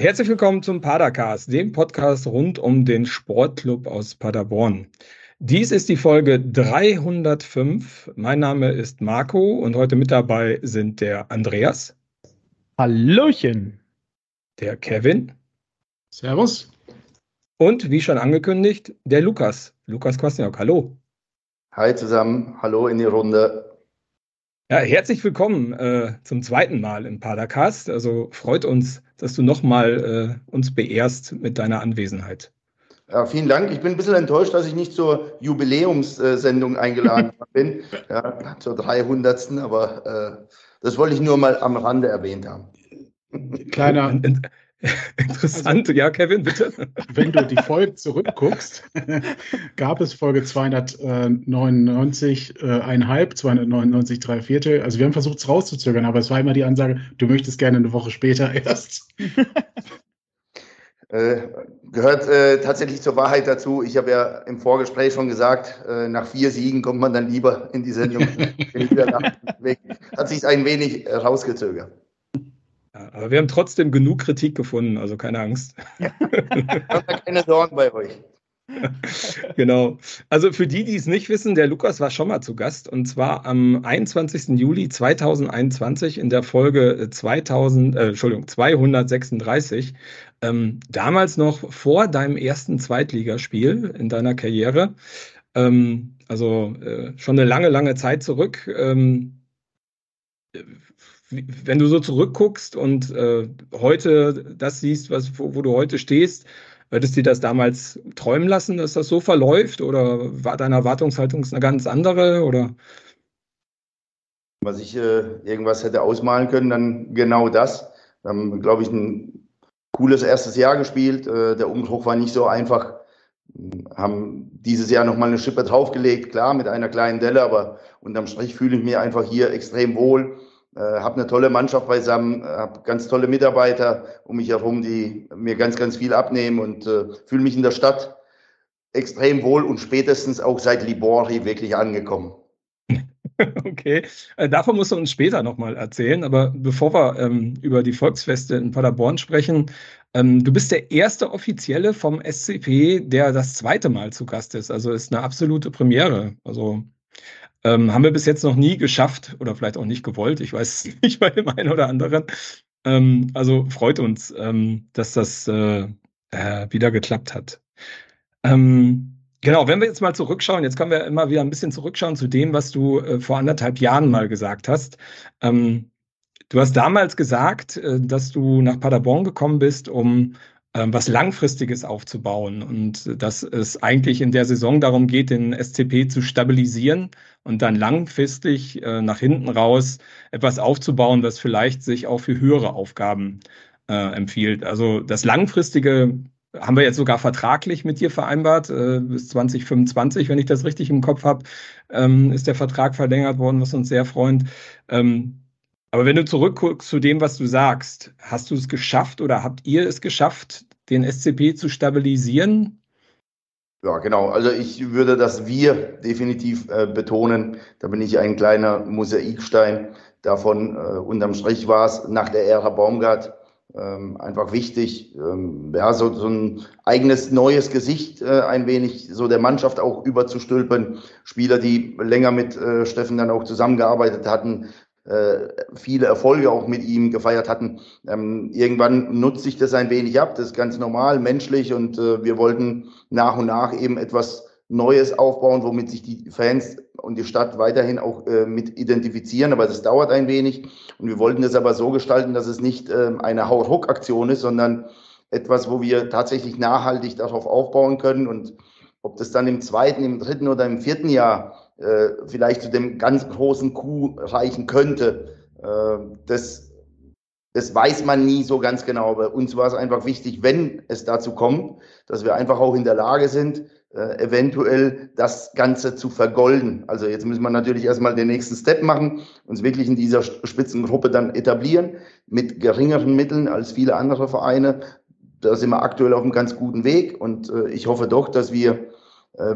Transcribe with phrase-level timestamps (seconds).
[0.00, 4.86] Herzlich willkommen zum Padercast, dem Podcast rund um den Sportclub aus Paderborn.
[5.40, 8.10] Dies ist die Folge 305.
[8.16, 11.94] Mein Name ist Marco und heute mit dabei sind der Andreas.
[12.78, 13.78] Hallöchen.
[14.58, 15.32] Der Kevin.
[16.08, 16.72] Servus.
[17.58, 19.74] Und wie schon angekündigt, der Lukas.
[19.84, 20.58] Lukas Kwasniok.
[20.58, 20.96] Hallo.
[21.72, 22.56] Hi zusammen.
[22.62, 23.69] Hallo in die Runde.
[24.70, 27.90] Ja, herzlich willkommen äh, zum zweiten Mal im Padercast.
[27.90, 32.52] Also freut uns, dass du nochmal äh, uns beehrst mit deiner Anwesenheit.
[33.10, 33.72] Ja, vielen Dank.
[33.72, 39.50] Ich bin ein bisschen enttäuscht, dass ich nicht zur Jubiläumssendung eingeladen bin, ja, zur 300.
[39.58, 42.68] Aber äh, das wollte ich nur mal am Rande erwähnt haben.
[43.72, 44.20] Kleiner,
[45.18, 46.72] Interessant, also, ja, Kevin, bitte.
[47.12, 48.82] Wenn du die Folge zurückguckst,
[49.76, 54.80] gab es Folge 299, äh, einhalb, 299, drei Viertel.
[54.82, 57.76] Also wir haben versucht, es rauszuzögern, aber es war immer die Ansage, du möchtest gerne
[57.76, 59.06] eine Woche später erst.
[61.08, 61.42] Äh,
[61.90, 63.82] gehört äh, tatsächlich zur Wahrheit dazu.
[63.82, 67.74] Ich habe ja im Vorgespräch schon gesagt, äh, nach vier Siegen kommt man dann lieber
[67.74, 68.28] in die Sendung.
[70.16, 71.90] Hat sich ein wenig rausgezögert.
[72.92, 75.74] Aber wir haben trotzdem genug Kritik gefunden, also keine Angst.
[75.98, 76.10] Ja.
[77.24, 78.18] keine Sorgen bei euch.
[79.56, 79.98] genau.
[80.28, 83.06] Also für die, die es nicht wissen, der Lukas war schon mal zu Gast und
[83.06, 84.58] zwar am 21.
[84.58, 89.94] Juli 2021 in der Folge 2000, äh, Entschuldigung, 236.
[90.42, 94.94] Ähm, damals noch vor deinem ersten Zweitligaspiel in deiner Karriere.
[95.54, 98.68] Ähm, also äh, schon eine lange, lange Zeit zurück.
[98.74, 99.40] Ähm,
[101.30, 106.44] wenn du so zurückguckst und äh, heute das siehst, was, wo, wo, du heute stehst,
[106.90, 109.80] würdest du dir das damals träumen lassen, dass das so verläuft?
[109.80, 112.42] Oder war deine Erwartungshaltung eine ganz andere?
[112.42, 112.74] Oder?
[114.62, 117.88] Was ich äh, irgendwas hätte ausmalen können, dann genau das.
[118.22, 119.48] Wir haben, glaube ich, ein
[119.92, 121.26] cooles erstes Jahr gespielt.
[121.26, 122.94] Äh, der Umbruch war nicht so einfach.
[123.96, 128.54] Haben dieses Jahr nochmal eine Schippe draufgelegt, klar, mit einer kleinen Delle, aber unterm Strich
[128.54, 130.38] fühle ich mich einfach hier extrem wohl
[130.76, 135.56] äh, habe eine tolle Mannschaft beisammen, habe ganz tolle Mitarbeiter um mich herum, die mir
[135.56, 138.16] ganz, ganz viel abnehmen und äh, fühle mich in der Stadt
[138.92, 142.34] extrem wohl und spätestens auch seit Libori wirklich angekommen.
[143.64, 146.24] Okay, äh, davon musst du uns später nochmal erzählen.
[146.24, 149.70] Aber bevor wir ähm, über die Volksfeste in Paderborn sprechen,
[150.12, 154.70] ähm, du bist der erste Offizielle vom SCP, der das zweite Mal zu Gast ist.
[154.70, 156.34] Also ist eine absolute Premiere.
[156.44, 156.84] Also
[157.64, 160.40] ähm, haben wir bis jetzt noch nie geschafft oder vielleicht auch nicht gewollt.
[160.40, 162.24] Ich weiß es nicht bei dem einen oder anderen.
[162.84, 165.86] Ähm, also freut uns, ähm, dass das äh,
[166.30, 167.60] äh, wieder geklappt hat.
[168.42, 172.16] Ähm, genau, wenn wir jetzt mal zurückschauen, jetzt können wir immer wieder ein bisschen zurückschauen
[172.16, 174.96] zu dem, was du äh, vor anderthalb Jahren mal gesagt hast.
[175.42, 175.90] Ähm,
[176.48, 180.36] du hast damals gesagt, äh, dass du nach Paderborn gekommen bist, um
[180.74, 186.22] was Langfristiges aufzubauen und dass es eigentlich in der Saison darum geht, den SCP zu
[186.22, 187.10] stabilisieren
[187.42, 189.98] und dann langfristig äh, nach hinten raus
[190.30, 193.40] etwas aufzubauen, was vielleicht sich auch für höhere Aufgaben
[193.88, 194.64] äh, empfiehlt.
[194.64, 196.18] Also das Langfristige
[196.58, 200.90] haben wir jetzt sogar vertraglich mit dir vereinbart, äh, bis 2025, wenn ich das richtig
[200.90, 201.44] im Kopf habe,
[201.90, 204.42] ähm, ist der Vertrag verlängert worden, was uns sehr freut.
[204.88, 205.39] Ähm,
[205.90, 209.66] aber wenn du zurückguckst zu dem, was du sagst, hast du es geschafft oder habt
[209.66, 212.80] ihr es geschafft, den SCP zu stabilisieren?
[213.82, 214.28] Ja, genau.
[214.28, 217.56] Also ich würde das Wir definitiv äh, betonen.
[217.78, 219.88] Da bin ich ein kleiner Mosaikstein.
[220.22, 223.32] Davon äh, unterm Strich war es nach der Ära Baumgart
[223.74, 229.28] ähm, einfach wichtig, ähm, ja, so, so ein eigenes neues Gesicht äh, ein wenig so
[229.28, 230.98] der Mannschaft auch überzustülpen.
[231.24, 234.68] Spieler, die länger mit äh, Steffen dann auch zusammengearbeitet hatten,
[235.74, 237.80] viele Erfolge auch mit ihm gefeiert hatten.
[238.06, 242.22] Ähm, irgendwann nutzt sich das ein wenig ab, das ist ganz normal, menschlich und äh,
[242.22, 247.24] wir wollten nach und nach eben etwas Neues aufbauen, womit sich die Fans und die
[247.24, 251.54] Stadt weiterhin auch äh, mit identifizieren, aber das dauert ein wenig und wir wollten das
[251.54, 254.84] aber so gestalten, dass es nicht äh, eine Haut-Ruck-Aktion ist, sondern
[255.30, 258.54] etwas, wo wir tatsächlich nachhaltig darauf aufbauen können und
[259.02, 262.98] ob das dann im zweiten, im dritten oder im vierten Jahr äh, vielleicht zu dem
[262.98, 265.36] ganz großen Coup reichen könnte.
[265.62, 266.72] Äh, das,
[267.54, 269.10] das weiß man nie so ganz genau.
[269.10, 272.84] Aber uns war es einfach wichtig, wenn es dazu kommt, dass wir einfach auch in
[272.84, 276.84] der Lage sind, äh, eventuell das Ganze zu vergolden.
[276.86, 281.10] Also jetzt müssen wir natürlich erstmal den nächsten Step machen, uns wirklich in dieser Spitzengruppe
[281.10, 284.80] dann etablieren, mit geringeren Mitteln als viele andere Vereine.
[285.40, 288.52] Da sind wir aktuell auf einem ganz guten Weg und äh, ich hoffe doch, dass
[288.52, 288.90] wir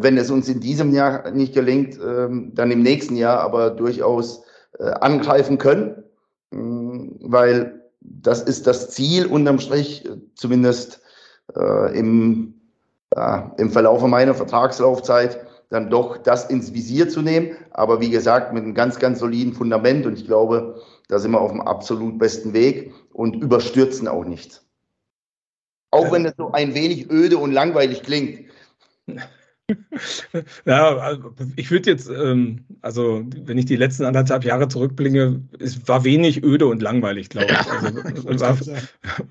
[0.00, 4.44] wenn es uns in diesem Jahr nicht gelingt, ähm, dann im nächsten Jahr aber durchaus
[4.78, 6.04] äh, angreifen können,
[6.50, 11.00] mm, weil das ist das Ziel unterm Strich, zumindest
[11.56, 12.54] äh, im,
[13.10, 17.56] äh, im Verlauf meiner Vertragslaufzeit, dann doch das ins Visier zu nehmen.
[17.70, 21.40] Aber wie gesagt, mit einem ganz, ganz soliden Fundament und ich glaube, da sind wir
[21.40, 24.64] auf dem absolut besten Weg und überstürzen auch nichts.
[25.90, 28.50] Auch wenn es so ein wenig öde und langweilig klingt.
[30.66, 35.88] Ja, also ich würde jetzt, ähm, also wenn ich die letzten anderthalb Jahre zurückblinge, es
[35.88, 38.26] war wenig öde und langweilig, glaube ich.
[38.28, 38.58] Also war,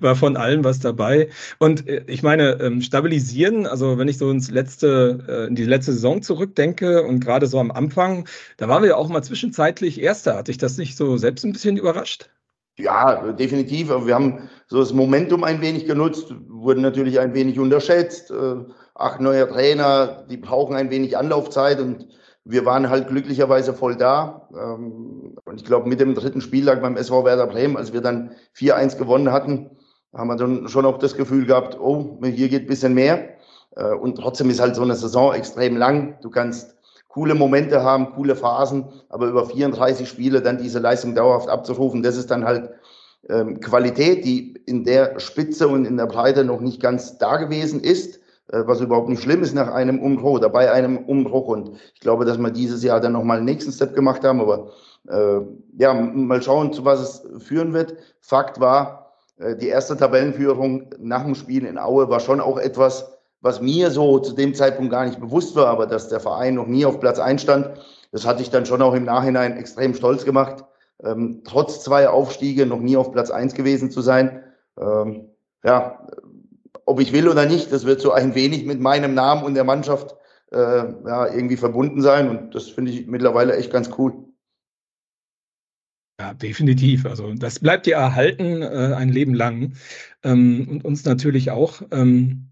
[0.00, 1.28] war, von allem was dabei.
[1.58, 5.64] Und äh, ich meine, ähm, stabilisieren, also wenn ich so ins letzte, äh, in die
[5.64, 8.26] letzte Saison zurückdenke und gerade so am Anfang,
[8.56, 10.36] da waren wir ja auch mal zwischenzeitlich Erster.
[10.36, 12.28] Hat dich das nicht so selbst ein bisschen überrascht?
[12.76, 13.90] Ja, definitiv.
[13.90, 18.32] Aber wir haben so das Momentum ein wenig genutzt, wurden natürlich ein wenig unterschätzt.
[18.32, 18.56] Äh,
[18.94, 22.06] acht neue Trainer, die brauchen ein wenig Anlaufzeit und
[22.44, 24.48] wir waren halt glücklicherweise voll da.
[24.52, 28.32] Ähm, und ich glaube, mit dem dritten Spieltag beim SV Werder Bremen, als wir dann
[28.56, 29.70] 4-1 gewonnen hatten,
[30.14, 33.30] haben wir dann schon auch das Gefühl gehabt, oh, hier geht ein bisschen mehr.
[33.76, 36.18] Äh, und trotzdem ist halt so eine Saison extrem lang.
[36.20, 36.76] Du kannst
[37.08, 42.16] coole Momente haben, coole Phasen, aber über 34 Spiele dann diese Leistung dauerhaft abzurufen, das
[42.16, 42.70] ist dann halt
[43.28, 47.80] ähm, Qualität, die in der Spitze und in der Breite noch nicht ganz da gewesen
[47.80, 48.20] ist.
[48.54, 51.48] Äh, was überhaupt nicht schlimm ist nach einem Umbruch oder bei einem Umbruch.
[51.48, 54.40] Und ich glaube, dass wir dieses Jahr dann nochmal einen nächsten Step gemacht haben.
[54.40, 54.70] Aber
[55.08, 55.40] äh,
[55.78, 57.94] ja, mal schauen, zu was es führen wird.
[58.20, 63.18] Fakt war, äh, die erste Tabellenführung nach dem Spiel in Aue war schon auch etwas,
[63.40, 66.66] was mir so zu dem Zeitpunkt gar nicht bewusst war, aber dass der Verein noch
[66.66, 67.70] nie auf Platz 1 stand,
[68.10, 70.64] das hatte ich dann schon auch im Nachhinein extrem stolz gemacht.
[71.02, 74.42] Ähm, trotz zwei Aufstiege noch nie auf Platz 1 gewesen zu sein.
[74.80, 75.28] Ähm,
[75.64, 76.06] ja,
[76.86, 79.64] ob ich will oder nicht, das wird so ein wenig mit meinem Namen und der
[79.64, 80.16] Mannschaft
[80.52, 82.28] äh, ja, irgendwie verbunden sein.
[82.28, 84.12] Und das finde ich mittlerweile echt ganz cool.
[86.20, 87.06] Ja, definitiv.
[87.06, 89.74] Also das bleibt dir erhalten äh, ein Leben lang.
[90.22, 91.82] Ähm, und uns natürlich auch.
[91.90, 92.50] Ähm,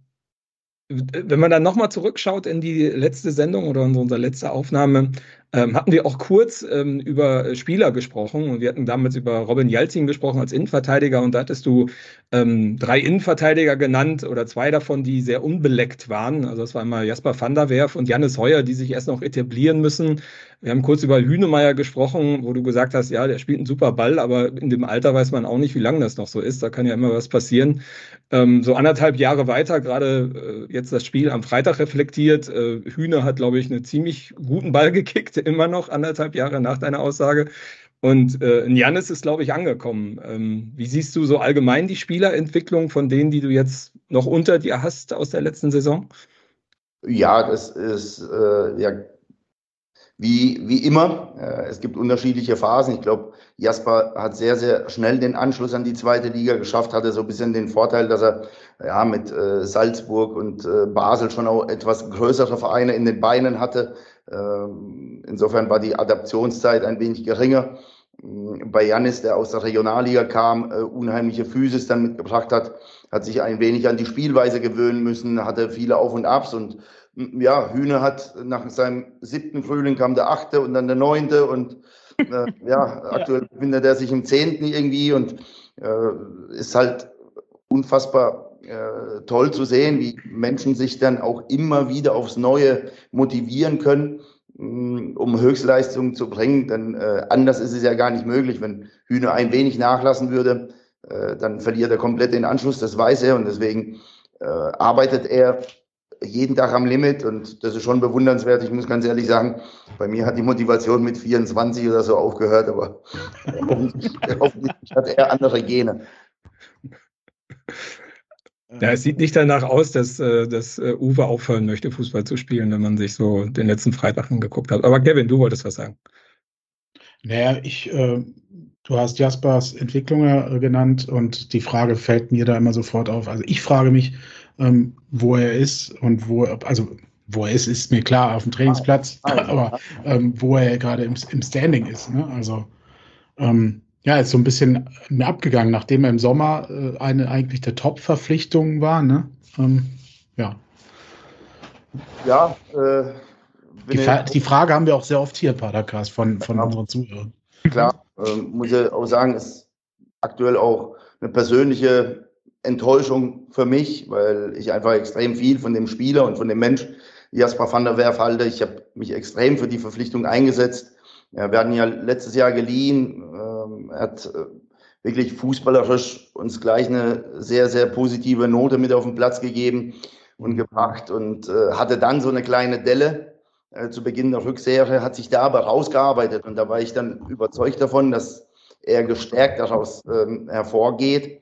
[0.88, 5.12] wenn man dann nochmal zurückschaut in die letzte Sendung oder unsere letzte Aufnahme,
[5.54, 9.68] ähm, hatten wir auch kurz ähm, über Spieler gesprochen und wir hatten damals über Robin
[9.68, 11.88] Jalzin gesprochen als Innenverteidiger und da hattest du
[12.32, 16.46] ähm, drei Innenverteidiger genannt oder zwei davon, die sehr unbeleckt waren.
[16.46, 19.20] Also das war einmal Jasper van der Werf und Jannis Heuer, die sich erst noch
[19.20, 20.22] etablieren müssen.
[20.62, 23.90] Wir haben kurz über Hünemeyer gesprochen, wo du gesagt hast, ja, der spielt einen super
[23.90, 26.62] Ball, aber in dem Alter weiß man auch nicht, wie lange das noch so ist.
[26.62, 27.82] Da kann ja immer was passieren.
[28.30, 32.48] Ähm, so anderthalb Jahre weiter, gerade äh, jetzt das Spiel am Freitag reflektiert.
[32.48, 36.78] Äh, Hühne hat, glaube ich, einen ziemlich guten Ball gekickt immer noch, anderthalb Jahre nach
[36.78, 37.50] deiner Aussage.
[38.00, 40.20] Und äh, Janis ist, glaube ich, angekommen.
[40.24, 44.60] Ähm, wie siehst du so allgemein die Spielerentwicklung von denen, die du jetzt noch unter
[44.60, 46.08] dir hast aus der letzten Saison?
[47.04, 48.92] Ja, das ist äh, ja
[50.22, 51.34] wie, wie immer.
[51.36, 52.94] Äh, es gibt unterschiedliche Phasen.
[52.94, 57.10] Ich glaube, Jasper hat sehr, sehr schnell den Anschluss an die zweite Liga geschafft, hatte
[57.12, 58.42] so ein bisschen den Vorteil, dass er
[58.84, 63.58] ja mit äh, Salzburg und äh, Basel schon auch etwas größere Vereine in den Beinen
[63.58, 63.94] hatte.
[64.30, 67.78] Ähm, insofern war die Adaptionszeit ein wenig geringer.
[68.22, 72.74] Mm, bei Janis, der aus der Regionalliga kam, äh, unheimliche Physis dann mitgebracht hat,
[73.10, 76.78] hat sich ein wenig an die Spielweise gewöhnen müssen, hatte viele Auf und Abs und
[77.14, 81.76] ja, Hühne hat nach seinem siebten Frühling kam der achte und dann der neunte und
[82.18, 85.36] äh, ja, aktuell befindet er sich im zehnten irgendwie und
[85.76, 87.10] äh, ist halt
[87.68, 93.78] unfassbar äh, toll zu sehen, wie Menschen sich dann auch immer wieder aufs Neue motivieren
[93.78, 94.20] können,
[94.56, 96.68] mm, um Höchstleistungen zu bringen.
[96.68, 98.60] Denn äh, anders ist es ja gar nicht möglich.
[98.60, 100.68] Wenn Hühner ein wenig nachlassen würde,
[101.08, 103.36] äh, dann verliert er komplett den Anschluss, das weiß er.
[103.36, 104.00] Und deswegen
[104.40, 105.62] äh, arbeitet er
[106.24, 108.62] jeden Tag am Limit und das ist schon bewundernswert.
[108.62, 109.60] Ich muss ganz ehrlich sagen,
[109.98, 113.00] bei mir hat die Motivation mit 24 oder so aufgehört, aber
[113.68, 116.06] hoffentlich, hoffentlich hat er andere Gene.
[118.80, 122.36] Ja, es sieht nicht danach aus, dass, äh, dass äh, Uwe aufhören möchte, Fußball zu
[122.36, 124.84] spielen, wenn man sich so den letzten Freitag angeguckt hat.
[124.84, 125.98] Aber Kevin, du wolltest was sagen.
[127.22, 128.24] Naja, ich, äh,
[128.84, 133.28] du hast Jaspers Entwicklung äh, genannt und die Frage fällt mir da immer sofort auf.
[133.28, 134.14] Also ich frage mich,
[134.58, 136.88] ähm, wo er ist und wo, also
[137.28, 140.76] wo er ist, ist mir klar auf dem Trainingsplatz, ah, also, aber ähm, wo er
[140.78, 142.10] gerade im, im Standing ist.
[142.10, 142.26] Ne?
[142.34, 142.64] Also
[143.38, 144.88] ähm, ja, ist so ein bisschen
[145.20, 149.02] abgegangen, nachdem er im Sommer äh, eine eigentlich der Top-Verpflichtung war.
[149.02, 149.28] Ne?
[149.58, 149.86] Ähm,
[150.36, 150.56] ja.
[152.26, 153.12] Ja, äh,
[153.90, 156.64] die, die, Frage haben wir auch sehr oft hier, Padercast, von, von ja.
[156.64, 157.32] unseren Zuhörern.
[157.64, 159.68] Klar, äh, muss ich auch sagen, ist
[160.20, 162.28] aktuell auch eine persönliche
[162.62, 166.86] Enttäuschung für mich, weil ich einfach extrem viel von dem Spieler und von dem Mensch
[167.32, 168.44] Jasper van der Werf halte.
[168.44, 170.92] Ich habe mich extrem für die Verpflichtung eingesetzt.
[171.32, 173.22] Ja, wir hatten ja letztes Jahr geliehen.
[173.34, 174.44] Ähm, er hat äh,
[175.02, 179.94] wirklich fußballerisch uns gleich eine sehr, sehr positive Note mit auf den Platz gegeben
[180.36, 183.34] und gebracht und äh, hatte dann so eine kleine Delle
[183.70, 187.26] äh, zu Beginn der Rückserie, hat sich da aber rausgearbeitet und da war ich dann
[187.28, 188.46] überzeugt davon, dass
[188.82, 191.41] er gestärkt daraus ähm, hervorgeht,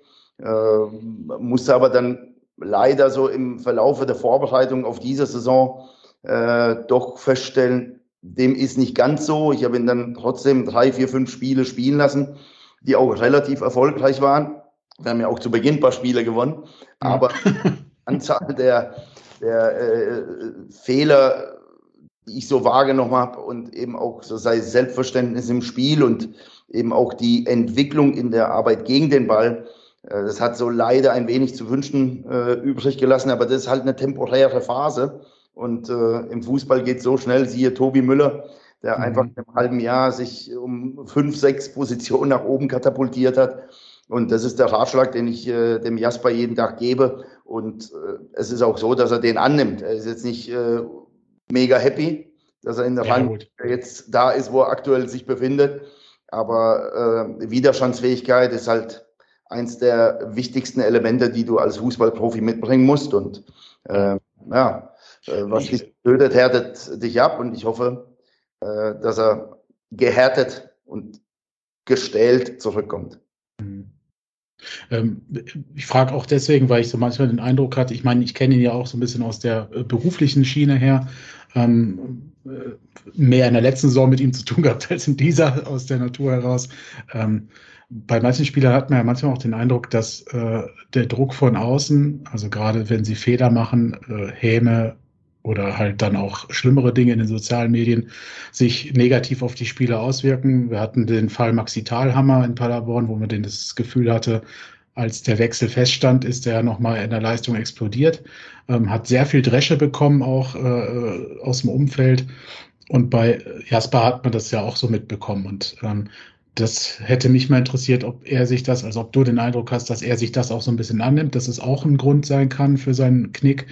[1.39, 5.89] musste aber dann leider so im Verlaufe der Vorbereitung auf diese Saison
[6.23, 9.53] äh, doch feststellen, dem ist nicht ganz so.
[9.53, 12.37] Ich habe ihn dann trotzdem drei, vier, fünf Spiele spielen lassen,
[12.83, 14.57] die auch relativ erfolgreich waren.
[14.99, 16.65] Wir haben ja auch zu Beginn ein paar Spiele gewonnen,
[16.99, 17.31] aber
[18.05, 18.95] Anzahl der,
[19.41, 20.23] der äh,
[20.71, 21.59] Fehler,
[22.29, 26.29] die ich so wahrgenommen habe und eben auch so sei Selbstverständnis im Spiel und
[26.69, 29.67] eben auch die Entwicklung in der Arbeit gegen den Ball,
[30.03, 33.83] das hat so leider ein wenig zu wünschen äh, übrig gelassen, aber das ist halt
[33.83, 35.21] eine temporäre Phase.
[35.55, 38.45] Und äh, im Fußball geht es so schnell, siehe Tobi Müller,
[38.83, 39.05] der mhm.
[39.05, 43.65] einfach in einem halben Jahr sich um fünf, sechs Positionen nach oben katapultiert hat.
[44.09, 47.25] Und das ist der Ratschlag, den ich äh, dem Jasper jeden Tag gebe.
[47.45, 49.83] Und äh, es ist auch so, dass er den annimmt.
[49.83, 50.81] Er ist jetzt nicht äh,
[51.53, 55.27] mega happy, dass er in der ja, Rang jetzt da ist, wo er aktuell sich
[55.27, 55.83] befindet.
[56.29, 59.07] Aber äh, Widerstandsfähigkeit ist halt
[59.51, 63.13] eins der wichtigsten Elemente, die du als Fußballprofi mitbringen musst.
[63.13, 63.45] Und
[63.85, 64.17] äh,
[64.51, 64.95] ja,
[65.27, 67.39] äh, was dich tötet, härtet dich ab.
[67.39, 68.17] Und ich hoffe,
[68.61, 69.59] äh, dass er
[69.91, 71.21] gehärtet und
[71.85, 73.19] gestählt zurückkommt.
[73.61, 73.91] Mhm.
[74.91, 75.23] Ähm,
[75.75, 78.55] ich frage auch deswegen, weil ich so manchmal den Eindruck hatte, ich meine, ich kenne
[78.55, 81.09] ihn ja auch so ein bisschen aus der äh, beruflichen Schiene her,
[81.55, 82.51] ähm, äh,
[83.15, 85.99] mehr in der letzten Saison mit ihm zu tun gehabt als in dieser aus der
[85.99, 86.69] Natur heraus.
[87.13, 87.49] Ähm,
[87.91, 90.63] bei manchen Spielern hat man ja manchmal auch den Eindruck, dass äh,
[90.95, 94.97] der Druck von außen, also gerade wenn sie Fehler machen, äh, Häme
[95.43, 98.11] oder halt dann auch schlimmere Dinge in den sozialen Medien
[98.53, 100.71] sich negativ auf die Spieler auswirken.
[100.71, 104.43] Wir hatten den Fall Maxi Thalhammer in Paderborn, wo man den das Gefühl hatte,
[104.95, 108.23] als der Wechsel feststand, ist er nochmal in der Leistung explodiert,
[108.69, 112.27] ähm, hat sehr viel Dresche bekommen auch äh, aus dem Umfeld.
[112.89, 115.47] Und bei Jasper hat man das ja auch so mitbekommen.
[115.47, 116.09] Und ähm,
[116.61, 119.91] das hätte mich mal interessiert, ob er sich das, also ob du den Eindruck hast,
[119.91, 122.49] dass er sich das auch so ein bisschen annimmt, dass es auch ein Grund sein
[122.49, 123.67] kann für seinen Knick.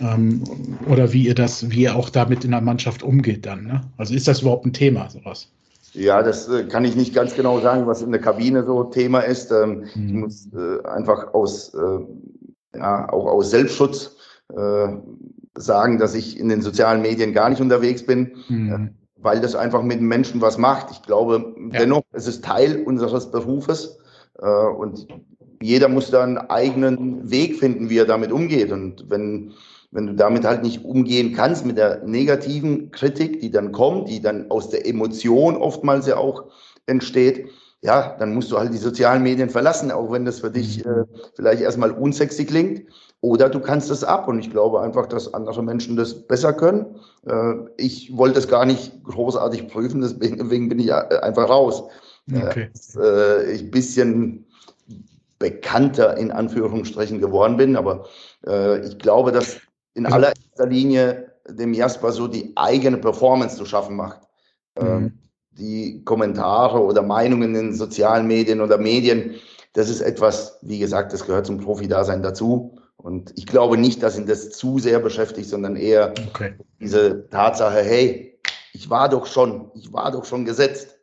[0.00, 0.42] Ähm,
[0.88, 3.64] oder wie ihr das, wie ihr auch damit in der Mannschaft umgeht dann.
[3.64, 3.80] Ne?
[3.96, 5.48] Also ist das überhaupt ein Thema, sowas?
[5.92, 9.20] Ja, das äh, kann ich nicht ganz genau sagen, was in der Kabine so Thema
[9.20, 9.52] ist.
[9.52, 10.08] Ähm, mhm.
[10.08, 14.16] Ich muss äh, einfach aus, äh, ja, auch aus Selbstschutz
[14.52, 14.88] äh,
[15.54, 18.32] sagen, dass ich in den sozialen Medien gar nicht unterwegs bin.
[18.48, 18.90] Mhm
[19.24, 20.90] weil das einfach mit den Menschen was macht.
[20.90, 21.80] Ich glaube ja.
[21.80, 23.98] dennoch, es ist Teil unseres Berufes
[24.38, 25.08] äh, und
[25.62, 28.70] jeder muss da einen eigenen Weg finden, wie er damit umgeht.
[28.70, 29.52] Und wenn,
[29.92, 34.20] wenn du damit halt nicht umgehen kannst mit der negativen Kritik, die dann kommt, die
[34.20, 36.44] dann aus der Emotion oftmals ja auch
[36.84, 37.46] entsteht,
[37.80, 41.04] ja, dann musst du halt die sozialen Medien verlassen, auch wenn das für dich äh,
[41.34, 42.82] vielleicht erstmal unsexy klingt.
[43.24, 44.28] Oder du kannst es ab.
[44.28, 47.00] Und ich glaube einfach, dass andere Menschen das besser können.
[47.26, 51.84] Äh, ich wollte es gar nicht großartig prüfen, deswegen bin ich äh, einfach raus.
[52.30, 52.70] Äh, okay.
[52.98, 54.44] Äh, ich ein bisschen
[55.38, 57.76] bekannter in Anführungsstrichen geworden bin.
[57.76, 58.04] Aber
[58.84, 59.56] ich glaube, dass
[59.94, 64.20] in also allererster Linie dem Jasper so die eigene Performance zu schaffen macht.
[64.76, 65.12] Ähm, mhm.
[65.52, 69.36] Die Kommentare oder Meinungen in sozialen Medien oder Medien,
[69.72, 72.76] das ist etwas, wie gesagt, das gehört zum Profi-Dasein dazu.
[72.96, 76.54] Und ich glaube nicht, dass ihn das zu sehr beschäftigt, sondern eher okay.
[76.80, 78.38] diese Tatsache, hey,
[78.72, 80.98] ich war doch schon, ich war doch schon gesetzt.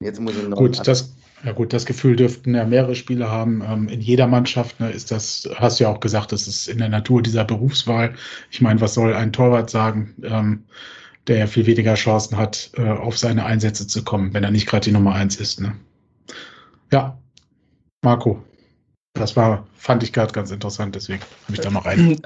[0.00, 0.58] Jetzt muss ich noch.
[0.58, 1.14] Gut, das,
[1.44, 3.62] ja gut, das Gefühl dürften ja mehrere Spieler haben.
[3.66, 6.78] Ähm, in jeder Mannschaft ne, ist das, hast du ja auch gesagt, das ist in
[6.78, 8.14] der Natur dieser Berufswahl.
[8.50, 10.64] Ich meine, was soll ein Torwart sagen, ähm,
[11.26, 14.66] der ja viel weniger Chancen hat, äh, auf seine Einsätze zu kommen, wenn er nicht
[14.66, 15.60] gerade die Nummer eins ist.
[15.60, 15.74] Ne?
[16.92, 17.18] Ja,
[18.02, 18.42] Marco.
[19.14, 22.18] Das war, fand ich gerade ganz interessant, deswegen habe ich da noch rein.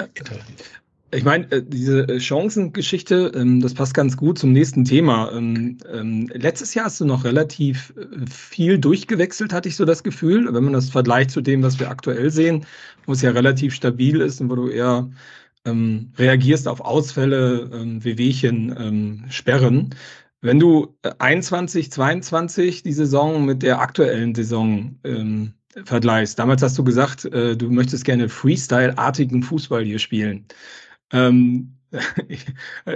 [1.13, 5.31] Ich meine, äh, diese äh, Chancengeschichte, ähm, das passt ganz gut zum nächsten Thema.
[5.33, 10.03] Ähm, ähm, letztes Jahr hast du noch relativ äh, viel durchgewechselt, hatte ich so das
[10.03, 12.67] Gefühl, wenn man das vergleicht zu dem, was wir aktuell sehen,
[13.07, 15.09] wo es ja relativ stabil ist und wo du eher
[16.17, 17.69] reagierst auf Ausfälle,
[18.05, 19.97] Wehwehchen, Sperren.
[20.41, 24.97] Wenn du 21, 22 die Saison mit der aktuellen Saison
[25.85, 26.39] vergleichst.
[26.39, 30.47] Damals hast du gesagt, äh, du möchtest gerne Freestyle-artigen Fußball hier spielen.
[31.13, 31.73] Ähm,
[32.29, 32.47] ich,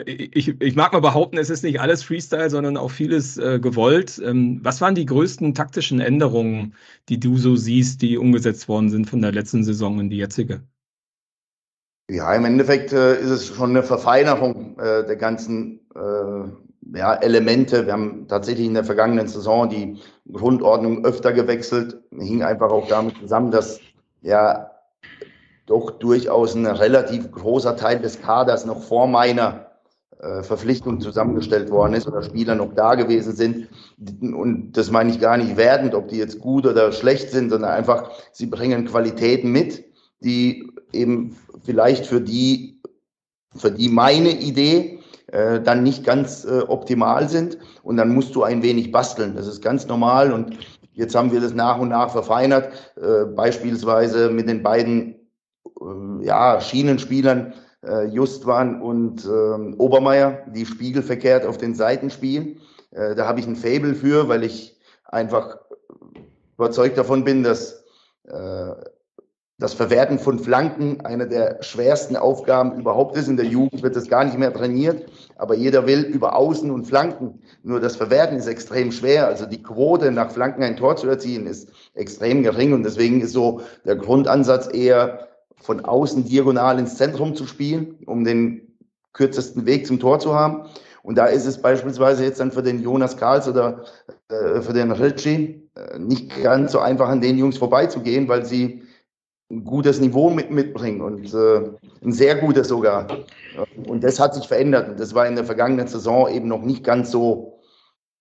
[0.06, 4.20] ich, ich, mag mal behaupten, es ist nicht alles Freestyle, sondern auch vieles äh, gewollt.
[4.25, 6.75] Ähm, was waren die größten taktischen Änderungen,
[7.08, 10.62] die du so siehst, die umgesetzt worden sind von der letzten Saison in die jetzige?
[12.10, 17.87] Ja, im Endeffekt äh, ist es schon eine Verfeinerung äh, der ganzen äh, ja, Elemente.
[17.87, 19.99] Wir haben tatsächlich in der vergangenen Saison die
[20.32, 21.99] Grundordnung öfter gewechselt.
[22.11, 23.80] Hing einfach auch damit zusammen, dass
[24.23, 24.70] ja
[25.66, 29.66] doch durchaus ein relativ großer Teil des Kaders noch vor meiner
[30.20, 33.68] äh, Verpflichtung zusammengestellt worden ist oder Spieler noch da gewesen sind.
[34.20, 37.70] Und das meine ich gar nicht wertend, ob die jetzt gut oder schlecht sind, sondern
[37.70, 39.85] einfach, sie bringen Qualitäten mit,
[40.20, 42.80] die eben vielleicht für die,
[43.54, 45.00] für die meine Idee
[45.32, 47.58] äh, dann nicht ganz äh, optimal sind.
[47.82, 49.37] Und dann musst du ein wenig basteln.
[49.37, 50.32] Das ist ganz normal.
[50.32, 50.56] Und
[50.92, 52.72] jetzt haben wir das nach und nach verfeinert.
[52.96, 55.14] Äh, beispielsweise mit den beiden
[55.80, 57.54] äh, ja, Schienenspielern,
[57.87, 62.58] äh, Justwan und äh, Obermeier, die spiegelverkehrt auf den Seiten spielen.
[62.92, 65.58] Da habe ich ein Fable für, weil ich einfach
[66.56, 67.84] überzeugt davon bin, dass
[69.61, 73.29] das Verwerten von Flanken eine der schwersten Aufgaben überhaupt ist.
[73.29, 75.05] In der Jugend wird das gar nicht mehr trainiert,
[75.37, 77.43] aber jeder will über Außen und Flanken.
[77.62, 79.26] Nur das Verwerten ist extrem schwer.
[79.26, 83.33] Also die Quote, nach Flanken ein Tor zu erzielen, ist extrem gering und deswegen ist
[83.33, 88.79] so der Grundansatz eher von außen diagonal ins Zentrum zu spielen, um den
[89.12, 90.71] kürzesten Weg zum Tor zu haben.
[91.02, 93.85] Und da ist es beispielsweise jetzt dann für den Jonas Karls oder
[94.29, 98.83] äh, für den Ritchie äh, nicht ganz so einfach an den Jungs vorbeizugehen, weil sie
[99.50, 101.71] ein gutes Niveau mit, mitbringen und äh,
[102.04, 103.09] ein sehr gutes sogar.
[103.88, 104.88] Und das hat sich verändert.
[104.88, 107.59] Und das war in der vergangenen Saison eben noch nicht ganz so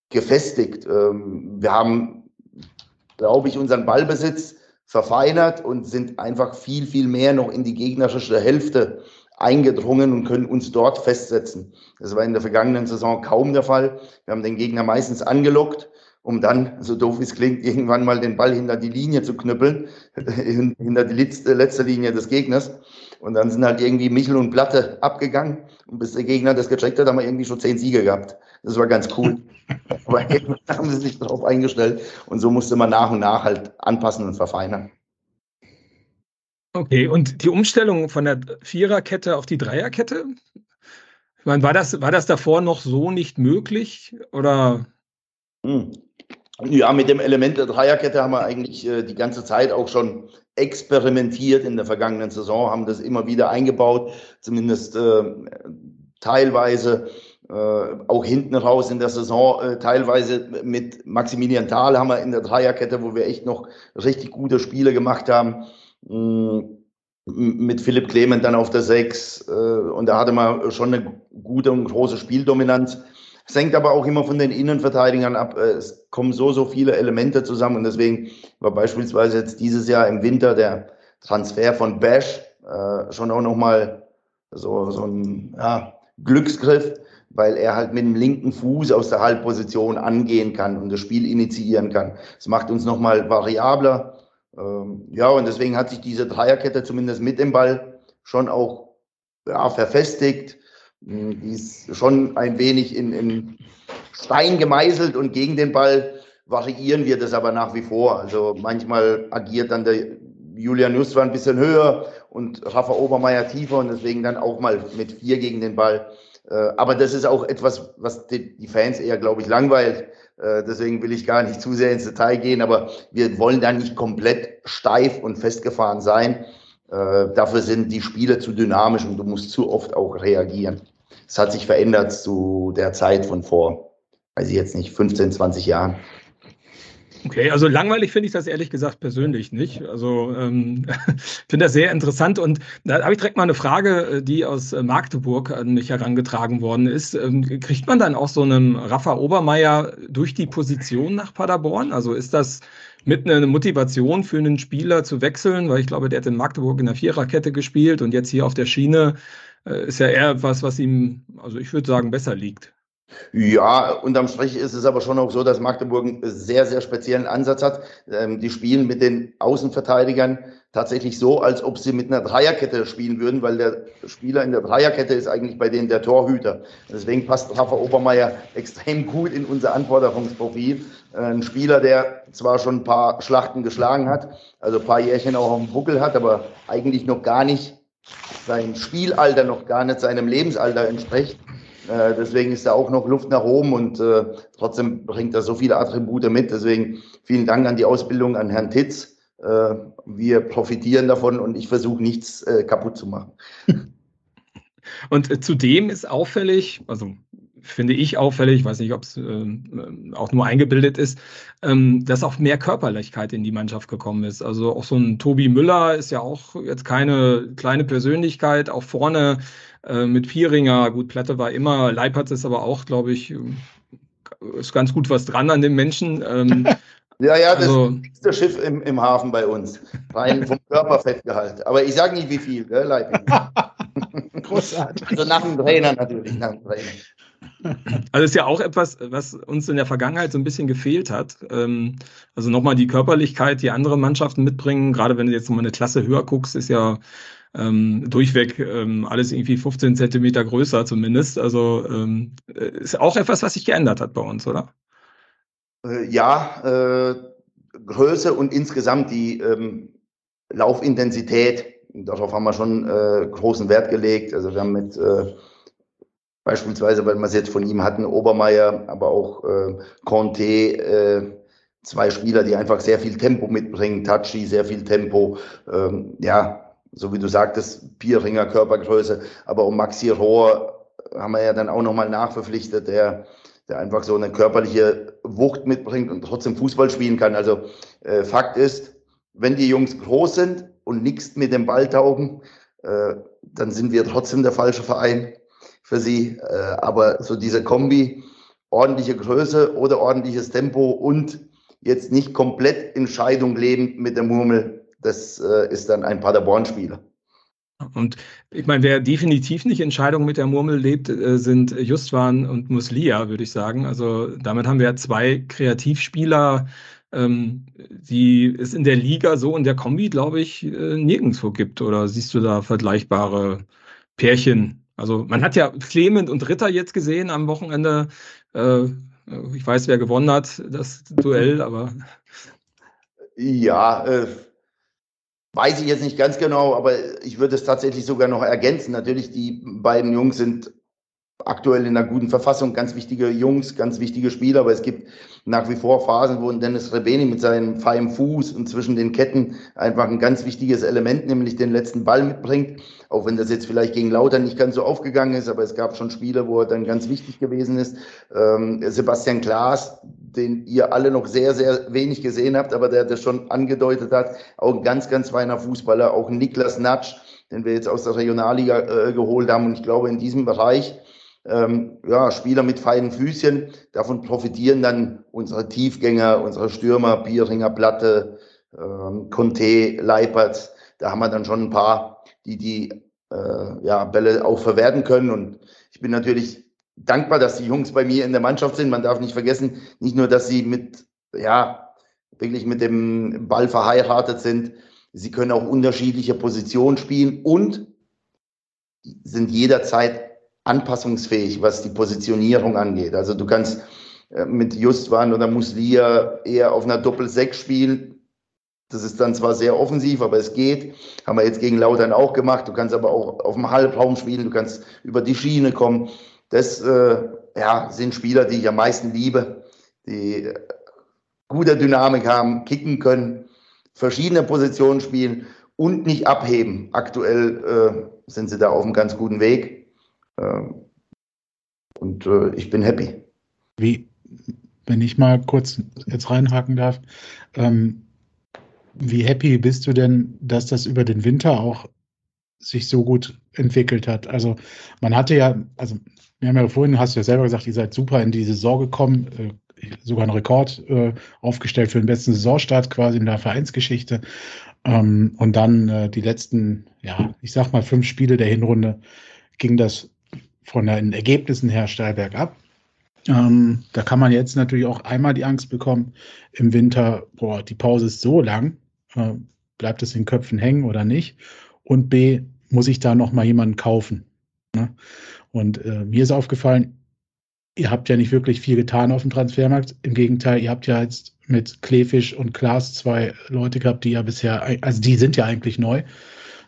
[0.10, 0.86] gefestigt.
[0.86, 2.30] Ähm, wir haben,
[3.18, 4.56] glaube ich, unseren Ballbesitz
[4.86, 9.04] verfeinert und sind einfach viel, viel mehr noch in die gegnerische Hälfte
[9.38, 11.74] eingedrungen und können uns dort festsetzen.
[12.00, 14.00] Das war in der vergangenen Saison kaum der Fall.
[14.26, 15.89] Wir haben den Gegner meistens angelockt
[16.22, 19.88] um dann, so doof es klingt, irgendwann mal den Ball hinter die Linie zu knüppeln,
[20.16, 22.72] hinter die letzte, letzte Linie des Gegners.
[23.20, 25.58] Und dann sind halt irgendwie Michel und Platte abgegangen.
[25.88, 28.36] Und bis der Gegner das gecheckt hat, haben wir irgendwie schon zehn Siege gehabt.
[28.64, 29.38] Das war ganz cool.
[30.06, 30.26] Aber
[30.70, 32.02] haben sie sich darauf eingestellt.
[32.28, 34.92] Und so musste man nach und nach halt anpassen und verfeinern.
[36.74, 40.26] Okay, und die Umstellung von der Viererkette auf die Dreierkette?
[41.40, 44.16] Ich meine, war das, war das davor noch so nicht möglich?
[44.32, 44.86] Oder?
[45.66, 45.94] Hm.
[46.66, 50.30] Ja, mit dem Element der Dreierkette haben wir eigentlich äh, die ganze Zeit auch schon
[50.56, 55.24] experimentiert in der vergangenen Saison, haben das immer wieder eingebaut, zumindest äh,
[56.20, 57.08] teilweise
[57.50, 57.54] äh,
[58.08, 62.42] auch hinten raus in der Saison, äh, teilweise mit Maximilian Thal haben wir in der
[62.42, 65.66] Dreierkette, wo wir echt noch richtig gute Spiele gemacht haben.
[66.08, 66.64] Mh,
[67.26, 71.72] mit Philipp Clement dann auf der Sechs äh, und da hatte man schon eine gute
[71.72, 72.98] und große Spieldominanz.
[73.50, 75.58] Es hängt aber auch immer von den Innenverteidigern ab.
[75.58, 80.08] Äh, es kommen so, so viele Elemente zusammen und deswegen war beispielsweise jetzt dieses Jahr
[80.08, 80.88] im Winter der
[81.22, 84.08] Transfer von Bash äh, schon auch nochmal
[84.52, 87.00] so, so ein ja, Glücksgriff,
[87.32, 91.26] weil er halt mit dem linken Fuß aus der Halbposition angehen kann und das Spiel
[91.30, 92.14] initiieren kann.
[92.36, 94.20] Das macht uns nochmal variabler.
[94.58, 98.90] Ähm, ja, und deswegen hat sich diese Dreierkette zumindest mit dem Ball schon auch
[99.48, 100.59] ja, verfestigt
[101.02, 103.58] die ist schon ein wenig in, in
[104.14, 106.14] Stein gemeißelt und gegen den Ball
[106.46, 108.20] variieren wir das aber nach wie vor.
[108.20, 110.18] Also manchmal agiert dann der
[110.56, 115.14] Julian Justwa ein bisschen höher und Rafa Obermeier tiefer und deswegen dann auch mal mit
[115.14, 116.08] vier gegen den Ball.
[116.50, 120.08] Äh, aber das ist auch etwas, was die Fans eher, glaube ich, langweilt.
[120.38, 123.72] Äh, deswegen will ich gar nicht zu sehr ins Detail gehen, aber wir wollen da
[123.72, 126.46] nicht komplett steif und festgefahren sein.
[126.92, 130.82] Äh, dafür sind die Spiele zu dynamisch und du musst zu oft auch reagieren.
[131.28, 133.92] Es hat sich verändert zu der Zeit von vor,
[134.36, 135.96] weiß ich jetzt nicht, 15, 20 Jahren.
[137.26, 139.84] Okay, also langweilig finde ich das ehrlich gesagt persönlich nicht.
[139.84, 140.86] Also ähm,
[141.50, 144.74] finde das sehr interessant und da habe ich direkt mal eine Frage, äh, die aus
[144.74, 147.14] äh, Magdeburg an mich herangetragen worden ist.
[147.14, 151.92] Ähm, kriegt man dann auch so einen Rafa Obermeier durch die Position nach Paderborn?
[151.92, 152.62] Also ist das
[153.06, 156.80] mit einer Motivation für einen Spieler zu wechseln, weil ich glaube, der hat in Magdeburg
[156.80, 159.16] in der Viererkette gespielt und jetzt hier auf der Schiene
[159.66, 162.74] äh, ist ja eher was, was ihm, also ich würde sagen, besser liegt.
[163.34, 167.26] Ja, unterm Strich ist es aber schon auch so, dass Magdeburg einen sehr, sehr speziellen
[167.26, 167.82] Ansatz hat.
[168.08, 170.40] Ähm, die spielen mit den Außenverteidigern
[170.72, 174.62] tatsächlich so, als ob sie mit einer Dreierkette spielen würden, weil der Spieler in der
[174.62, 176.62] Dreierkette ist eigentlich bei denen der Torhüter.
[176.92, 180.86] Deswegen passt Rafa Obermeier extrem gut in unser Anforderungsprofil.
[181.14, 184.30] Äh, ein Spieler, der zwar schon ein paar Schlachten geschlagen hat,
[184.60, 187.76] also ein paar Jährchen auch auf dem Buckel hat, aber eigentlich noch gar nicht
[188.46, 191.40] sein Spielalter noch gar nicht seinem Lebensalter entspricht.
[191.88, 194.26] Äh, deswegen ist da auch noch Luft nach oben und äh,
[194.58, 196.52] trotzdem bringt er so viele Attribute mit.
[196.52, 199.09] Deswegen vielen Dank an die Ausbildung an Herrn Titz.
[199.44, 199.76] Äh,
[200.06, 203.32] wir profitieren davon und ich versuche nichts äh, kaputt zu machen.
[205.10, 207.16] Und äh, zudem ist auffällig, also
[207.62, 209.46] finde ich auffällig, ich weiß nicht, ob es äh,
[210.14, 211.20] auch nur eingebildet ist,
[211.62, 214.42] ähm, dass auch mehr Körperlichkeit in die Mannschaft gekommen ist.
[214.42, 219.40] Also auch so ein Tobi Müller ist ja auch jetzt keine kleine Persönlichkeit, auch vorne
[219.84, 223.34] äh, mit Pieringer, gut, Platte war immer, Leipert ist aber auch, glaube ich,
[224.58, 226.24] ist ganz gut was dran an dem Menschen.
[226.28, 226.68] Ähm,
[227.22, 229.80] Ja, ja, das also, ist das Schiff im, im Hafen bei uns.
[230.14, 231.68] Rein vom Körperfettgehalt.
[231.68, 233.26] Aber ich sage nicht, wie viel, gell, Leipzig.
[234.44, 235.10] Großartig.
[235.10, 236.90] Also nach dem Trainer natürlich, nach dem Trainer.
[238.14, 241.38] Also ist ja auch etwas, was uns in der Vergangenheit so ein bisschen gefehlt hat.
[241.52, 241.98] Ähm,
[242.36, 244.94] also nochmal die Körperlichkeit, die andere Mannschaften mitbringen.
[244.94, 247.00] Gerade wenn du jetzt mal eine Klasse höher guckst, ist ja
[247.54, 251.38] ähm, durchweg ähm, alles irgendwie 15 Zentimeter größer zumindest.
[251.38, 254.74] Also ähm, ist auch etwas, was sich geändert hat bei uns, oder?
[255.86, 257.16] Äh, ja, äh,
[257.86, 259.94] Größe und insgesamt die ähm,
[260.52, 264.34] Laufintensität, darauf haben wir schon äh, großen Wert gelegt.
[264.34, 264.98] Also wir haben mit
[266.50, 271.32] beispielsweise, weil wir es jetzt von ihm hatten, Obermeier, aber auch äh, Conte, äh,
[271.84, 275.38] zwei Spieler, die einfach sehr viel Tempo mitbringen, Tachi, sehr viel Tempo,
[275.72, 281.54] ähm, ja, so wie du sagtest, Pierringer Körpergröße, aber um Maxi Rohr haben wir ja
[281.54, 283.26] dann auch nochmal nachverpflichtet, der
[283.70, 287.36] der einfach so eine körperliche Wucht mitbringt und trotzdem Fußball spielen kann.
[287.36, 287.62] Also
[288.02, 288.96] äh, Fakt ist,
[289.34, 292.42] wenn die Jungs groß sind und nichts mit dem Ball taugen,
[292.84, 295.34] äh, dann sind wir trotzdem der falsche Verein
[295.84, 296.38] für sie.
[296.38, 298.24] Äh, aber so diese Kombi,
[298.72, 301.40] ordentliche Größe oder ordentliches Tempo und
[301.82, 307.00] jetzt nicht komplett in Scheidung lebend mit der Murmel, das äh, ist dann ein Paderborn-Spieler.
[307.94, 308.18] Und
[308.52, 312.70] ich meine, wer definitiv nicht in Scheidung mit der Murmel lebt, äh, sind Justwan und
[312.70, 313.86] Muslia, würde ich sagen.
[313.86, 316.68] Also damit haben wir zwei Kreativspieler,
[317.14, 321.82] ähm, die es in der Liga so in der Kombi, glaube ich, äh, nirgendwo gibt.
[321.82, 323.60] Oder siehst du da vergleichbare
[324.18, 324.86] Pärchen?
[324.98, 328.10] Also man hat ja Clement und Ritter jetzt gesehen am Wochenende.
[328.54, 328.86] Äh,
[329.56, 331.94] ich weiß, wer gewonnen hat, das Duell, aber.
[333.38, 334.28] Ja, äh,
[335.54, 338.92] Weiß ich jetzt nicht ganz genau, aber ich würde es tatsächlich sogar noch ergänzen.
[338.92, 340.72] Natürlich, die beiden Jungs sind
[341.46, 345.08] aktuell in einer guten Verfassung, ganz wichtige Jungs, ganz wichtige Spieler, aber es gibt
[345.46, 349.56] nach wie vor Phasen, wo Dennis Rebeni mit seinem feinen Fuß und zwischen den Ketten
[349.76, 352.82] einfach ein ganz wichtiges Element, nämlich den letzten Ball mitbringt.
[353.08, 355.96] Auch wenn das jetzt vielleicht gegen Lauter nicht ganz so aufgegangen ist, aber es gab
[355.96, 357.96] schon Spiele, wo er dann ganz wichtig gewesen ist.
[358.36, 360.00] Ähm, Sebastian Klaas,
[360.36, 364.36] den ihr alle noch sehr, sehr wenig gesehen habt, aber der das schon angedeutet hat,
[364.58, 367.16] auch ein ganz, ganz feiner Fußballer, auch Niklas Natsch,
[367.52, 369.66] den wir jetzt aus der Regionalliga äh, geholt haben.
[369.66, 371.00] Und ich glaube, in diesem Bereich
[371.46, 373.72] ähm, ja, Spieler mit feinen Füßchen.
[373.92, 378.40] Davon profitieren dann unsere Tiefgänger, unsere Stürmer, Bieringer, Platte,
[378.78, 380.72] ähm, Conte, Leipert.
[380.98, 385.30] Da haben wir dann schon ein paar, die die äh, ja, Bälle auch verwerten können.
[385.30, 385.60] Und
[385.92, 386.69] ich bin natürlich
[387.06, 388.90] dankbar, dass die Jungs bei mir in der Mannschaft sind.
[388.90, 391.90] Man darf nicht vergessen, nicht nur, dass sie mit, ja,
[392.38, 394.74] wirklich mit dem Ball verheiratet sind,
[395.14, 397.88] sie können auch unterschiedliche Positionen spielen und
[399.24, 400.30] sind jederzeit
[400.64, 403.16] anpassungsfähig, was die Positionierung angeht.
[403.16, 403.82] Also du kannst
[404.30, 408.16] äh, mit Justwan oder Muslia eher auf einer Doppel-6 spielen.
[408.90, 410.96] Das ist dann zwar sehr offensiv, aber es geht.
[411.26, 412.68] Haben wir jetzt gegen Lautern auch gemacht.
[412.68, 414.46] Du kannst aber auch auf dem Halbraum spielen.
[414.46, 416.10] Du kannst über die Schiene kommen.
[416.50, 419.64] Das äh, ja, sind Spieler, die ich am meisten liebe,
[420.06, 420.54] die äh,
[421.48, 423.46] gute Dynamik haben, kicken können,
[423.94, 426.90] verschiedene Positionen spielen und nicht abheben.
[426.94, 429.88] Aktuell äh, sind sie da auf einem ganz guten Weg.
[430.40, 430.76] Ähm,
[432.00, 433.24] und äh, ich bin happy.
[433.78, 434.10] Wie,
[434.86, 437.00] wenn ich mal kurz jetzt reinhaken darf,
[437.56, 438.04] ähm,
[438.94, 441.88] wie happy bist du denn, dass das über den Winter auch
[442.60, 444.28] sich so gut entwickelt hat?
[444.28, 444.56] Also
[445.02, 445.98] man hatte ja, also
[446.40, 448.80] wir haben ja vorhin, hast du ja selber gesagt, ihr seid super in die Saison
[448.80, 449.54] gekommen, äh,
[450.04, 454.22] sogar einen Rekord äh, aufgestellt für den besten Saisonstart quasi in der Vereinsgeschichte.
[454.86, 459.00] Ähm, und dann äh, die letzten, ja, ich sag mal fünf Spiele der Hinrunde
[459.58, 460.10] ging das
[460.64, 462.56] von den Ergebnissen her steil bergab.
[463.28, 466.14] Ähm, da kann man jetzt natürlich auch einmal die Angst bekommen,
[466.54, 468.78] im Winter, boah, die Pause ist so lang,
[469.16, 469.34] äh,
[469.78, 471.38] bleibt es in den Köpfen hängen oder nicht?
[471.84, 474.26] Und B, muss ich da noch mal jemanden kaufen?
[474.76, 474.90] Ne?
[475.52, 476.98] Und äh, mir ist aufgefallen,
[477.76, 479.96] ihr habt ja nicht wirklich viel getan auf dem Transfermarkt.
[480.04, 484.22] Im Gegenteil, ihr habt ja jetzt mit Klefisch und Klaas zwei Leute gehabt, die ja
[484.22, 486.04] bisher, also die sind ja eigentlich neu.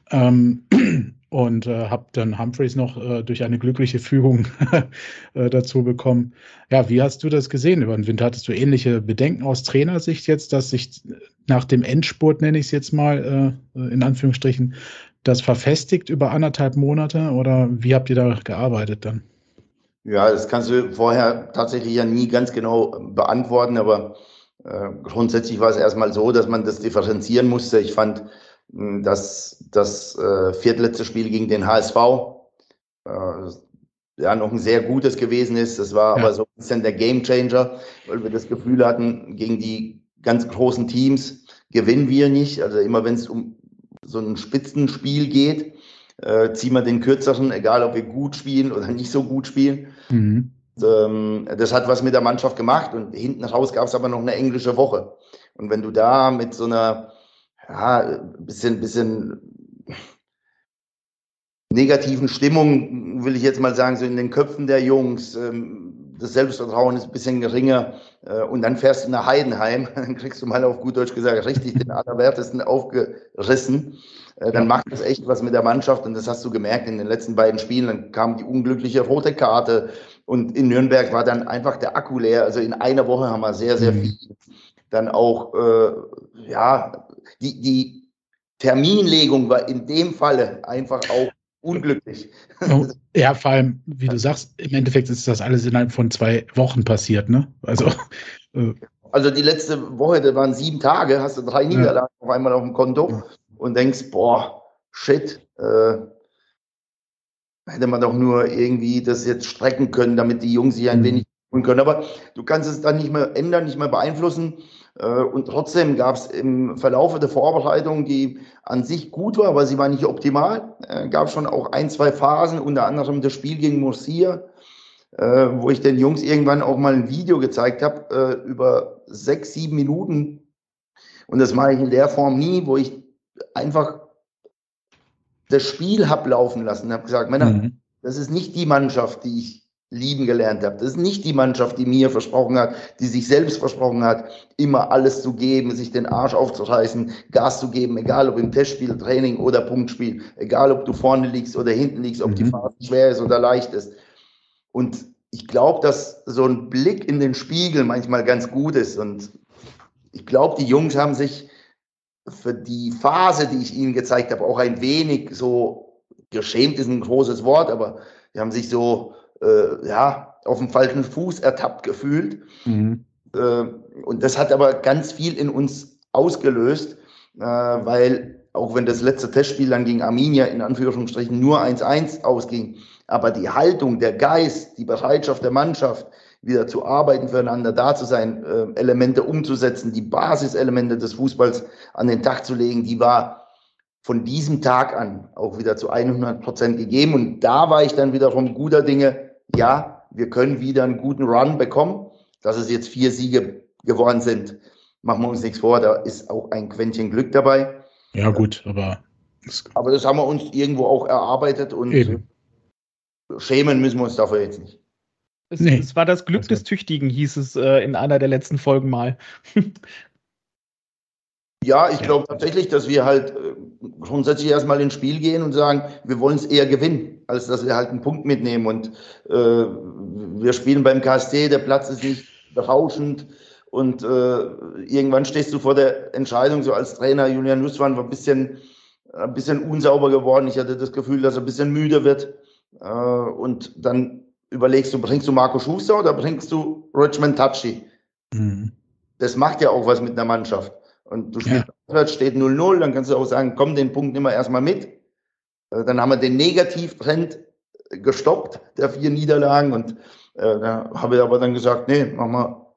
[0.09, 0.63] Ähm,
[1.29, 4.47] und äh, habe dann Humphreys noch äh, durch eine glückliche Fügung
[5.33, 6.33] äh, dazu bekommen.
[6.69, 8.25] Ja, wie hast du das gesehen über den Winter?
[8.25, 11.01] Hattest du ähnliche Bedenken aus Trainersicht jetzt, dass sich
[11.47, 14.75] nach dem Endspurt, nenne ich es jetzt mal äh, in Anführungsstrichen,
[15.23, 19.23] das verfestigt über anderthalb Monate oder wie habt ihr da gearbeitet dann?
[20.03, 24.15] Ja, das kannst du vorher tatsächlich ja nie ganz genau beantworten, aber
[24.63, 27.79] äh, grundsätzlich war es erstmal so, dass man das differenzieren musste.
[27.79, 28.23] Ich fand,
[28.69, 31.95] mh, dass das äh, viertletzte Spiel gegen den HSV
[33.05, 33.11] äh,
[34.17, 35.77] ja noch ein sehr gutes gewesen ist.
[35.77, 36.23] Das war ja.
[36.23, 40.87] aber so ein bisschen der Gamechanger, weil wir das Gefühl hatten, gegen die ganz großen
[40.87, 42.61] Teams gewinnen wir nicht.
[42.61, 43.55] Also immer wenn es um
[44.11, 45.73] so ein Spitzenspiel geht,
[46.17, 49.87] äh, ziehen wir den kürzeren, egal ob wir gut spielen oder nicht so gut spielen.
[50.09, 50.51] Mhm.
[50.83, 54.19] Ähm, das hat was mit der Mannschaft gemacht und hinten raus gab es aber noch
[54.19, 55.13] eine englische Woche.
[55.55, 57.11] Und wenn du da mit so einer,
[57.67, 59.39] ja, bisschen, bisschen
[61.71, 65.90] negativen Stimmung, will ich jetzt mal sagen, so in den Köpfen der Jungs, ähm,
[66.21, 67.93] das Selbstvertrauen ist ein bisschen geringer
[68.25, 71.45] äh, und dann fährst du nach Heidenheim, dann kriegst du mal auf gut Deutsch gesagt
[71.45, 73.97] richtig den Allerwertesten aufgerissen.
[74.37, 76.97] Äh, dann macht das echt was mit der Mannschaft und das hast du gemerkt in
[76.97, 77.87] den letzten beiden Spielen.
[77.87, 79.89] Dann kam die unglückliche rote Karte
[80.25, 82.43] und in Nürnberg war dann einfach der Akku leer.
[82.43, 84.01] Also in einer Woche haben wir sehr, sehr mhm.
[84.01, 84.35] viel.
[84.89, 85.91] Dann auch, äh,
[86.49, 87.07] ja,
[87.39, 88.09] die, die
[88.59, 91.31] Terminlegung war in dem Falle einfach auch
[91.61, 92.29] unglücklich.
[93.13, 96.85] Ja, vor allem, wie du sagst, im Endeffekt ist das alles innerhalb von zwei Wochen
[96.85, 97.45] passiert, ne?
[97.63, 97.87] Also,
[98.53, 98.73] äh,
[99.11, 102.25] also die letzte Woche, da waren sieben Tage, hast du drei Niederlagen ja.
[102.25, 103.23] auf einmal auf dem Konto ja.
[103.57, 105.97] und denkst, boah, shit, äh,
[107.67, 111.05] hätte man doch nur irgendwie das jetzt strecken können, damit die Jungs sich ein mhm.
[111.05, 111.79] wenig tun können.
[111.79, 114.57] Aber du kannst es dann nicht mehr ändern, nicht mehr beeinflussen.
[114.99, 119.65] Äh, und trotzdem gab es im Verlauf der Vorbereitung, die an sich gut war, aber
[119.65, 123.57] sie war nicht optimal, äh, gab schon auch ein, zwei Phasen, unter anderem das Spiel
[123.57, 124.43] gegen Murcia,
[125.17, 129.75] äh, wo ich den Jungs irgendwann auch mal ein Video gezeigt habe, über sechs, sieben
[129.75, 130.47] Minuten.
[131.27, 133.01] Und das mache ich in der Form nie, wo ich
[133.53, 134.01] einfach
[135.49, 137.81] das Spiel habe laufen lassen, habe gesagt, Männer, mhm.
[138.01, 139.60] das ist nicht die Mannschaft, die ich
[139.91, 140.77] lieben gelernt habe.
[140.77, 144.23] Das ist nicht die Mannschaft, die mir versprochen hat, die sich selbst versprochen hat,
[144.55, 148.97] immer alles zu geben, sich den Arsch aufzureißen, Gas zu geben, egal ob im Testspiel,
[148.97, 152.35] Training oder Punktspiel, egal ob du vorne liegst oder hinten liegst, ob mhm.
[152.35, 153.91] die Phase schwer ist oder leicht ist.
[154.71, 154.97] Und
[155.31, 158.97] ich glaube, dass so ein Blick in den Spiegel manchmal ganz gut ist.
[158.97, 159.29] Und
[160.13, 161.49] ich glaube, die Jungs haben sich
[162.29, 167.01] für die Phase, die ich ihnen gezeigt habe, auch ein wenig so geschämt ist ein
[167.01, 167.99] großes Wort, aber
[168.33, 172.41] die haben sich so äh, ja, auf dem falschen Fuß ertappt gefühlt.
[172.65, 173.05] Mhm.
[173.35, 173.63] Äh,
[174.03, 176.97] und das hat aber ganz viel in uns ausgelöst,
[177.39, 182.75] äh, weil auch wenn das letzte Testspiel dann gegen Arminia in Anführungsstrichen nur 1-1 ausging,
[183.07, 186.07] aber die Haltung, der Geist, die Bereitschaft der Mannschaft,
[186.41, 192.07] wieder zu arbeiten, füreinander da zu sein, äh, Elemente umzusetzen, die Basiselemente des Fußballs an
[192.07, 193.47] den Tag zu legen, die war
[194.01, 197.13] von diesem Tag an auch wieder zu 100 Prozent gegeben.
[197.13, 201.57] Und da war ich dann wiederum guter Dinge, ja, wir können wieder einen guten Run
[201.57, 202.07] bekommen.
[202.41, 204.57] Dass es jetzt vier Siege geworden sind,
[205.03, 207.81] machen wir uns nichts vor, da ist auch ein Quäntchen Glück dabei.
[208.13, 209.03] Ja, gut, aber.
[209.73, 212.27] Aber das haben wir uns irgendwo auch erarbeitet und Eben.
[213.37, 214.79] schämen müssen wir uns dafür jetzt nicht.
[215.49, 215.77] Es, nee.
[215.79, 219.17] es war das Glück des Tüchtigen, hieß es äh, in einer der letzten Folgen mal.
[221.63, 223.55] Ja, ich glaube tatsächlich, dass wir halt äh,
[223.99, 227.75] grundsätzlich erstmal ins Spiel gehen und sagen, wir wollen es eher gewinnen, als dass wir
[227.75, 228.65] halt einen Punkt mitnehmen.
[228.67, 228.91] Und
[229.29, 233.27] äh, wir spielen beim KSC, der Platz ist nicht berauschend.
[233.71, 234.41] Und äh,
[234.85, 238.57] irgendwann stehst du vor der Entscheidung, so als Trainer, Julian Nussmann war ein bisschen,
[239.13, 240.47] ein bisschen unsauber geworden.
[240.47, 242.33] Ich hatte das Gefühl, dass er ein bisschen müde wird.
[242.81, 247.83] Äh, und dann überlegst du, bringst du Marco Schuster oder bringst du Richmond Tachi?
[248.33, 248.73] Mhm.
[249.19, 250.73] Das macht ja auch was mit einer Mannschaft
[251.11, 251.73] und du spielst ja.
[252.09, 254.85] Steht 0-0, dann kannst du auch sagen, komm, den Punkt nimm wir erstmal mit.
[255.71, 257.39] Äh, dann haben wir den Negativtrend
[257.89, 259.73] gestoppt, der vier Niederlagen.
[259.73, 259.91] Und
[260.35, 262.67] äh, da habe ich aber dann gesagt, nee, mach mal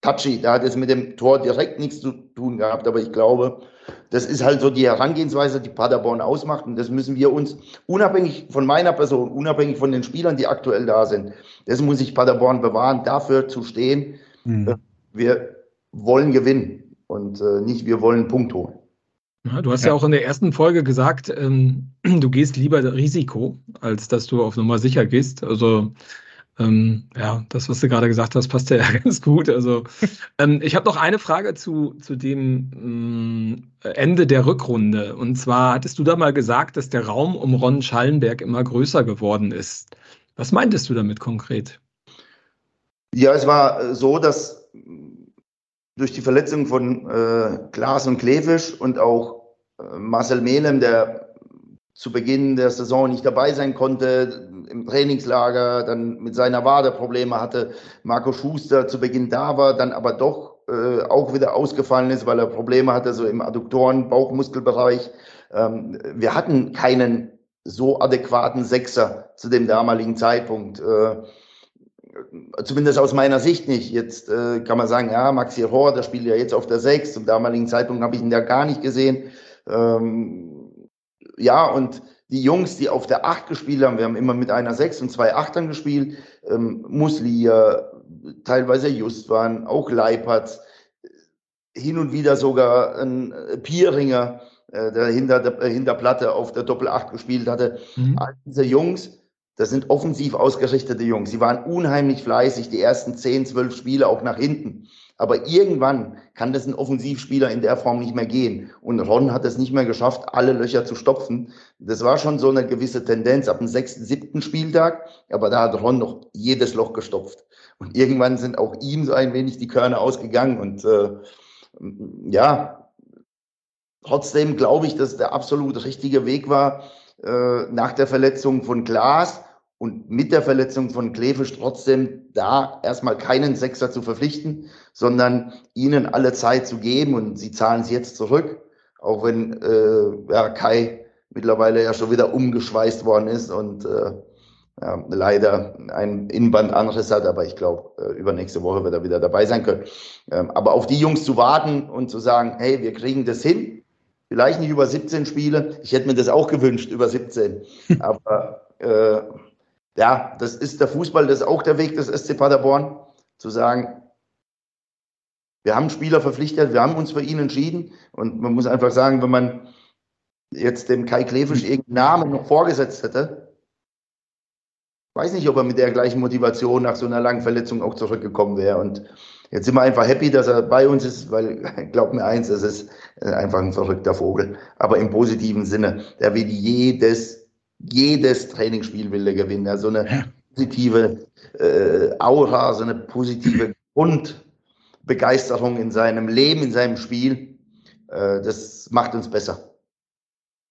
[0.00, 0.40] touchy.
[0.40, 2.86] Da hat es mit dem Tor direkt nichts zu tun gehabt.
[2.86, 3.60] Aber ich glaube,
[4.10, 6.66] das ist halt so die Herangehensweise, die Paderborn ausmacht.
[6.66, 10.86] Und das müssen wir uns, unabhängig von meiner Person, unabhängig von den Spielern, die aktuell
[10.86, 11.32] da sind,
[11.66, 14.18] das muss sich Paderborn bewahren, dafür zu stehen.
[14.44, 14.76] Mhm.
[15.12, 15.56] Wir
[15.92, 18.74] wollen gewinnen und äh, nicht, wir wollen einen Punkt holen.
[19.46, 19.88] Ja, du hast ja.
[19.88, 19.94] ja.
[19.94, 24.56] auch in der ersten Folge gesagt, ähm, du gehst lieber Risiko, als dass du auf
[24.56, 25.42] Nummer sicher gehst.
[25.42, 25.92] Also
[26.58, 29.48] ähm, ja, das, was du gerade gesagt hast, passt ja ganz gut.
[29.48, 29.84] Also
[30.38, 35.16] ähm, ich habe noch eine Frage zu, zu dem ähm, Ende der Rückrunde.
[35.16, 39.04] Und zwar hattest du da mal gesagt, dass der Raum um Ron Schallenberg immer größer
[39.04, 39.96] geworden ist.
[40.36, 41.80] Was meintest du damit konkret?
[43.14, 44.68] Ja, es war so, dass
[45.98, 49.42] durch die Verletzung von äh, Klaas und Klefisch und auch
[49.78, 51.28] äh, Marcel Melem, der
[51.92, 57.40] zu Beginn der Saison nicht dabei sein konnte, im Trainingslager dann mit seiner Wade Probleme
[57.40, 57.72] hatte,
[58.04, 62.38] Marco Schuster zu Beginn da war, dann aber doch äh, auch wieder ausgefallen ist, weil
[62.38, 65.10] er Probleme hatte, so im Adduktoren, Bauchmuskelbereich.
[65.52, 67.32] Ähm, wir hatten keinen
[67.64, 70.78] so adäquaten Sechser zu dem damaligen Zeitpunkt.
[70.78, 71.16] Äh,
[72.64, 73.90] zumindest aus meiner Sicht nicht.
[73.90, 77.12] Jetzt äh, kann man sagen, ja, Maxi Rohr, der spielt ja jetzt auf der Sechs.
[77.12, 79.30] Zum damaligen Zeitpunkt habe ich ihn ja gar nicht gesehen.
[79.68, 80.88] Ähm,
[81.36, 84.74] ja, und die Jungs, die auf der Acht gespielt haben, wir haben immer mit einer
[84.74, 87.90] Sechs und zwei Achtern gespielt, ähm, Muslia,
[88.44, 90.60] teilweise Just waren, auch Leipertz,
[91.74, 94.40] hin und wieder sogar ein äh, Pieringer,
[94.72, 97.78] äh, der hinter der äh, hinter Platte auf der Doppel Acht gespielt hatte.
[97.96, 98.18] Mhm.
[98.18, 99.18] All diese Jungs,
[99.58, 101.32] das sind offensiv ausgerichtete Jungs.
[101.32, 104.86] Sie waren unheimlich fleißig, die ersten zehn, zwölf Spiele auch nach hinten.
[105.16, 108.70] Aber irgendwann kann das ein Offensivspieler in der Form nicht mehr gehen.
[108.80, 111.52] Und Ron hat es nicht mehr geschafft, alle Löcher zu stopfen.
[111.80, 115.08] Das war schon so eine gewisse Tendenz ab dem sechsten, siebten Spieltag.
[115.28, 117.44] Aber da hat Ron noch jedes Loch gestopft.
[117.78, 120.60] Und irgendwann sind auch ihm so ein wenig die Körner ausgegangen.
[120.60, 121.10] Und äh,
[122.30, 122.88] ja,
[124.06, 126.84] trotzdem glaube ich, dass der absolut richtige Weg war,
[127.24, 129.42] äh, nach der Verletzung von Glas
[129.78, 136.06] und mit der Verletzung von Klefisch trotzdem da erstmal keinen Sechser zu verpflichten, sondern ihnen
[136.06, 137.14] alle Zeit zu geben.
[137.14, 138.60] Und sie zahlen es jetzt zurück,
[139.00, 144.12] auch wenn äh, ja, Kai mittlerweile ja schon wieder umgeschweißt worden ist und äh,
[144.80, 149.46] ja, leider ein Innenbandanriss hat, aber ich glaube, äh, übernächste Woche wird er wieder dabei
[149.46, 149.84] sein können.
[150.30, 153.82] Ähm, aber auf die Jungs zu warten und zu sagen, hey, wir kriegen das hin,
[154.28, 157.62] vielleicht nicht über 17 Spiele, ich hätte mir das auch gewünscht, über 17,
[158.00, 159.20] aber äh,
[159.98, 163.00] ja, das ist der Fußball, das ist auch der Weg des SC Paderborn,
[163.36, 164.00] zu sagen,
[165.64, 169.20] wir haben Spieler verpflichtet, wir haben uns für ihn entschieden und man muss einfach sagen,
[169.22, 169.68] wenn man
[170.52, 173.56] jetzt dem Kai Klefisch irgendeinen Namen noch vorgesetzt hätte,
[175.16, 178.56] weiß nicht, ob er mit der gleichen Motivation nach so einer langen Verletzung auch zurückgekommen
[178.56, 178.78] wäre.
[178.78, 179.02] Und
[179.50, 181.56] jetzt sind wir einfach happy, dass er bei uns ist, weil,
[181.92, 182.88] glaub mir eins, es ist
[183.20, 184.56] einfach ein verrückter Vogel.
[184.76, 186.04] Aber im positiven Sinne.
[186.20, 187.47] Der will jedes
[187.78, 189.66] jedes Trainingsspiel will er gewinnen.
[189.66, 191.26] Ja, so eine positive
[191.58, 197.58] äh, Aura, so eine positive Grundbegeisterung in seinem Leben, in seinem Spiel.
[198.08, 199.74] Äh, das macht uns besser.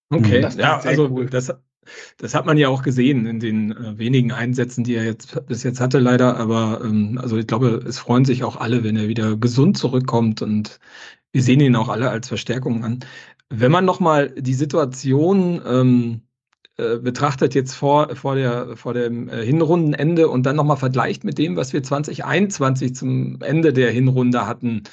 [0.10, 1.28] Okay, das ja, also cool.
[1.28, 1.54] das,
[2.17, 5.63] das hat man ja auch gesehen in den äh, wenigen Einsätzen, die er jetzt bis
[5.63, 6.38] jetzt hatte, leider.
[6.38, 10.41] Aber ähm, also ich glaube, es freuen sich auch alle, wenn er wieder gesund zurückkommt
[10.41, 10.80] und
[11.32, 13.00] wir sehen ihn auch alle als Verstärkung an.
[13.50, 16.22] Wenn man nochmal die Situation ähm,
[16.77, 21.39] äh, betrachtet jetzt vor, vor, der, vor dem äh, Hinrundenende und dann nochmal vergleicht mit
[21.39, 24.83] dem, was wir 2021 zum Ende der Hinrunde hatten.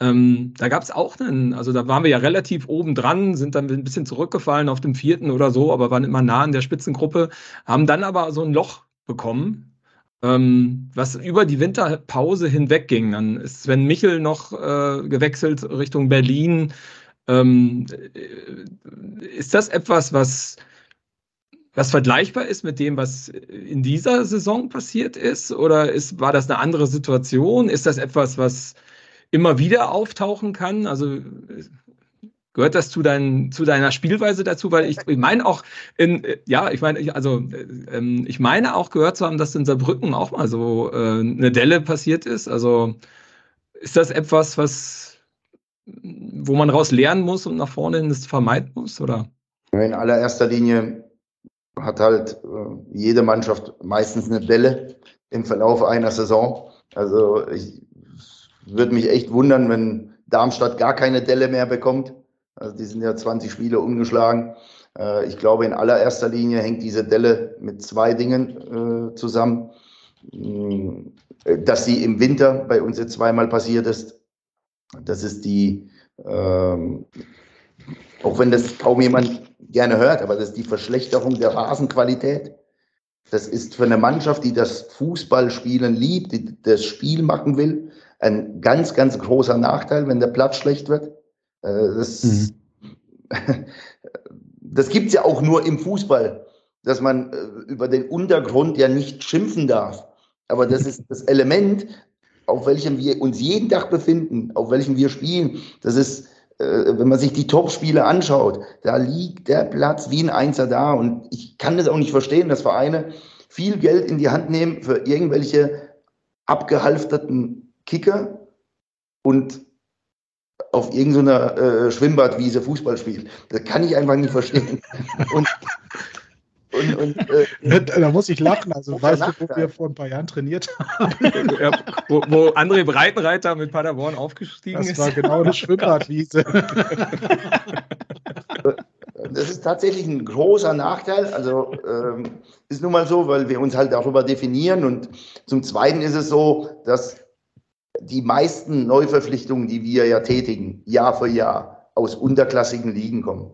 [0.00, 3.54] Ähm, da gab es auch einen, also da waren wir ja relativ oben dran, sind
[3.54, 6.62] dann ein bisschen zurückgefallen auf dem vierten oder so, aber waren immer nah in der
[6.62, 7.28] Spitzengruppe,
[7.66, 9.74] haben dann aber so ein Loch bekommen,
[10.22, 13.12] ähm, was über die Winterpause hinweg ging.
[13.12, 16.72] Dann ist Sven Michel noch äh, gewechselt Richtung Berlin.
[17.26, 20.56] Ähm, äh, ist das etwas, was
[21.78, 25.52] was vergleichbar ist mit dem, was in dieser Saison passiert ist?
[25.52, 27.68] Oder ist, war das eine andere Situation?
[27.68, 28.74] Ist das etwas, was
[29.30, 30.88] immer wieder auftauchen kann?
[30.88, 31.18] Also
[32.52, 34.72] gehört das zu, dein, zu deiner Spielweise dazu?
[34.72, 35.62] Weil ich, ich meine auch,
[35.96, 37.44] in, ja, ich meine, also
[37.92, 41.52] ähm, ich meine auch gehört zu haben, dass in Saarbrücken auch mal so äh, eine
[41.52, 42.48] Delle passiert ist.
[42.48, 42.96] Also
[43.74, 45.18] ist das etwas, was
[45.86, 49.30] wo man raus lernen muss und nach vorne hin das vermeiden muss, oder?
[49.70, 51.07] In allererster Linie
[51.82, 54.96] hat halt äh, jede Mannschaft meistens eine Delle
[55.30, 56.70] im Verlauf einer Saison.
[56.94, 57.82] Also ich
[58.66, 62.14] würde mich echt wundern, wenn Darmstadt gar keine Delle mehr bekommt.
[62.56, 64.54] Also die sind ja 20 Spiele ungeschlagen.
[64.98, 69.70] Äh, ich glaube, in allererster Linie hängt diese Delle mit zwei Dingen äh, zusammen.
[70.32, 74.18] Äh, dass sie im Winter bei uns jetzt zweimal passiert ist.
[75.02, 75.88] Das ist die,
[76.24, 77.04] ähm,
[78.22, 82.54] auch wenn das kaum jemand gerne hört, aber das ist die Verschlechterung der Rasenqualität.
[83.30, 87.90] Das ist für eine Mannschaft, die das Fußballspielen liebt, die das Spiel machen will,
[88.20, 91.12] ein ganz, ganz großer Nachteil, wenn der Platz schlecht wird.
[91.62, 92.54] Äh, das, mhm.
[94.60, 96.46] das gibt's ja auch nur im Fußball,
[96.84, 97.36] dass man äh,
[97.70, 100.06] über den Untergrund ja nicht schimpfen darf.
[100.48, 101.86] Aber das ist das Element,
[102.46, 105.58] auf welchem wir uns jeden Tag befinden, auf welchem wir spielen.
[105.82, 106.28] Das ist
[106.58, 110.92] wenn man sich die Top-Spiele anschaut, da liegt der Platz wie ein Einser da.
[110.92, 113.12] Und ich kann das auch nicht verstehen, dass Vereine
[113.48, 115.88] viel Geld in die Hand nehmen für irgendwelche
[116.46, 118.48] abgehalfterten Kicker
[119.22, 119.60] und
[120.72, 123.28] auf irgendeiner äh, Schwimmbadwiese Fußball spielt.
[123.50, 124.80] Das kann ich einfach nicht verstehen.
[125.34, 125.48] und,
[126.72, 127.30] und, und,
[127.62, 128.72] äh, da muss ich lachen.
[128.72, 131.14] Also weißt du, wo wir vor ein paar Jahren trainiert haben?
[131.58, 131.70] Ja,
[132.08, 134.98] wo, wo André Breitenreiter mit Paderborn aufgestiegen das ist.
[134.98, 136.44] Das war genau eine Schwimmbadwiese.
[139.32, 141.26] Das ist tatsächlich ein großer Nachteil.
[141.34, 142.24] Also ähm,
[142.68, 144.84] ist nun mal so, weil wir uns halt darüber definieren.
[144.84, 145.08] Und
[145.46, 147.16] zum Zweiten ist es so, dass
[148.00, 153.50] die meisten Neuverpflichtungen, die wir ja tätigen, Jahr für Jahr, aus unterklassigen Ligen kommen.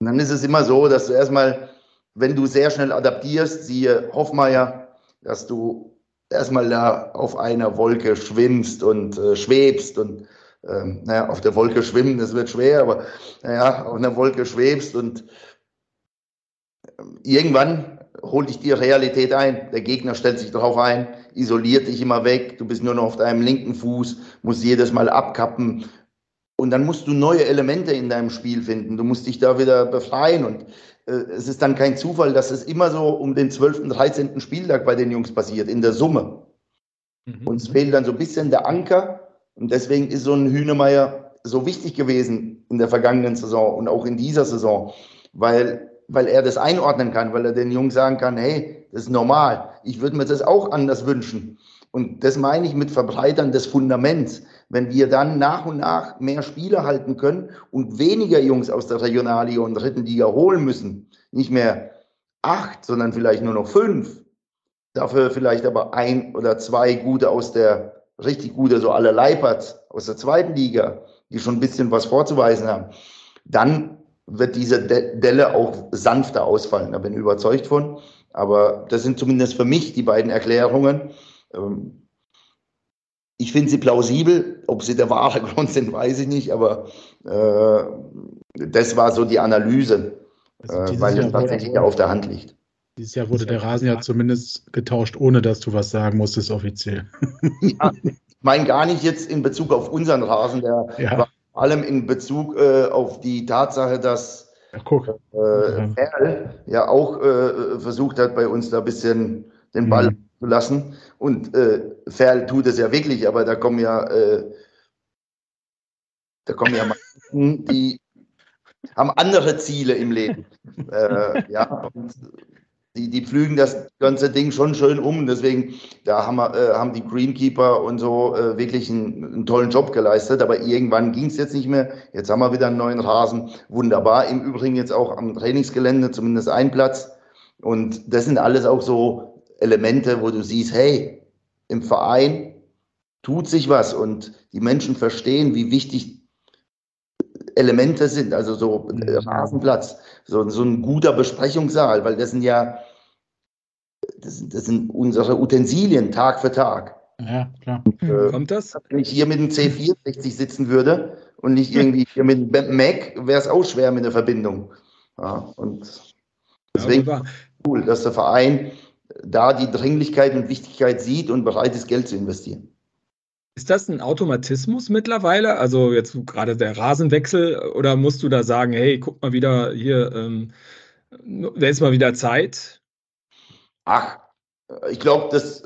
[0.00, 1.70] Und dann ist es immer so, dass du erstmal,
[2.14, 4.88] wenn du sehr schnell adaptierst, siehe Hoffmeier,
[5.22, 5.96] dass du
[6.30, 10.26] erstmal da auf einer Wolke schwimmst und äh, schwebst und
[10.66, 13.04] ähm, naja, auf der Wolke schwimmen, das wird schwer, aber
[13.42, 15.24] naja, auf einer Wolke schwebst und
[16.98, 19.70] ähm, irgendwann holt dich die Realität ein.
[19.72, 23.16] Der Gegner stellt sich darauf ein, isoliert dich immer weg, du bist nur noch auf
[23.16, 25.84] deinem linken Fuß, musst jedes Mal abkappen.
[26.56, 28.96] Und dann musst du neue Elemente in deinem Spiel finden.
[28.96, 30.44] Du musst dich da wieder befreien.
[30.44, 30.66] Und
[31.06, 34.40] es ist dann kein Zufall, dass es immer so um den 12., 13.
[34.40, 36.42] Spieltag bei den Jungs passiert, in der Summe.
[37.26, 37.46] Mhm.
[37.46, 39.20] Uns fehlt dann so ein bisschen der Anker.
[39.54, 44.06] Und deswegen ist so ein Hühnemeier so wichtig gewesen in der vergangenen Saison und auch
[44.06, 44.92] in dieser Saison,
[45.32, 49.10] weil weil er das einordnen kann, weil er den Jungs sagen kann, hey, das ist
[49.10, 49.70] normal.
[49.82, 51.58] Ich würde mir das auch anders wünschen.
[51.90, 54.42] Und das meine ich mit Verbreitern des Fundaments.
[54.74, 59.00] Wenn wir dann nach und nach mehr Spieler halten können und weniger Jungs aus der
[59.00, 61.92] Regionalliga und dritten Liga holen müssen, nicht mehr
[62.42, 64.24] acht, sondern vielleicht nur noch fünf,
[64.92, 70.06] dafür vielleicht aber ein oder zwei gute aus der, richtig gute, so alle Leiperts aus
[70.06, 72.86] der zweiten Liga, die schon ein bisschen was vorzuweisen haben,
[73.44, 76.90] dann wird diese Delle auch sanfter ausfallen.
[76.90, 78.00] Da bin ich überzeugt von.
[78.32, 81.10] Aber das sind zumindest für mich die beiden Erklärungen.
[81.54, 82.03] Ähm,
[83.36, 84.62] ich finde sie plausibel.
[84.66, 86.52] Ob sie der wahre Grund sind, weiß ich nicht.
[86.52, 86.86] Aber
[87.24, 87.84] äh,
[88.54, 90.18] das war so die Analyse,
[90.60, 92.54] also äh, weil es tatsächlich ja auf der Hand liegt.
[92.96, 97.06] Dieses Jahr wurde der Rasen ja zumindest getauscht, ohne dass du was sagen musstest offiziell.
[97.60, 101.18] Ja, ich meine gar nicht jetzt in Bezug auf unseren Rasen, der ja.
[101.18, 105.08] war vor allem in Bezug äh, auf die Tatsache, dass ja, guck.
[105.32, 110.23] Äh, Erl ja auch äh, versucht hat, bei uns da ein bisschen den Ball mhm.
[110.46, 110.96] Lassen.
[111.18, 114.44] Und äh, Ferl tut es ja wirklich, aber da kommen ja, äh,
[116.44, 116.84] da kommen ja
[117.32, 118.00] Menschen, die
[118.96, 120.46] haben andere Ziele im Leben.
[120.90, 122.14] äh, ja, und
[122.96, 125.26] die, die pflügen das ganze Ding schon schön um.
[125.26, 125.74] Deswegen,
[126.04, 129.92] da haben, wir, äh, haben die Greenkeeper und so äh, wirklich einen, einen, tollen Job
[129.92, 130.40] geleistet.
[130.42, 131.92] Aber irgendwann ging es jetzt nicht mehr.
[132.12, 133.50] Jetzt haben wir wieder einen neuen Rasen.
[133.68, 134.28] Wunderbar.
[134.28, 137.10] Im Übrigen jetzt auch am Trainingsgelände zumindest ein Platz.
[137.60, 139.33] Und das sind alles auch so
[139.64, 141.22] Elemente, wo du siehst, hey,
[141.68, 142.54] im Verein
[143.22, 146.20] tut sich was und die Menschen verstehen, wie wichtig
[147.56, 149.02] Elemente sind, also so mhm.
[149.26, 149.96] Rasenplatz,
[150.26, 152.78] so, so ein guter Besprechungssaal, weil das sind ja,
[154.18, 156.96] das, das sind unsere Utensilien Tag für Tag.
[157.20, 157.82] Ja, klar.
[158.00, 158.76] Äh, Kommt das?
[158.90, 163.14] Wenn ich hier mit dem C64 sitzen würde und nicht irgendwie hier mit dem Mac,
[163.16, 164.72] wäre es auch schwer mit der Verbindung.
[165.16, 166.14] Ja, und
[166.76, 167.22] deswegen ja,
[167.66, 168.72] cool, dass der Verein
[169.22, 172.68] da die Dringlichkeit und Wichtigkeit sieht und bereit ist, Geld zu investieren.
[173.56, 175.58] Ist das ein Automatismus mittlerweile?
[175.58, 180.12] Also jetzt gerade der Rasenwechsel oder musst du da sagen, hey, guck mal wieder hier,
[180.12, 180.50] ähm,
[181.56, 182.80] da ist mal wieder Zeit?
[183.84, 184.18] Ach,
[184.90, 185.62] ich glaube, das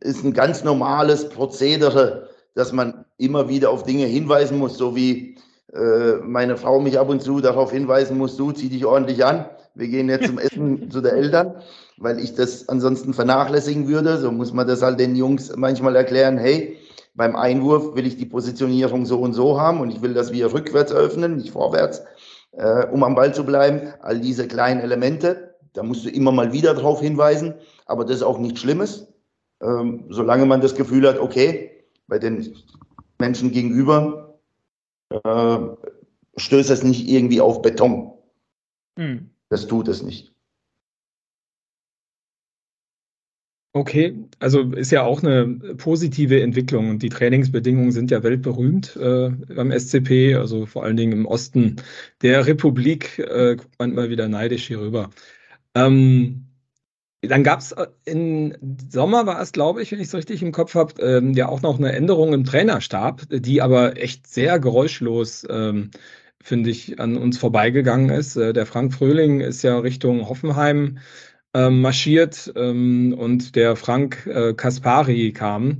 [0.00, 5.36] ist ein ganz normales Prozedere, dass man immer wieder auf Dinge hinweisen muss, so wie
[5.72, 9.46] äh, meine Frau mich ab und zu darauf hinweisen muss, du zieh dich ordentlich an.
[9.74, 11.62] Wir gehen jetzt zum Essen zu den Eltern,
[12.00, 14.18] weil ich das ansonsten vernachlässigen würde.
[14.18, 16.76] So muss man das halt den Jungs manchmal erklären, hey,
[17.14, 20.52] beim Einwurf will ich die Positionierung so und so haben und ich will, dass wir
[20.52, 22.02] rückwärts öffnen, nicht vorwärts,
[22.52, 23.92] äh, um am Ball zu bleiben.
[24.00, 27.54] All diese kleinen Elemente, da musst du immer mal wieder darauf hinweisen,
[27.86, 29.08] aber das ist auch nichts Schlimmes,
[29.60, 31.72] ähm, solange man das Gefühl hat, okay,
[32.06, 32.54] bei den
[33.18, 34.38] Menschen gegenüber
[35.10, 35.58] äh,
[36.36, 38.12] stößt es nicht irgendwie auf Beton.
[38.96, 39.30] Hm.
[39.48, 40.32] Das tut es nicht.
[43.74, 45.46] Okay, also ist ja auch eine
[45.76, 51.12] positive Entwicklung und die Trainingsbedingungen sind ja weltberühmt äh, beim SCP, also vor allen Dingen
[51.12, 51.76] im Osten
[52.22, 55.10] der Republik, äh, guckt man mal wieder neidisch hier rüber.
[55.74, 56.46] Ähm,
[57.22, 58.54] dann gab es äh, im
[58.90, 61.62] Sommer, war es, glaube ich, wenn ich es richtig im Kopf habe, ähm, ja auch
[61.62, 65.90] noch eine Änderung im Trainerstab, die aber echt sehr geräuschlos, ähm,
[66.42, 68.36] finde ich, an uns vorbeigegangen ist.
[68.36, 70.98] Äh, der Frank Fröhling ist ja Richtung Hoffenheim
[71.54, 75.78] ähm, marschiert ähm, und der Frank äh, Kaspari kam.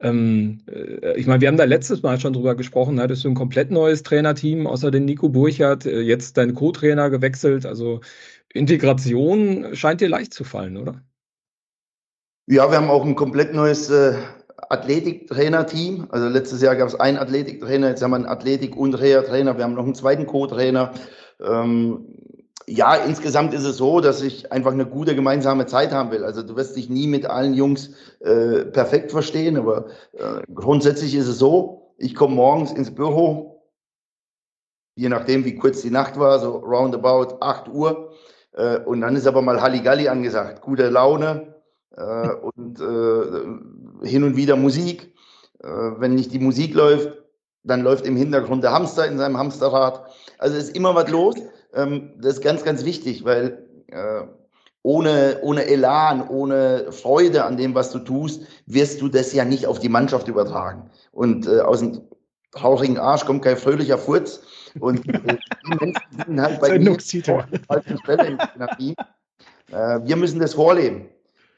[0.00, 3.34] Ähm, äh, ich meine, wir haben da letztes Mal schon drüber gesprochen, hattest du ein
[3.34, 7.64] komplett neues Trainerteam, außer den Nico Burchardt, äh, jetzt dein Co-Trainer gewechselt.
[7.64, 8.00] Also
[8.52, 11.02] Integration scheint dir leicht zu fallen, oder?
[12.46, 14.14] Ja, wir haben auch ein komplett neues äh,
[14.68, 16.08] Athletiktrainer-Team.
[16.10, 19.56] Also letztes Jahr gab es einen Athletiktrainer, jetzt haben wir einen Athletik- und Reha-Trainer.
[19.56, 20.92] Wir haben noch einen zweiten Co-Trainer.
[21.40, 22.06] Ähm,
[22.68, 26.24] ja, insgesamt ist es so, dass ich einfach eine gute gemeinsame Zeit haben will.
[26.24, 27.90] Also du wirst dich nie mit allen Jungs
[28.20, 33.62] äh, perfekt verstehen, aber äh, grundsätzlich ist es so, ich komme morgens ins Büro,
[34.96, 38.12] je nachdem, wie kurz die Nacht war, so roundabout 8 Uhr.
[38.52, 41.54] Äh, und dann ist aber mal Halligalli angesagt, gute Laune
[41.96, 45.14] äh, und äh, hin und wieder Musik.
[45.62, 47.12] Äh, wenn nicht die Musik läuft,
[47.62, 50.10] dann läuft im Hintergrund der Hamster in seinem Hamsterrad.
[50.38, 51.36] Also ist immer was los.
[51.76, 54.22] Ähm, das ist ganz, ganz wichtig, weil äh,
[54.82, 59.66] ohne, ohne Elan, ohne Freude an dem, was du tust, wirst du das ja nicht
[59.66, 60.90] auf die Mannschaft übertragen.
[61.12, 62.00] Und äh, aus dem
[62.52, 64.40] traurigen Arsch kommt kein fröhlicher Furz.
[64.80, 66.96] Und äh, die Menschen sind halt bei mir
[67.66, 68.38] falschen Stelle im
[68.78, 68.94] Team.
[69.72, 71.08] Äh, wir müssen das vorleben.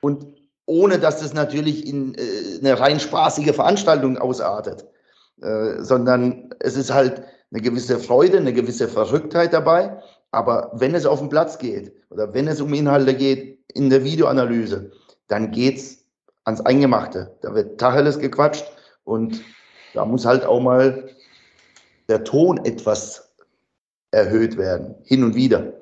[0.00, 0.26] Und
[0.66, 4.86] ohne dass das natürlich in äh, eine rein spaßige Veranstaltung ausartet,
[5.42, 10.03] äh, sondern es ist halt eine gewisse Freude, eine gewisse Verrücktheit dabei.
[10.30, 14.05] Aber wenn es auf den Platz geht oder wenn es um Inhalte geht in der
[14.05, 14.90] Videoanalyse,
[15.28, 16.05] dann geht's
[16.44, 17.36] ans Eingemachte.
[17.42, 18.64] Da wird Tacheles gequatscht
[19.05, 19.40] und
[19.94, 21.09] da muss halt auch mal
[22.09, 23.34] der Ton etwas
[24.11, 25.72] erhöht werden, hin und wieder.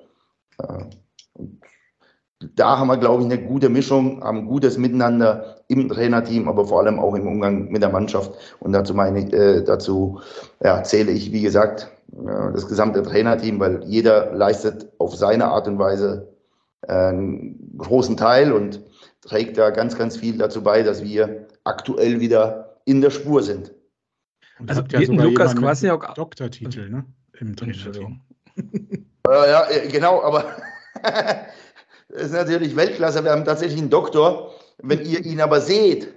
[2.41, 6.67] Da haben wir, glaube ich, eine gute Mischung, haben ein gutes Miteinander im Trainerteam, aber
[6.67, 8.33] vor allem auch im Umgang mit der Mannschaft.
[8.61, 10.21] Und dazu meine ich, äh, dazu
[10.63, 15.67] ja, zähle ich, wie gesagt, äh, das gesamte Trainerteam, weil jeder leistet auf seine Art
[15.67, 16.29] und Weise
[16.83, 18.81] äh, einen großen Teil und
[19.23, 23.73] trägt da ganz, ganz viel dazu bei, dass wir aktuell wieder in der Spur sind.
[24.59, 27.05] Und also ja Lukas Kwasniok Doktortitel, ne?
[27.41, 28.21] Im Trainerteam.
[29.27, 30.45] ja, genau, aber
[32.09, 33.25] ist natürlich Weltklasse.
[33.25, 34.53] Wir haben tatsächlich einen Doktor.
[34.79, 36.15] Wenn ihr ihn aber seht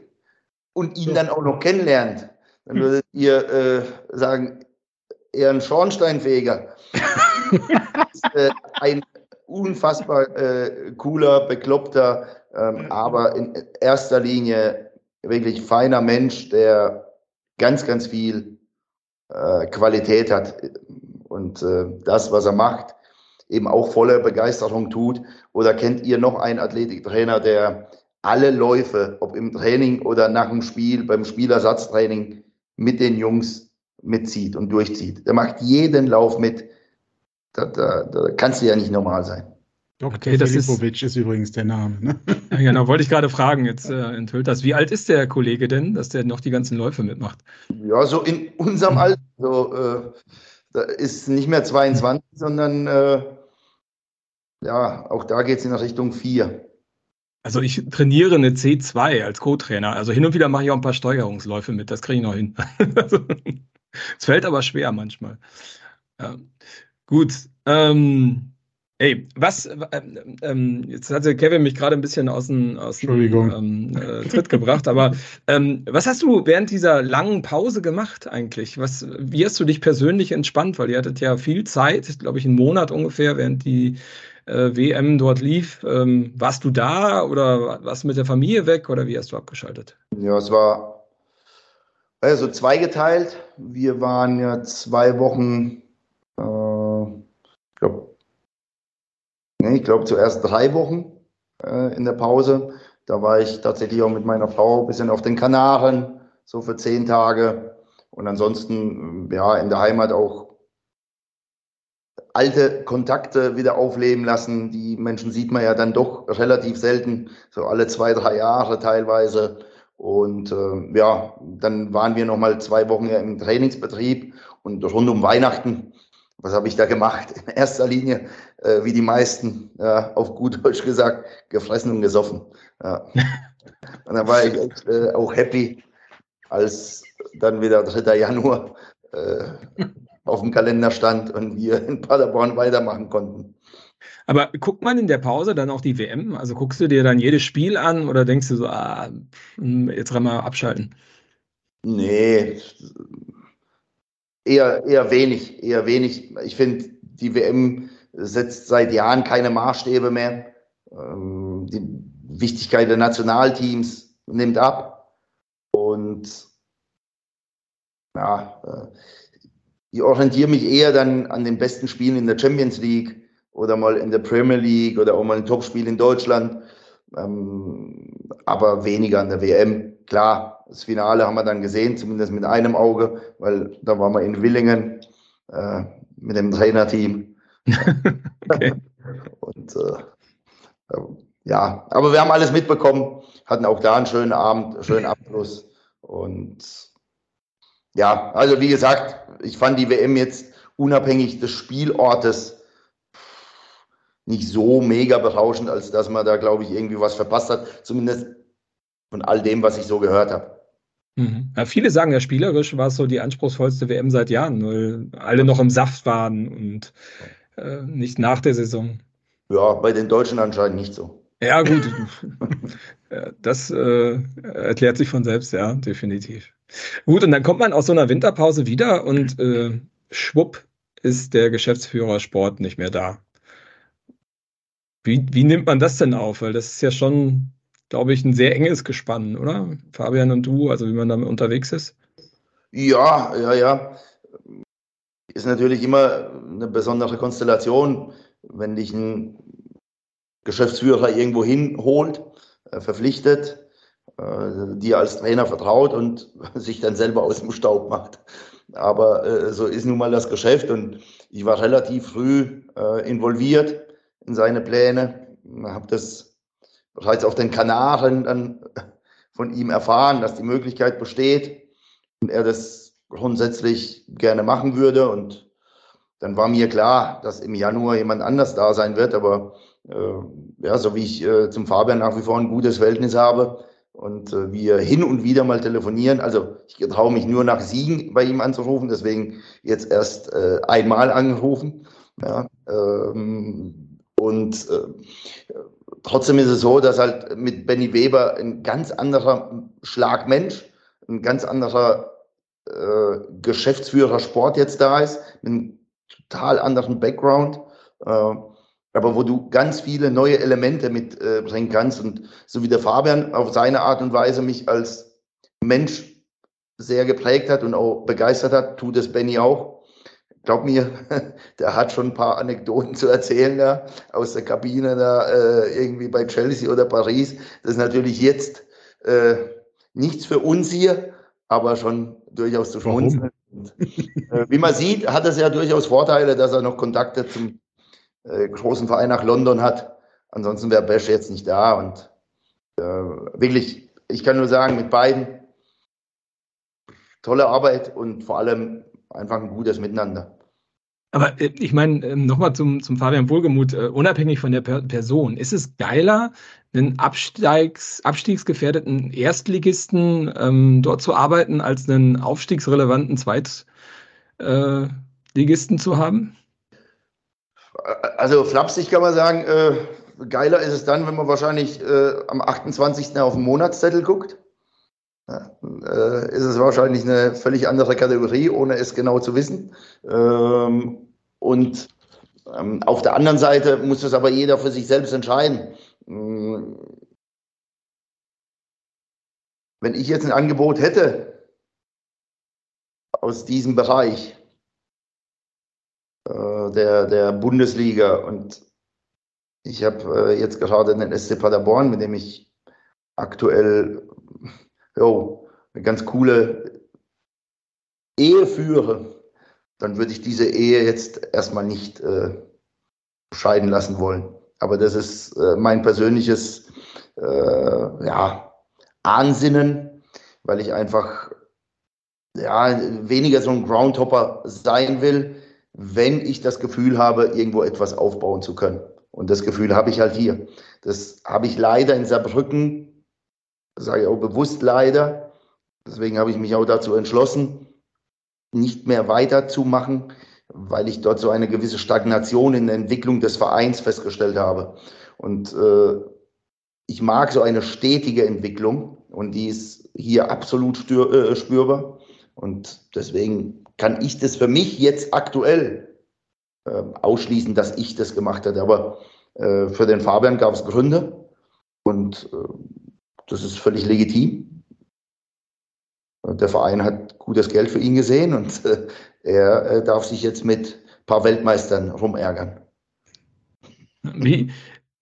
[0.73, 2.29] und ihn dann auch noch kennenlernt,
[2.65, 4.65] dann würdet ihr äh, sagen,
[5.31, 6.75] eher ein Schornsteinfeger.
[8.13, 8.49] ist, äh,
[8.81, 9.03] ein
[9.47, 14.91] unfassbar äh, cooler, bekloppter, ähm, aber in erster Linie
[15.23, 17.13] wirklich feiner Mensch, der
[17.57, 18.59] ganz, ganz viel
[19.29, 20.55] äh, Qualität hat.
[21.27, 22.95] Und äh, das, was er macht,
[23.49, 25.21] eben auch voller Begeisterung tut.
[25.51, 27.89] Oder kennt ihr noch einen Athletiktrainer, der
[28.21, 32.43] alle Läufe, ob im Training oder nach dem Spiel, beim Spielersatztraining,
[32.77, 33.69] mit den Jungs
[34.01, 35.25] mitzieht und durchzieht?
[35.27, 36.65] Der macht jeden Lauf mit.
[37.53, 39.43] Da, da, da kannst du ja nicht normal sein.
[39.97, 40.15] Dr.
[40.15, 41.97] Okay, Filipovic ist, ist, übrigens der Name.
[41.99, 42.19] Ne?
[42.51, 43.65] Ja, genau, wollte ich gerade fragen.
[43.65, 44.63] Jetzt äh, enthüllt das.
[44.63, 47.39] Wie alt ist der Kollege denn, dass der noch die ganzen Läufe mitmacht?
[47.83, 49.19] Ja, so in unserem Alter.
[49.37, 50.01] So, äh,
[50.71, 53.21] da ist nicht mehr 22, sondern äh,
[54.63, 56.65] ja, auch da geht es in Richtung 4.
[57.43, 59.95] Also ich trainiere eine C2 als Co-Trainer.
[59.95, 62.35] Also hin und wieder mache ich auch ein paar Steuerungsläufe mit, das kriege ich noch
[62.35, 62.55] hin.
[64.19, 65.39] Es fällt aber schwer manchmal.
[66.21, 66.37] Ja.
[67.07, 67.33] Gut.
[67.65, 68.53] Ähm,
[68.99, 73.33] ey, was, ähm, ähm, jetzt hatte Kevin mich gerade ein bisschen aus dem, aus dem
[73.33, 75.15] ähm, äh, Tritt gebracht, aber
[75.47, 78.77] ähm, was hast du während dieser langen Pause gemacht eigentlich?
[78.77, 80.77] Was, wie hast du dich persönlich entspannt?
[80.77, 83.97] Weil ihr hattet ja viel Zeit, glaube ich, einen Monat ungefähr, während die
[84.49, 85.83] äh, WM dort lief.
[85.87, 89.37] Ähm, warst du da oder warst du mit der Familie weg oder wie hast du
[89.37, 89.97] abgeschaltet?
[90.17, 91.05] Ja, es war
[92.21, 93.37] also zweigeteilt.
[93.57, 95.81] Wir waren ja zwei Wochen,
[96.37, 98.15] äh, ich glaube,
[99.61, 101.13] nee, ich zuerst drei Wochen
[101.63, 102.73] äh, in der Pause.
[103.05, 106.75] Da war ich tatsächlich auch mit meiner Frau ein bisschen auf den Kanaren, so für
[106.75, 107.75] zehn Tage.
[108.11, 110.48] Und ansonsten, ja, in der Heimat auch
[112.33, 114.71] alte Kontakte wieder aufleben lassen.
[114.71, 119.59] Die Menschen sieht man ja dann doch relativ selten, so alle zwei, drei Jahre teilweise.
[119.97, 125.21] Und äh, ja, dann waren wir noch mal zwei Wochen im Trainingsbetrieb und rund um
[125.21, 125.93] Weihnachten,
[126.41, 127.33] was habe ich da gemacht?
[127.45, 128.27] In erster Linie,
[128.57, 132.41] äh, wie die meisten, ja, auf gut Deutsch gesagt, gefressen und gesoffen.
[132.81, 133.05] Ja.
[134.05, 134.55] Und dann war ich
[134.87, 135.83] äh, auch happy,
[136.49, 137.03] als
[137.39, 138.17] dann wieder 3.
[138.17, 138.75] Januar
[139.11, 139.83] äh,
[140.29, 143.55] auf dem Kalender stand und wir in Paderborn weitermachen konnten.
[144.27, 146.35] Aber guckt man in der Pause dann auch die WM?
[146.35, 149.09] Also guckst du dir dann jedes Spiel an oder denkst du so, ah,
[149.55, 150.95] hm, jetzt rein mal abschalten?
[151.83, 152.59] Nee,
[154.45, 156.35] eher, eher wenig, eher wenig.
[156.43, 160.53] Ich finde, die WM setzt seit Jahren keine Maßstäbe mehr.
[160.91, 161.81] Ähm, die
[162.27, 165.17] Wichtigkeit der Nationalteams nimmt ab.
[165.71, 166.45] Und und
[168.15, 168.98] ja, äh,
[169.91, 173.15] ich orientiere mich eher dann an den besten Spielen in der Champions League
[173.51, 176.63] oder mal in der Premier League oder auch mal ein Topspiel in Deutschland,
[177.17, 178.13] ähm,
[178.45, 179.93] aber weniger an der WM.
[180.05, 184.21] Klar, das Finale haben wir dann gesehen, zumindest mit einem Auge, weil da waren wir
[184.21, 185.01] in Willingen
[185.51, 185.83] äh,
[186.17, 187.35] mit dem Trainerteam.
[188.49, 188.73] okay.
[189.39, 190.99] Und äh,
[191.43, 195.67] ja, aber wir haben alles mitbekommen, hatten auch da einen schönen Abend, schönen Abschluss
[196.01, 196.88] und
[197.99, 202.61] ja, also wie gesagt, ich fand die WM jetzt unabhängig des Spielortes
[204.25, 207.85] nicht so mega berauschend, als dass man da, glaube ich, irgendwie was verpasst hat.
[207.85, 208.27] Zumindest
[209.09, 210.61] von all dem, was ich so gehört habe.
[211.17, 211.51] Mhm.
[211.57, 215.43] Ja, viele sagen ja, spielerisch war es so die anspruchsvollste WM seit Jahren, weil alle
[215.43, 216.93] noch im Saft waren und
[217.57, 218.99] äh, nicht nach der Saison.
[219.49, 221.21] Ja, bei den Deutschen anscheinend nicht so.
[221.41, 221.89] Ja, gut.
[223.41, 226.53] das äh, erklärt sich von selbst, ja, definitiv.
[227.05, 229.79] Gut, und dann kommt man aus so einer Winterpause wieder und äh,
[230.11, 230.65] schwupp
[231.01, 233.19] ist der Geschäftsführer Sport nicht mehr da.
[235.03, 236.41] Wie, wie nimmt man das denn auf?
[236.41, 237.51] Weil das ist ja schon,
[237.89, 239.77] glaube ich, ein sehr enges Gespann, oder?
[239.93, 241.95] Fabian und du, also wie man damit unterwegs ist?
[242.71, 243.97] Ja, ja, ja.
[245.33, 248.13] Ist natürlich immer eine besondere Konstellation,
[248.43, 249.37] wenn dich ein
[250.43, 252.21] Geschäftsführer irgendwo hinholt,
[252.71, 253.68] äh, verpflichtet,
[254.19, 258.19] äh, dir als Trainer vertraut und sich dann selber aus dem Staub macht.
[258.73, 260.99] Aber äh, so ist nun mal das Geschäft und
[261.31, 262.63] ich war relativ früh
[263.05, 263.81] involviert
[264.25, 265.27] in seine Pläne.
[265.63, 266.35] Habe das
[266.93, 268.59] bereits auf den Kanaren dann
[269.33, 271.69] von ihm erfahren, dass die Möglichkeit besteht
[272.21, 275.09] und er das grundsätzlich gerne machen würde.
[275.09, 275.49] Und
[276.19, 279.13] dann war mir klar, dass im Januar jemand anders da sein wird.
[279.13, 279.53] Aber
[279.87, 283.63] äh, ja, so wie ich äh, zum Fabian nach wie vor ein gutes Verhältnis habe
[283.99, 286.21] und äh, wir hin und wieder mal telefonieren.
[286.21, 291.11] Also ich traue mich nur nach Siegen bei ihm anzurufen, deswegen jetzt erst äh, einmal
[291.11, 291.85] angerufen.
[292.23, 295.53] Ja, ähm, und äh,
[296.03, 300.63] trotzdem ist es so, dass halt mit Benny Weber ein ganz anderer Schlagmensch,
[301.09, 302.11] ein ganz anderer
[302.65, 305.79] äh, Geschäftsführer Sport jetzt da ist, mit einem
[306.29, 307.59] total anderen Background,
[308.05, 308.35] äh,
[308.93, 312.01] aber wo du ganz viele neue Elemente mitbringen äh, kannst.
[312.03, 315.19] Und so wie der Fabian auf seine Art und Weise mich als
[315.63, 316.05] Mensch
[316.77, 319.79] sehr geprägt hat und auch begeistert hat, tut es Benny auch
[320.43, 320.89] glaub mir,
[321.59, 326.07] der hat schon ein paar Anekdoten zu erzählen da aus der Kabine da äh, irgendwie
[326.07, 327.35] bei Chelsea oder Paris.
[327.63, 328.63] Das ist natürlich jetzt
[329.03, 329.35] äh,
[329.93, 331.13] nichts für uns hier,
[331.47, 333.29] aber schon durchaus zu schmunzeln.
[334.31, 337.59] äh, wie man sieht, hat es ja durchaus Vorteile, dass er noch Kontakte zum
[338.23, 339.97] äh, großen Verein nach London hat.
[340.29, 342.11] Ansonsten wäre Besch jetzt nicht da und
[342.77, 345.39] äh, wirklich, ich kann nur sagen, mit beiden
[347.21, 350.39] tolle Arbeit und vor allem einfach ein gutes Miteinander.
[351.11, 354.81] Aber äh, ich meine, äh, nochmal zum, zum Fabian Wohlgemuth, äh, unabhängig von der per
[354.81, 356.31] Person, ist es geiler,
[356.73, 366.35] einen Absteigs, abstiegsgefährdeten Erstligisten ähm, dort zu arbeiten, als einen aufstiegsrelevanten Zweitligisten äh, zu haben?
[368.17, 372.41] Also flapsig kann man sagen, äh, geiler ist es dann, wenn man wahrscheinlich äh, am
[372.41, 373.19] 28.
[373.19, 374.37] auf den Monatszettel guckt
[375.29, 379.75] ja, äh, ist es wahrscheinlich eine völlig andere Kategorie, ohne es genau zu wissen.
[380.03, 381.87] Ähm, und
[382.51, 385.75] ähm, auf der anderen Seite muss das aber jeder für sich selbst entscheiden.
[386.07, 386.79] Ähm,
[389.81, 391.47] wenn ich jetzt ein Angebot hätte
[393.11, 394.35] aus diesem Bereich
[396.29, 398.15] äh, der, der Bundesliga.
[398.15, 398.61] Und
[399.63, 402.51] ich habe äh, jetzt gerade den SC Paderborn, mit dem ich
[403.15, 404.07] aktuell
[404.95, 406.81] jo, eine ganz coole
[408.17, 409.23] Ehe führe,
[409.79, 412.41] dann würde ich diese Ehe jetzt erstmal nicht äh,
[413.33, 414.35] scheiden lassen wollen.
[414.59, 416.67] Aber das ist äh, mein persönliches
[417.15, 418.53] äh, ja,
[419.03, 420.03] Ansinnen,
[420.43, 421.31] weil ich einfach
[422.35, 422.77] ja,
[423.07, 425.38] weniger so ein Groundhopper sein will,
[425.73, 428.81] wenn ich das Gefühl habe, irgendwo etwas aufbauen zu können.
[429.11, 430.47] Und das Gefühl habe ich halt hier.
[430.81, 432.89] Das habe ich leider in Saarbrücken
[433.79, 435.31] sage ich auch bewusst leider.
[435.87, 437.67] Deswegen habe ich mich auch dazu entschlossen,
[438.51, 440.13] nicht mehr weiterzumachen,
[440.49, 444.75] weil ich dort so eine gewisse Stagnation in der Entwicklung des Vereins festgestellt habe.
[445.17, 445.95] Und äh,
[446.87, 451.99] ich mag so eine stetige Entwicklung und die ist hier absolut äh, spürbar.
[452.35, 455.97] Und deswegen kann ich das für mich jetzt aktuell
[456.65, 458.61] äh, ausschließen, dass ich das gemacht hätte.
[458.61, 458.99] Aber
[459.35, 461.29] äh, für den Fabian gab es Gründe
[461.83, 462.53] und äh,
[463.27, 464.63] das ist völlig legitim.
[466.23, 468.87] der Verein hat gutes Geld für ihn gesehen und äh,
[469.23, 472.61] er äh, darf sich jetzt mit ein paar Weltmeistern rumärgern.
[474.03, 474.51] Wie,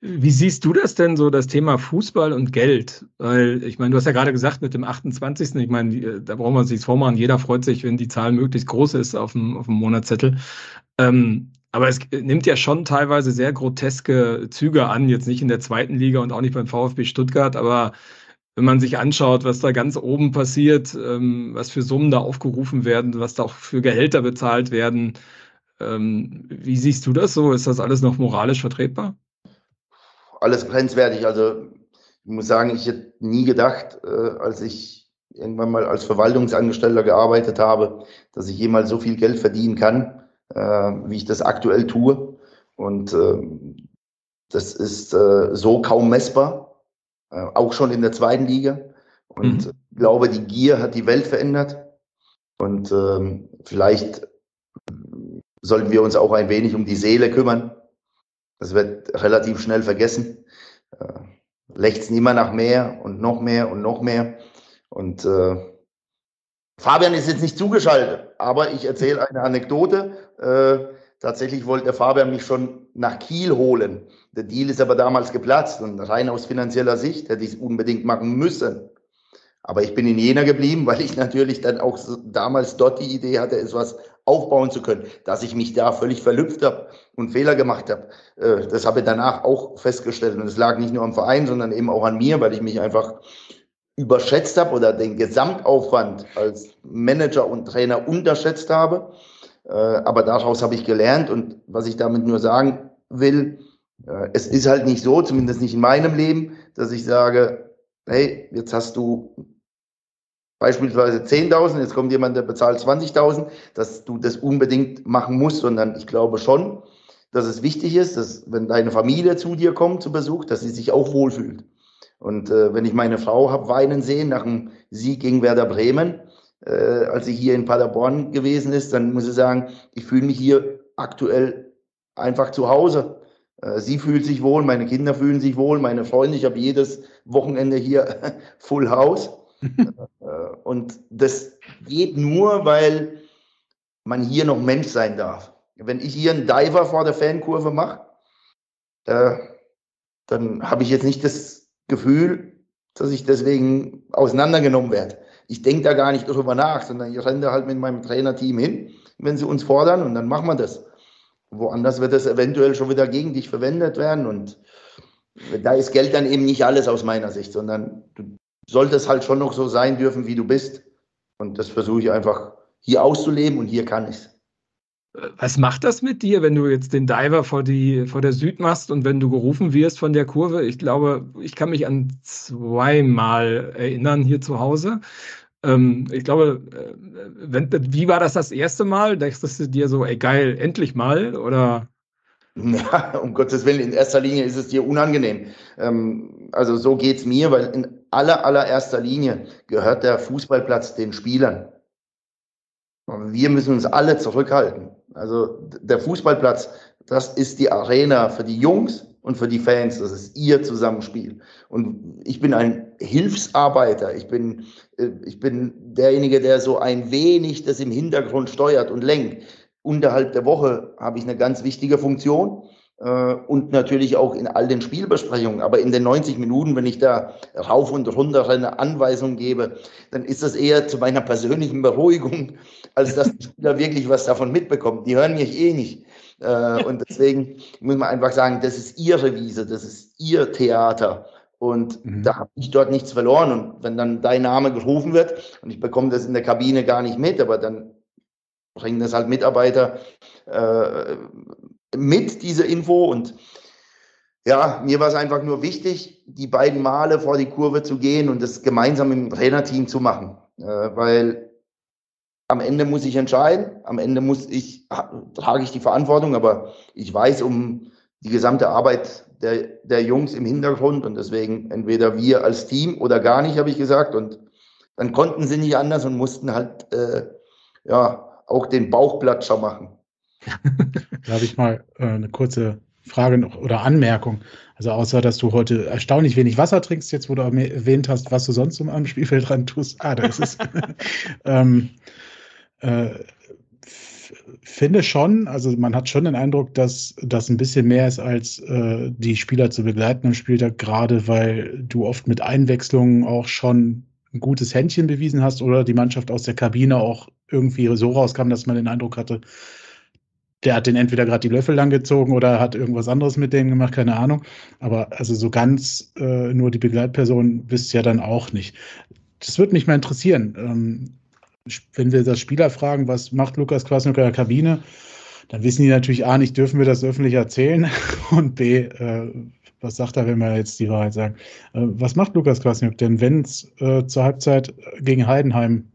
[0.08, 3.06] wie siehst du das denn so, das Thema Fußball und Geld?
[3.18, 5.56] Weil, ich meine, du hast ja gerade gesagt, mit dem 28.
[5.56, 7.18] Ich meine, da brauchen wir uns nichts vormachen.
[7.18, 10.38] Jeder freut sich, wenn die Zahl möglichst groß ist auf dem, auf dem Monatszettel.
[10.98, 15.60] Ähm, aber es nimmt ja schon teilweise sehr groteske Züge an, jetzt nicht in der
[15.60, 17.92] zweiten Liga und auch nicht beim VfB Stuttgart, aber
[18.56, 22.86] wenn man sich anschaut, was da ganz oben passiert, ähm, was für Summen da aufgerufen
[22.86, 25.14] werden, was da auch für Gehälter bezahlt werden,
[25.80, 27.54] ähm, wie siehst du das so?
[27.54, 29.16] Ist das alles noch moralisch vertretbar?
[30.40, 31.26] Alles grenzwertig.
[31.26, 31.68] Also
[32.24, 37.60] ich muss sagen, ich hätte nie gedacht, äh, als ich irgendwann mal als Verwaltungsangestellter gearbeitet
[37.60, 40.24] habe, dass ich jemals so viel Geld verdienen kann,
[40.54, 42.38] äh, wie ich das aktuell tue.
[42.76, 43.42] Und äh,
[44.50, 46.84] das ist äh, so kaum messbar,
[47.32, 48.80] äh, auch schon in der zweiten Liga.
[49.28, 49.72] Und mhm.
[49.92, 51.78] ich glaube, die Gier hat die Welt verändert.
[52.60, 54.28] Und ähm, vielleicht
[55.62, 57.72] sollten wir uns auch ein wenig um die Seele kümmern.
[58.60, 60.46] Das wird relativ schnell vergessen.
[61.00, 61.20] Äh,
[61.74, 64.38] lechzen immer nach mehr und noch mehr und noch mehr.
[64.90, 65.56] Und äh,
[66.80, 70.16] Fabian ist jetzt nicht zugeschaltet, aber ich erzähle eine Anekdote.
[70.40, 74.08] Äh, tatsächlich wollte Fabian mich schon nach Kiel holen.
[74.32, 78.06] Der Deal ist aber damals geplatzt und rein aus finanzieller Sicht hätte ich es unbedingt
[78.06, 78.90] machen müssen.
[79.64, 83.40] Aber ich bin in Jena geblieben, weil ich natürlich dann auch damals dort die Idee
[83.40, 85.06] hatte, etwas aufbauen zu können.
[85.26, 86.88] Dass ich mich da völlig verlüpft habe
[87.18, 88.08] und Fehler gemacht habe,
[88.38, 90.38] äh, das habe ich danach auch festgestellt.
[90.38, 92.80] Und es lag nicht nur am Verein, sondern eben auch an mir, weil ich mich
[92.80, 93.16] einfach
[93.98, 99.14] überschätzt habe oder den Gesamtaufwand als Manager und Trainer unterschätzt habe.
[99.66, 103.60] Äh, aber daraus habe ich gelernt und was ich damit nur sagen will,
[104.06, 107.74] äh, es ist halt nicht so, zumindest nicht in meinem Leben, dass ich sage,
[108.08, 109.36] hey, jetzt hast du
[110.60, 115.96] beispielsweise 10.000, jetzt kommt jemand, der bezahlt 20.000, dass du das unbedingt machen musst, sondern
[115.96, 116.84] ich glaube schon,
[117.32, 120.70] dass es wichtig ist, dass wenn deine Familie zu dir kommt zu Besuch, dass sie
[120.70, 121.64] sich auch wohlfühlt.
[122.20, 126.22] Und äh, wenn ich meine Frau habe weinen sehen nach dem Sieg gegen Werder Bremen,
[126.66, 130.38] äh, als sie hier in Paderborn gewesen ist, dann muss ich sagen, ich fühle mich
[130.38, 131.74] hier aktuell
[132.16, 133.22] einfach zu Hause.
[133.62, 137.04] Äh, sie fühlt sich wohl, meine Kinder fühlen sich wohl, meine Freunde, ich habe jedes
[137.26, 138.16] Wochenende hier
[138.60, 139.30] Full House.
[140.20, 141.54] Äh, und das
[141.88, 143.22] geht nur, weil
[144.04, 145.54] man hier noch Mensch sein darf.
[145.80, 148.02] Wenn ich hier einen Diver vor der Fankurve mache,
[149.06, 149.38] äh,
[150.28, 152.54] dann habe ich jetzt nicht das Gefühl,
[152.94, 155.18] dass ich deswegen auseinandergenommen werde.
[155.48, 158.58] Ich denke da gar nicht drüber nach, sondern ich renne da halt mit meinem Trainerteam
[158.58, 160.84] hin, wenn sie uns fordern und dann machen wir das.
[161.52, 164.58] Woanders wird das eventuell schon wieder gegen dich verwendet werden und
[165.64, 168.38] da ist Geld dann eben nicht alles aus meiner Sicht, sondern du
[168.70, 170.84] sollte es halt schon noch so sein dürfen, wie du bist.
[171.40, 174.37] Und das versuche ich einfach hier auszuleben und hier kann ich es.
[175.38, 178.60] Was macht das mit dir, wenn du jetzt den Diver vor, die, vor der Süd
[178.60, 180.64] machst und wenn du gerufen wirst von der Kurve?
[180.64, 185.02] Ich glaube, ich kann mich an zweimal erinnern hier zu Hause.
[185.64, 186.94] Ähm, ich glaube, äh,
[187.36, 189.18] wenn, wie war das das erste Mal?
[189.18, 191.36] Dachtest du dir so, ey geil, endlich mal?
[191.36, 191.88] Oder?
[192.56, 195.48] Ja, um Gottes Willen, in erster Linie ist es dir unangenehm.
[195.78, 201.14] Ähm, also so geht es mir, weil in aller, allererster Linie gehört der Fußballplatz den
[201.14, 201.70] Spielern.
[203.08, 204.97] Wir müssen uns alle zurückhalten.
[205.18, 206.70] Also der Fußballplatz,
[207.06, 210.00] das ist die Arena für die Jungs und für die Fans.
[210.00, 211.40] Das ist ihr Zusammenspiel.
[211.70, 214.16] Und ich bin ein Hilfsarbeiter.
[214.16, 214.66] Ich bin,
[214.98, 219.44] äh, ich bin derjenige, der so ein wenig das im Hintergrund steuert und lenkt.
[219.82, 222.64] Unterhalb der Woche habe ich eine ganz wichtige Funktion
[223.00, 225.62] und natürlich auch in all den Spielbesprechungen.
[225.62, 229.78] Aber in den 90 Minuten, wenn ich da rauf und runter eine Anweisung gebe,
[230.10, 232.54] dann ist das eher zu meiner persönlichen Beruhigung,
[232.96, 235.04] als dass die Spieler wirklich was davon mitbekommen.
[235.04, 236.06] Die hören mich eh nicht.
[236.40, 241.28] Äh, und deswegen muss man einfach sagen, das ist ihre Wiese, das ist ihr Theater.
[241.60, 242.24] Und mhm.
[242.24, 243.52] da habe ich dort nichts verloren.
[243.52, 247.02] Und wenn dann dein Name gerufen wird, und ich bekomme das in der Kabine gar
[247.02, 247.92] nicht mit, aber dann
[248.76, 250.00] bringen das halt Mitarbeiter
[250.46, 251.16] äh,
[251.98, 253.06] mit, diese Info.
[253.06, 253.36] Und
[254.46, 258.30] ja, mir war es einfach nur wichtig, die beiden Male vor die Kurve zu gehen
[258.30, 260.38] und das gemeinsam im Trainerteam zu machen.
[260.58, 261.52] Äh, weil
[262.48, 264.88] am Ende muss ich entscheiden, am Ende muss ich,
[265.36, 267.92] trage ich die Verantwortung, aber ich weiß um
[268.22, 273.20] die gesamte Arbeit der, der Jungs im Hintergrund und deswegen entweder wir als Team oder
[273.20, 274.16] gar nicht, habe ich gesagt.
[274.16, 274.40] Und
[274.96, 277.28] dann konnten sie nicht anders und mussten halt äh,
[277.84, 279.97] ja auch den Bauchplatscher machen.
[281.26, 284.42] Darf ich mal äh, eine kurze Frage noch oder Anmerkung.
[284.76, 288.46] Also außer, dass du heute erstaunlich wenig Wasser trinkst, jetzt wo du erwähnt hast, was
[288.46, 289.98] du sonst am Spielfeld dran tust.
[290.00, 290.58] Ah, da ist es.
[291.46, 291.90] ähm,
[292.82, 293.10] äh,
[294.62, 298.60] finde schon, also man hat schon den Eindruck, dass das ein bisschen mehr ist, als
[298.60, 304.04] äh, die Spieler zu begleiten am Spieltag, gerade weil du oft mit Einwechslungen auch schon
[304.34, 308.50] ein gutes Händchen bewiesen hast oder die Mannschaft aus der Kabine auch irgendwie so rauskam,
[308.50, 309.42] dass man den Eindruck hatte,
[310.64, 313.70] der hat den entweder gerade die Löffel lang gezogen oder hat irgendwas anderes mit denen
[313.70, 314.44] gemacht, keine Ahnung.
[314.80, 318.76] Aber also so ganz äh, nur die Begleitperson wisst ja dann auch nicht.
[319.40, 320.56] Das würde mich mal interessieren.
[320.58, 321.14] Ähm,
[321.94, 324.80] wenn wir das Spieler fragen, was macht Lukas Kwasniok in der Kabine,
[325.50, 327.90] dann wissen die natürlich A, nicht dürfen wir das öffentlich erzählen
[328.32, 329.32] und B, äh,
[329.80, 331.36] was sagt er, wenn wir jetzt die Wahrheit sagen?
[331.74, 335.92] Äh, was macht Lukas Kwasniok denn, wenn es äh, zur Halbzeit gegen Heidenheim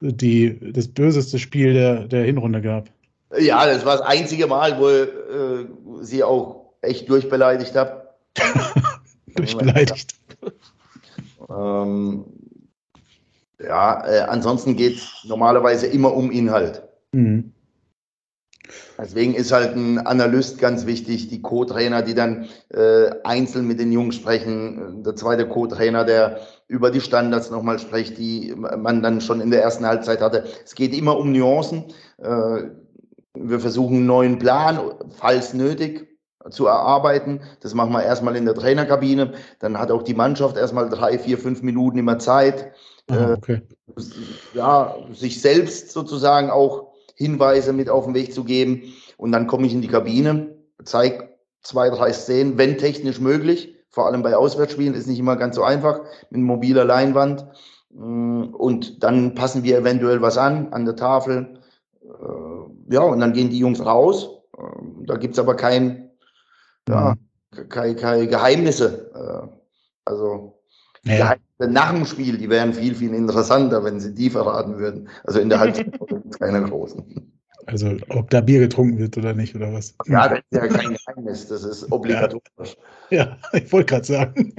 [0.00, 2.93] die, das böseste Spiel der, der Hinrunde gab?
[3.38, 8.08] Ja, das war das einzige Mal, wo äh, sie auch echt durchbeleidigt habe.
[9.34, 10.14] durchbeleidigt.
[11.48, 12.24] ähm,
[13.62, 16.82] ja, äh, ansonsten geht es normalerweise immer um Inhalt.
[17.12, 17.52] Mhm.
[18.98, 23.92] Deswegen ist halt ein Analyst ganz wichtig, die Co-Trainer, die dann äh, einzeln mit den
[23.92, 29.40] Jungs sprechen, der zweite Co-Trainer, der über die Standards nochmal spricht, die man dann schon
[29.40, 30.44] in der ersten Halbzeit hatte.
[30.64, 31.84] Es geht immer um Nuancen.
[32.18, 32.70] Äh,
[33.34, 34.80] wir versuchen einen neuen Plan,
[35.10, 36.08] falls nötig,
[36.50, 37.40] zu erarbeiten.
[37.60, 39.32] Das machen wir erstmal in der Trainerkabine.
[39.60, 42.72] Dann hat auch die Mannschaft erstmal drei, vier, fünf Minuten immer Zeit,
[43.10, 43.62] Aha, okay.
[43.96, 44.02] äh,
[44.54, 48.82] ja, sich selbst sozusagen auch Hinweise mit auf den Weg zu geben.
[49.16, 50.54] Und dann komme ich in die Kabine,
[50.84, 51.30] zeige
[51.62, 53.74] zwei, drei Szenen, wenn technisch möglich.
[53.88, 57.46] Vor allem bei Auswärtsspielen ist nicht immer ganz so einfach mit mobiler Leinwand.
[57.90, 61.60] Und dann passen wir eventuell was an an der Tafel
[62.88, 64.28] ja, und dann gehen die Jungs raus.
[64.58, 66.10] Ähm, da gibt es aber kein,
[66.88, 67.14] ja,
[67.54, 67.68] mhm.
[67.68, 69.10] keine, keine Geheimnisse.
[69.14, 69.48] Äh,
[70.04, 70.60] also
[71.04, 71.16] ja.
[71.16, 75.08] Geheimnisse nach dem Spiel, die wären viel, viel interessanter, wenn sie die verraten würden.
[75.24, 75.98] Also in der Halbzeit
[76.38, 77.30] keine großen.
[77.66, 79.94] Also ob da Bier getrunken wird oder nicht, oder was?
[80.06, 82.76] Ja, das ist ja kein Geheimnis, das ist obligatorisch.
[83.10, 84.54] Ja, ja ich wollte gerade sagen.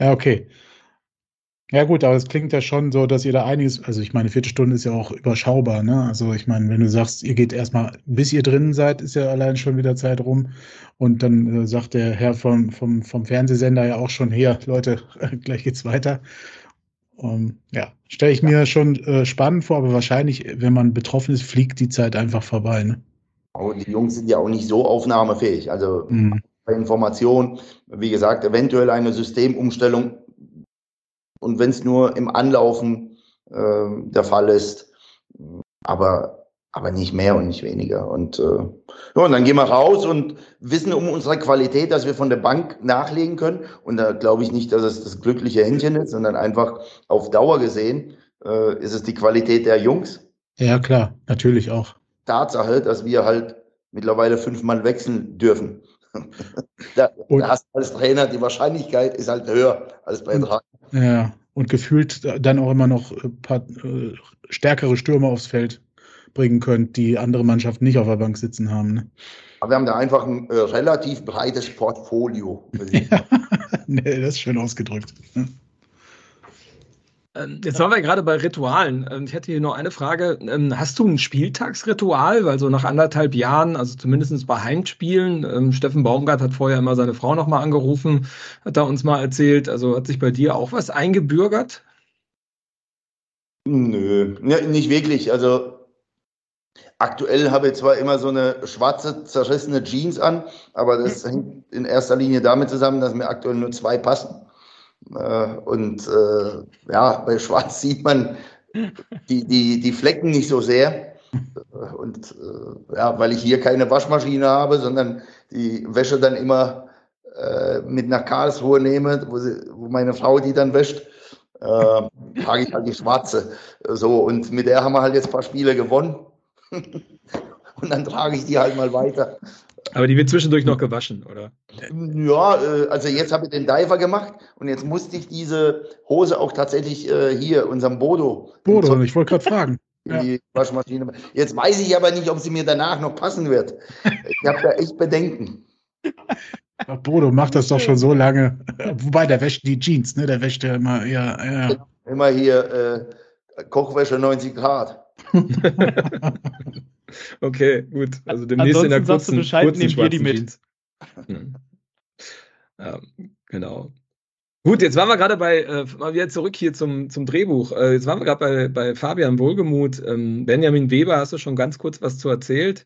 [0.00, 0.48] ja, okay.
[1.72, 4.28] Ja gut, aber es klingt ja schon so, dass ihr da einiges, also ich meine,
[4.28, 6.04] vierte Stunde ist ja auch überschaubar, ne?
[6.04, 9.28] Also ich meine, wenn du sagst, ihr geht erstmal, bis ihr drinnen seid, ist ja
[9.28, 10.50] allein schon wieder Zeit rum.
[10.98, 15.02] Und dann äh, sagt der Herr vom, vom, vom Fernsehsender ja auch schon, hier, Leute,
[15.44, 16.20] gleich geht's weiter.
[17.16, 21.34] Um, ähm, ja, stelle ich mir schon äh, spannend vor, aber wahrscheinlich, wenn man betroffen
[21.34, 23.00] ist, fliegt die Zeit einfach vorbei, ne?
[23.54, 25.70] Und die Jungs sind ja auch nicht so aufnahmefähig.
[25.70, 26.42] Also mhm.
[26.64, 30.18] bei Informationen, wie gesagt, eventuell eine Systemumstellung
[31.40, 33.18] und wenn es nur im Anlaufen
[33.50, 34.92] äh, der Fall ist,
[35.84, 38.10] aber, aber nicht mehr und nicht weniger.
[38.10, 42.14] Und, äh, ja, und dann gehen wir raus und wissen um unsere Qualität, dass wir
[42.14, 43.60] von der Bank nachlegen können.
[43.84, 47.58] Und da glaube ich nicht, dass es das glückliche Händchen ist, sondern einfach auf Dauer
[47.58, 50.20] gesehen äh, ist es die Qualität der Jungs.
[50.58, 51.94] Ja, klar, natürlich auch.
[52.24, 53.56] Tatsache, dass wir halt
[53.92, 55.82] mittlerweile fünfmal wechseln dürfen.
[56.94, 60.58] Da, da, hast du als Trainer die Wahrscheinlichkeit ist halt höher als bei drei.
[60.92, 63.12] Ja, und gefühlt dann auch immer noch
[63.42, 64.14] paar äh,
[64.50, 65.80] stärkere Stürmer aufs Feld
[66.34, 68.92] bringen könnt, die andere Mannschaften nicht auf der Bank sitzen haben.
[68.92, 69.10] Ne?
[69.60, 72.70] Aber wir haben da einfach ein äh, relativ breites Portfolio.
[72.90, 73.24] ja,
[73.86, 75.14] nee, das ist schön ausgedrückt.
[75.34, 75.48] Ne?
[77.36, 79.08] Ähm, jetzt waren wir gerade bei Ritualen.
[79.10, 80.38] Ähm, ich hätte hier noch eine Frage.
[80.40, 82.44] Ähm, hast du ein Spieltagsritual?
[82.44, 87.14] Weil so nach anderthalb Jahren, also zumindest bei Heimspielen, Steffen Baumgart hat vorher immer seine
[87.14, 88.26] Frau nochmal angerufen,
[88.64, 89.68] hat er uns mal erzählt.
[89.68, 91.82] Also hat sich bei dir auch was eingebürgert?
[93.66, 95.32] Nö, nicht wirklich.
[95.32, 95.80] Also
[96.98, 101.84] aktuell habe ich zwar immer so eine schwarze, zerrissene Jeans an, aber das hängt in
[101.84, 104.45] erster Linie damit zusammen, dass mir aktuell nur zwei passen.
[105.14, 108.36] Äh, und äh, ja, bei Schwarz sieht man
[109.28, 111.14] die, die, die Flecken nicht so sehr.
[111.96, 116.82] Und äh, ja, weil ich hier keine Waschmaschine habe, sondern die Wäsche dann immer
[117.86, 121.06] mit nach Karlsruhe nehme, wo, sie, wo meine Frau die dann wäscht,
[121.60, 123.52] äh, trage ich halt die schwarze.
[123.86, 126.16] So, und mit der haben wir halt jetzt ein paar Spiele gewonnen.
[126.70, 129.38] und dann trage ich die halt mal weiter.
[129.96, 131.52] Aber die wird zwischendurch noch gewaschen, oder?
[131.80, 136.38] Ja, äh, also jetzt habe ich den Diver gemacht und jetzt musste ich diese Hose
[136.38, 138.52] auch tatsächlich äh, hier, unserem Bodo.
[138.64, 139.78] Bodo, ich wollte gerade fragen.
[140.04, 141.10] In die Waschmaschine.
[141.32, 143.74] Jetzt weiß ich aber nicht, ob sie mir danach noch passen wird.
[144.04, 145.64] Ich habe da echt Bedenken.
[146.86, 148.58] Ach, Bodo macht das doch schon so lange.
[148.98, 150.26] Wobei, der wäscht die Jeans, ne?
[150.26, 151.42] Der wäscht ja immer, ja.
[151.42, 151.86] ja.
[152.04, 153.06] Immer hier
[153.58, 155.02] äh, Kochwäsche 90 Grad.
[157.40, 158.20] Okay, gut.
[158.24, 160.58] Also demnächst in der kurzen, Bescheid, kurzen nehmen wir die mit.
[161.26, 161.54] Hm.
[162.78, 163.00] Ja,
[163.46, 163.92] genau.
[164.64, 167.70] Gut, jetzt waren wir gerade bei, äh, mal wieder zurück hier zum, zum Drehbuch.
[167.70, 170.02] Äh, jetzt waren wir gerade bei, bei Fabian Wohlgemuth.
[170.04, 172.84] Ähm, Benjamin Weber, hast du schon ganz kurz was zu erzählt.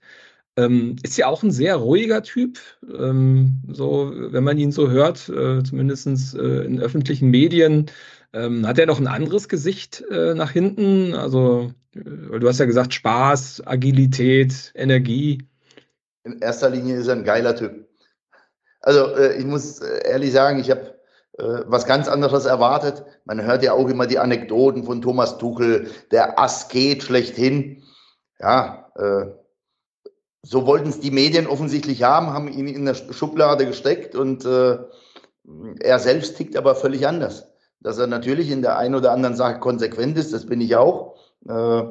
[0.56, 2.58] Ähm, ist ja auch ein sehr ruhiger Typ.
[2.86, 7.86] Ähm, so, wenn man ihn so hört, äh, zumindest äh, in öffentlichen Medien,
[8.33, 11.14] ähm, hat er noch ein anderes Gesicht äh, nach hinten.
[11.14, 15.47] Also, äh, du hast ja gesagt, Spaß, Agilität, Energie.
[16.24, 17.89] In erster Linie ist er ein geiler Typ.
[18.81, 21.01] Also, äh, ich muss äh, ehrlich sagen, ich habe
[21.39, 23.05] äh, was ganz anderes erwartet.
[23.24, 27.83] Man hört ja auch immer die Anekdoten von Thomas Tuchel, der Asket schlechthin.
[28.39, 29.26] Ja, äh,
[30.43, 34.78] so wollten es die Medien offensichtlich haben, haben ihn in der Schublade gesteckt und äh,
[35.81, 37.51] er selbst tickt aber völlig anders.
[37.81, 41.16] Dass er natürlich in der einen oder anderen Sache konsequent ist, das bin ich auch.
[41.49, 41.83] Äh,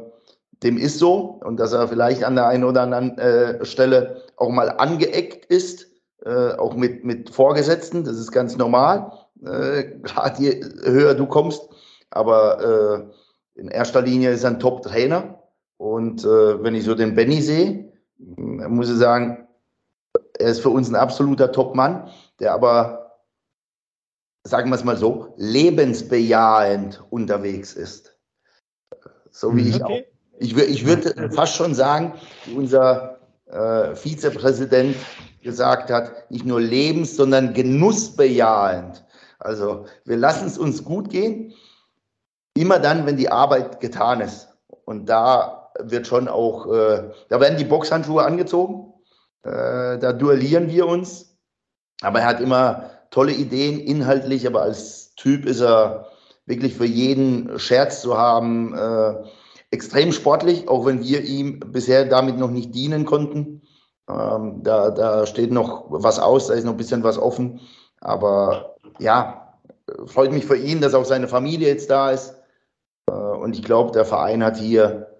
[0.64, 4.50] dem ist so und dass er vielleicht an der einen oder anderen äh, Stelle auch
[4.50, 5.88] mal angeeckt ist,
[6.26, 9.12] äh, auch mit, mit Vorgesetzten, das ist ganz normal
[9.46, 11.68] äh, gerade je höher du kommst.
[12.12, 13.10] Aber
[13.56, 15.44] äh, in erster Linie ist er ein Top-Trainer.
[15.78, 19.48] Und äh, wenn ich so den Benny sehe, muss ich sagen,
[20.38, 22.10] er ist für uns ein absoluter Top-Mann,
[22.40, 22.99] der aber,
[24.50, 28.16] sagen wir es mal so, lebensbejahend unterwegs ist.
[29.32, 29.76] So wie mhm, okay.
[29.76, 30.20] ich auch.
[30.42, 32.14] Ich, ich würde fast schon sagen,
[32.56, 34.96] unser äh, Vizepräsident
[35.42, 39.06] gesagt hat, nicht nur lebens-, sondern genussbejahend.
[39.40, 41.54] Also wir lassen es uns gut gehen,
[42.54, 44.50] immer dann, wenn die Arbeit getan ist.
[44.86, 48.94] Und da wird schon auch, äh, da werden die Boxhandschuhe angezogen,
[49.44, 51.38] äh, da duellieren wir uns.
[52.02, 56.08] Aber er hat immer tolle Ideen, inhaltlich, aber als Typ ist er
[56.46, 58.74] wirklich für jeden Scherz zu haben.
[58.76, 59.16] Äh,
[59.72, 63.62] extrem sportlich, auch wenn wir ihm bisher damit noch nicht dienen konnten.
[64.10, 67.60] Ähm, da, da steht noch was aus, da ist noch ein bisschen was offen.
[68.02, 69.54] Aber ja,
[70.06, 72.36] freut mich für ihn, dass auch seine Familie jetzt da ist.
[73.08, 75.20] Äh, und ich glaube, der Verein hat hier,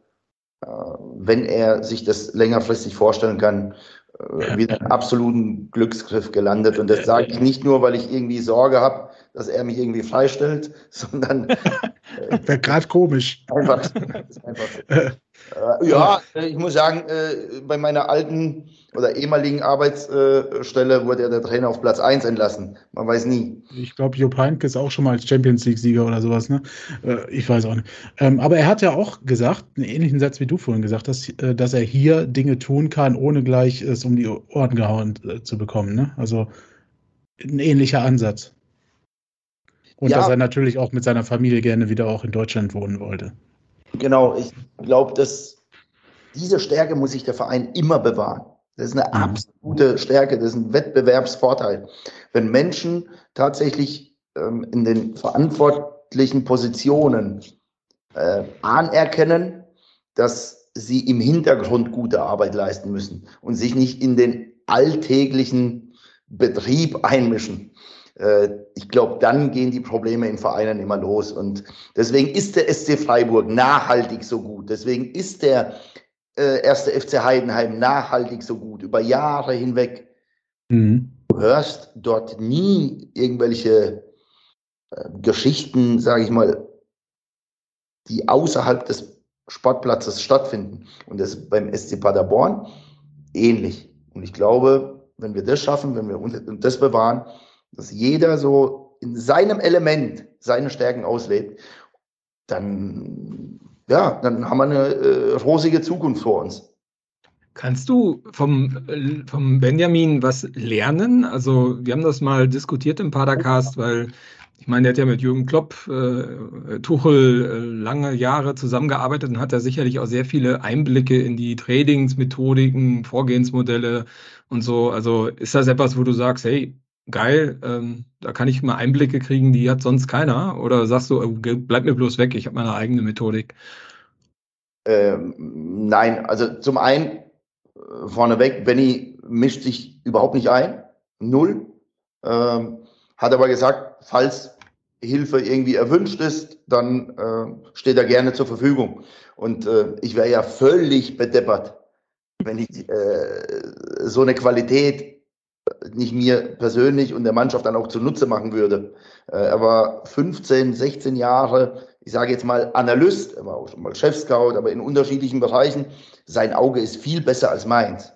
[0.62, 3.76] äh, wenn er sich das längerfristig vorstellen kann,
[4.56, 6.80] wieder einen absoluten Glücksgriff gelandet.
[6.80, 10.04] Und das sage ich nicht nur, weil ich irgendwie Sorge habe, dass er mich irgendwie
[10.04, 11.48] freistellt, sondern.
[12.46, 13.46] Wäre gerade komisch.
[13.52, 13.90] Einfach,
[15.82, 17.04] ja, ich muss sagen,
[17.68, 22.78] bei meiner alten oder ehemaligen Arbeitsstelle wurde ja der Trainer auf Platz 1 entlassen.
[22.94, 23.62] Man weiß nie.
[23.76, 26.50] Ich glaube, Jupp Heynck ist auch schon mal als Champions League-Sieger oder sowas.
[26.50, 26.62] Ne?
[27.04, 27.88] Äh, ich weiß auch nicht.
[28.18, 31.30] Ähm, aber er hat ja auch gesagt, einen ähnlichen Satz wie du vorhin gesagt hast,
[31.42, 35.42] äh, dass er hier Dinge tun kann, ohne gleich es um die Ohren gehauen äh,
[35.44, 35.94] zu bekommen.
[35.94, 36.12] Ne?
[36.18, 36.48] Also
[37.44, 38.54] ein ähnlicher Ansatz.
[40.00, 40.18] Und ja.
[40.18, 43.34] dass er natürlich auch mit seiner Familie gerne wieder auch in Deutschland wohnen wollte.
[43.98, 45.58] Genau, ich glaube, dass
[46.36, 48.44] diese Stärke muss sich der Verein immer bewahren.
[48.78, 49.24] Das ist eine mhm.
[49.24, 51.88] absolute Stärke, das ist ein Wettbewerbsvorteil.
[52.32, 57.44] Wenn Menschen tatsächlich ähm, in den verantwortlichen Positionen
[58.14, 59.66] äh, anerkennen,
[60.16, 65.94] dass sie im Hintergrund gute Arbeit leisten müssen und sich nicht in den alltäglichen
[66.28, 67.69] Betrieb einmischen.
[68.20, 71.32] Äh, ich glaube, dann gehen die Probleme in Vereinen immer los.
[71.32, 71.64] Und
[71.96, 74.70] deswegen ist der SC Freiburg nachhaltig so gut.
[74.70, 75.74] Deswegen ist der
[76.38, 80.08] äh, erste FC Heidenheim nachhaltig so gut, über Jahre hinweg.
[80.70, 81.12] Mhm.
[81.30, 84.04] Du hörst dort nie irgendwelche
[84.92, 86.68] äh, Geschichten, sage ich mal,
[88.08, 89.18] die außerhalb des
[89.48, 90.86] Sportplatzes stattfinden.
[91.08, 92.68] Und das ist beim SC Paderborn
[93.34, 93.90] ähnlich.
[94.14, 97.26] Und ich glaube, wenn wir das schaffen, wenn wir das bewahren,
[97.80, 101.62] dass jeder so in seinem Element seine Stärken auslebt,
[102.48, 103.60] dann
[103.90, 106.70] ja, dann haben wir eine äh, rosige Zukunft vor uns.
[107.54, 108.78] Kannst du vom,
[109.26, 111.24] vom Benjamin was lernen?
[111.24, 114.10] Also, wir haben das mal diskutiert im Padercast, weil
[114.60, 119.40] ich meine, der hat ja mit Jürgen Klopp, äh, Tuchel äh, lange Jahre zusammengearbeitet und
[119.40, 124.06] hat da sicherlich auch sehr viele Einblicke in die Trainingsmethodiken, Vorgehensmodelle
[124.50, 124.92] und so.
[124.92, 126.76] Also ist das etwas, wo du sagst, hey,
[127.12, 130.60] geil, ähm, da kann ich mal Einblicke kriegen, die hat sonst keiner?
[130.60, 133.54] Oder sagst du, äh, bleib mir bloß weg, ich habe meine eigene Methodik?
[134.86, 137.08] Ähm, nein, also zum einen
[137.76, 140.84] äh, vorneweg, Benny mischt sich überhaupt nicht ein,
[141.20, 141.66] null.
[142.24, 142.80] Ähm,
[143.18, 144.58] hat aber gesagt, falls
[145.02, 149.04] Hilfe irgendwie erwünscht ist, dann äh, steht er gerne zur Verfügung.
[149.36, 151.78] Und äh, ich wäre ja völlig bedeppert,
[152.44, 153.62] wenn ich äh,
[154.02, 155.19] so eine Qualität
[155.94, 158.94] nicht mir persönlich und der Mannschaft dann auch zunutze machen würde.
[159.28, 163.82] Äh, er war 15, 16 Jahre, ich sage jetzt mal Analyst, er war auch schon
[163.82, 165.86] mal Chef-Scout, aber in unterschiedlichen Bereichen,
[166.26, 168.14] sein Auge ist viel besser als meins.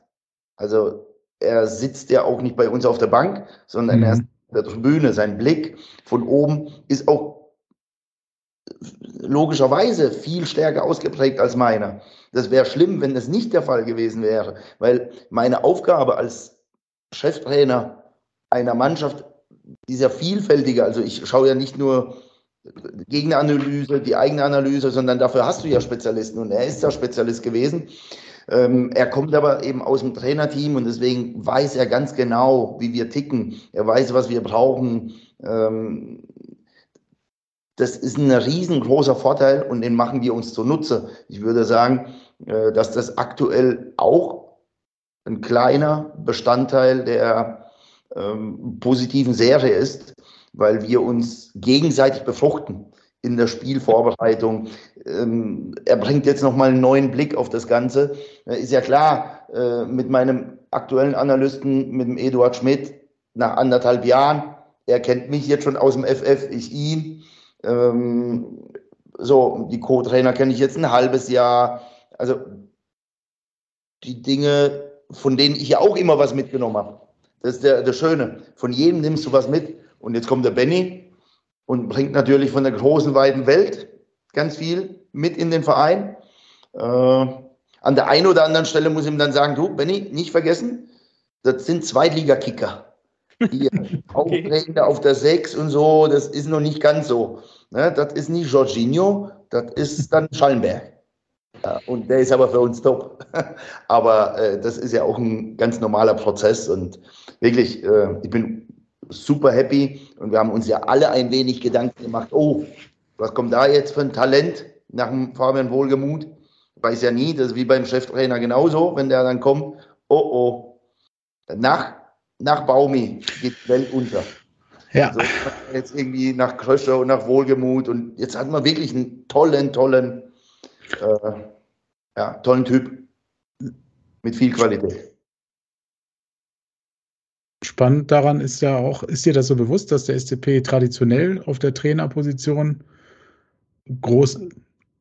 [0.56, 1.06] Also
[1.40, 4.04] er sitzt ja auch nicht bei uns auf der Bank, sondern mhm.
[4.04, 5.14] er ist auf der Tribüne.
[5.14, 7.44] Sein Blick von oben ist auch
[9.20, 12.02] logischerweise viel stärker ausgeprägt als meiner.
[12.32, 16.53] Das wäre schlimm, wenn das nicht der Fall gewesen wäre, weil meine Aufgabe als
[17.14, 18.04] Cheftrainer
[18.50, 19.24] einer Mannschaft
[19.88, 20.86] ist ja vielfältiger.
[20.86, 22.18] Also ich schaue ja nicht nur
[23.10, 27.44] Gegneranalyse, die eigene Analyse, sondern dafür hast du ja Spezialisten und er ist ja Spezialist
[27.44, 27.90] gewesen.
[28.50, 32.94] Ähm, er kommt aber eben aus dem Trainerteam und deswegen weiß er ganz genau, wie
[32.94, 33.56] wir ticken.
[33.72, 35.14] Er weiß, was wir brauchen.
[35.42, 36.24] Ähm,
[37.78, 41.10] das ist ein riesengroßer Vorteil und den machen wir uns zunutze.
[41.28, 42.14] Ich würde sagen,
[42.46, 44.43] äh, dass das aktuell auch
[45.26, 47.70] ein kleiner Bestandteil der
[48.16, 50.16] ähm, positiven Serie ist,
[50.54, 52.86] weil wir uns gegenseitig befruchten
[53.22, 54.68] in der Spielvorbereitung.
[55.06, 58.16] Ähm, er bringt jetzt nochmal einen neuen Blick auf das Ganze.
[58.46, 62.94] Äh, ist ja klar, äh, mit meinem aktuellen Analysten, mit dem Eduard Schmidt,
[63.34, 64.54] nach anderthalb Jahren,
[64.86, 67.24] er kennt mich jetzt schon aus dem FF, ich ihn.
[67.64, 68.70] Ähm,
[69.18, 71.82] so, die Co-Trainer kenne ich jetzt ein halbes Jahr.
[72.18, 72.42] Also
[74.04, 77.02] die Dinge, von denen ich ja auch immer was mitgenommen habe.
[77.42, 78.42] Das ist der, der Schöne.
[78.56, 79.78] Von jedem nimmst du was mit.
[80.00, 81.14] Und jetzt kommt der Benny
[81.66, 83.88] und bringt natürlich von der großen, weiten Welt
[84.34, 86.16] ganz viel mit in den Verein.
[86.74, 90.32] Äh, an der einen oder anderen Stelle muss ich ihm dann sagen, du, Benny, nicht
[90.32, 90.90] vergessen,
[91.44, 92.94] das sind Zweitligakicker.
[93.52, 93.70] Die
[94.14, 94.80] okay.
[94.80, 97.42] auf der 6 und so, das ist noch nicht ganz so.
[97.72, 100.94] Ne, das ist nicht Jorginho, das ist dann Schallenberg.
[101.66, 103.26] Ja, und der ist aber für uns top.
[103.88, 107.00] aber äh, das ist ja auch ein ganz normaler Prozess und
[107.40, 108.68] wirklich, äh, ich bin
[109.10, 112.66] super happy und wir haben uns ja alle ein wenig Gedanken gemacht, oh,
[113.18, 116.28] was kommt da jetzt für ein Talent nach dem Fabian Wohlgemuth?
[116.78, 119.78] Weiß ja nie, das ist wie beim Cheftrainer genauso, wenn der dann kommt,
[120.10, 120.80] oh oh,
[121.56, 121.94] nach,
[122.40, 124.24] nach Baumi geht die Welt unter.
[124.92, 125.08] Ja.
[125.08, 125.22] Also
[125.74, 130.24] jetzt irgendwie nach Kröscher und nach Wohlgemut und jetzt hat man wirklich einen tollen, tollen,
[131.02, 131.32] äh,
[132.18, 133.04] ja, tollen Typ
[134.24, 135.12] mit viel Qualität.
[137.64, 141.60] Spannend daran ist ja auch, ist dir das so bewusst, dass der SCP traditionell auf
[141.60, 142.84] der Trainerposition
[144.02, 144.40] groß,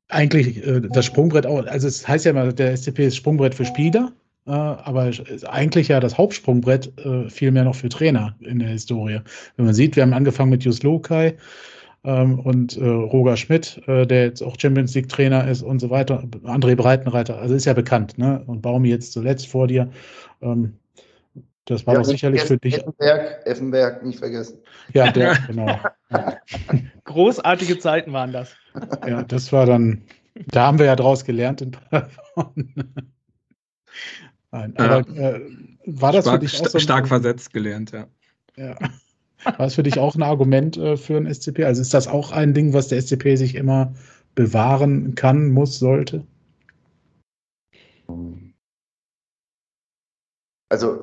[0.09, 3.65] eigentlich äh, das Sprungbrett auch, also es heißt ja immer, der SCP ist Sprungbrett für
[3.65, 4.13] Spieler,
[4.47, 5.11] äh, aber
[5.49, 9.21] eigentlich ja das Hauptsprungbrett äh, vielmehr noch für Trainer in der Historie.
[9.57, 11.37] Wenn man sieht, wir haben angefangen mit Jus Lokai
[12.05, 15.91] ähm, und äh, Roger Schmidt, äh, der jetzt auch Champions League Trainer ist und so
[15.91, 18.43] weiter, André Breitenreiter, also ist ja bekannt, ne?
[18.47, 19.91] Und Baumi jetzt zuletzt vor dir.
[20.41, 20.75] Ähm,
[21.67, 22.79] das war ja, doch sicherlich für dich.
[22.79, 24.59] Effenberg, Effenberg, nicht vergessen.
[24.93, 25.79] Ja, der, genau.
[27.05, 28.53] Großartige Zeiten waren das.
[29.07, 30.03] Ja, das war dann,
[30.35, 32.75] da haben wir ja draus gelernt in Paderborn.
[34.51, 35.41] Nein, aber äh,
[35.87, 38.07] war das stark, für dich auch so stark versetzt gelernt, ja.
[38.57, 38.77] Ja.
[39.45, 41.65] War es für dich auch ein Argument äh, für ein SCP?
[41.65, 43.95] Also ist das auch ein Ding, was der SCP sich immer
[44.35, 46.27] bewahren kann, muss, sollte?
[50.69, 51.03] Also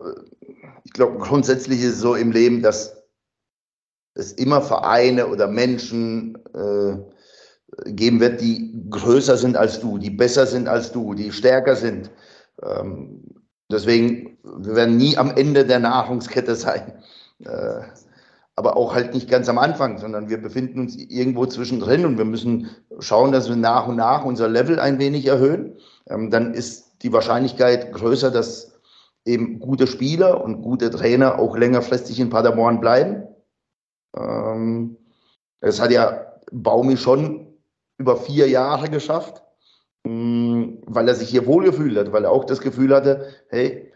[0.84, 3.04] ich glaube, grundsätzlich ist es so im Leben, dass
[4.16, 6.98] es immer Vereine oder Menschen äh,
[7.92, 12.12] geben wird, die größer sind als du, die besser sind als du, die stärker sind.
[12.64, 13.24] Ähm,
[13.72, 17.04] deswegen, wir werden nie am Ende der Nahrungskette sein.
[17.46, 17.82] Äh,
[18.60, 22.26] aber auch halt nicht ganz am Anfang, sondern wir befinden uns irgendwo zwischendrin und wir
[22.26, 22.70] müssen
[23.00, 25.78] schauen, dass wir nach und nach unser Level ein wenig erhöhen.
[26.10, 28.78] Ähm, dann ist die Wahrscheinlichkeit größer, dass
[29.24, 33.24] eben gute Spieler und gute Trainer auch längerfristig in Paderborn bleiben.
[34.14, 34.98] Ähm,
[35.62, 37.48] das hat ja Baumi schon
[37.98, 39.42] über vier Jahre geschafft,
[40.04, 43.90] mm, weil er sich hier wohlgefühlt hat, weil er auch das Gefühl hatte, hey,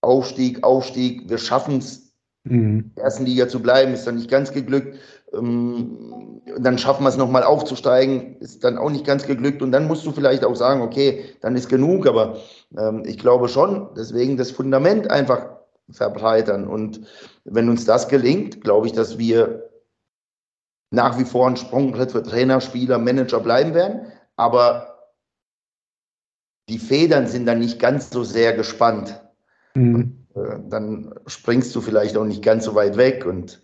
[0.00, 2.09] Aufstieg, Aufstieg, wir schaffen es,
[2.44, 2.78] mhm.
[2.80, 4.98] in der ersten Liga zu bleiben, ist dann nicht ganz geglückt.
[5.32, 9.62] Ähm, dann schaffen wir es nochmal aufzusteigen, ist dann auch nicht ganz geglückt.
[9.62, 12.06] Und dann musst du vielleicht auch sagen, okay, dann ist genug.
[12.06, 12.38] Aber
[12.76, 15.46] ähm, ich glaube schon, deswegen das Fundament einfach
[15.90, 16.66] verbreitern.
[16.66, 17.00] Und
[17.44, 19.70] wenn uns das gelingt, glaube ich, dass wir
[20.90, 24.12] nach wie vor ein Sprungbrett für Trainer, Spieler, Manager bleiben werden.
[24.36, 24.90] Aber
[26.68, 29.20] die Federn sind dann nicht ganz so sehr gespannt.
[29.74, 30.19] Mhm.
[30.34, 33.60] Äh, dann springst du vielleicht auch nicht ganz so weit weg und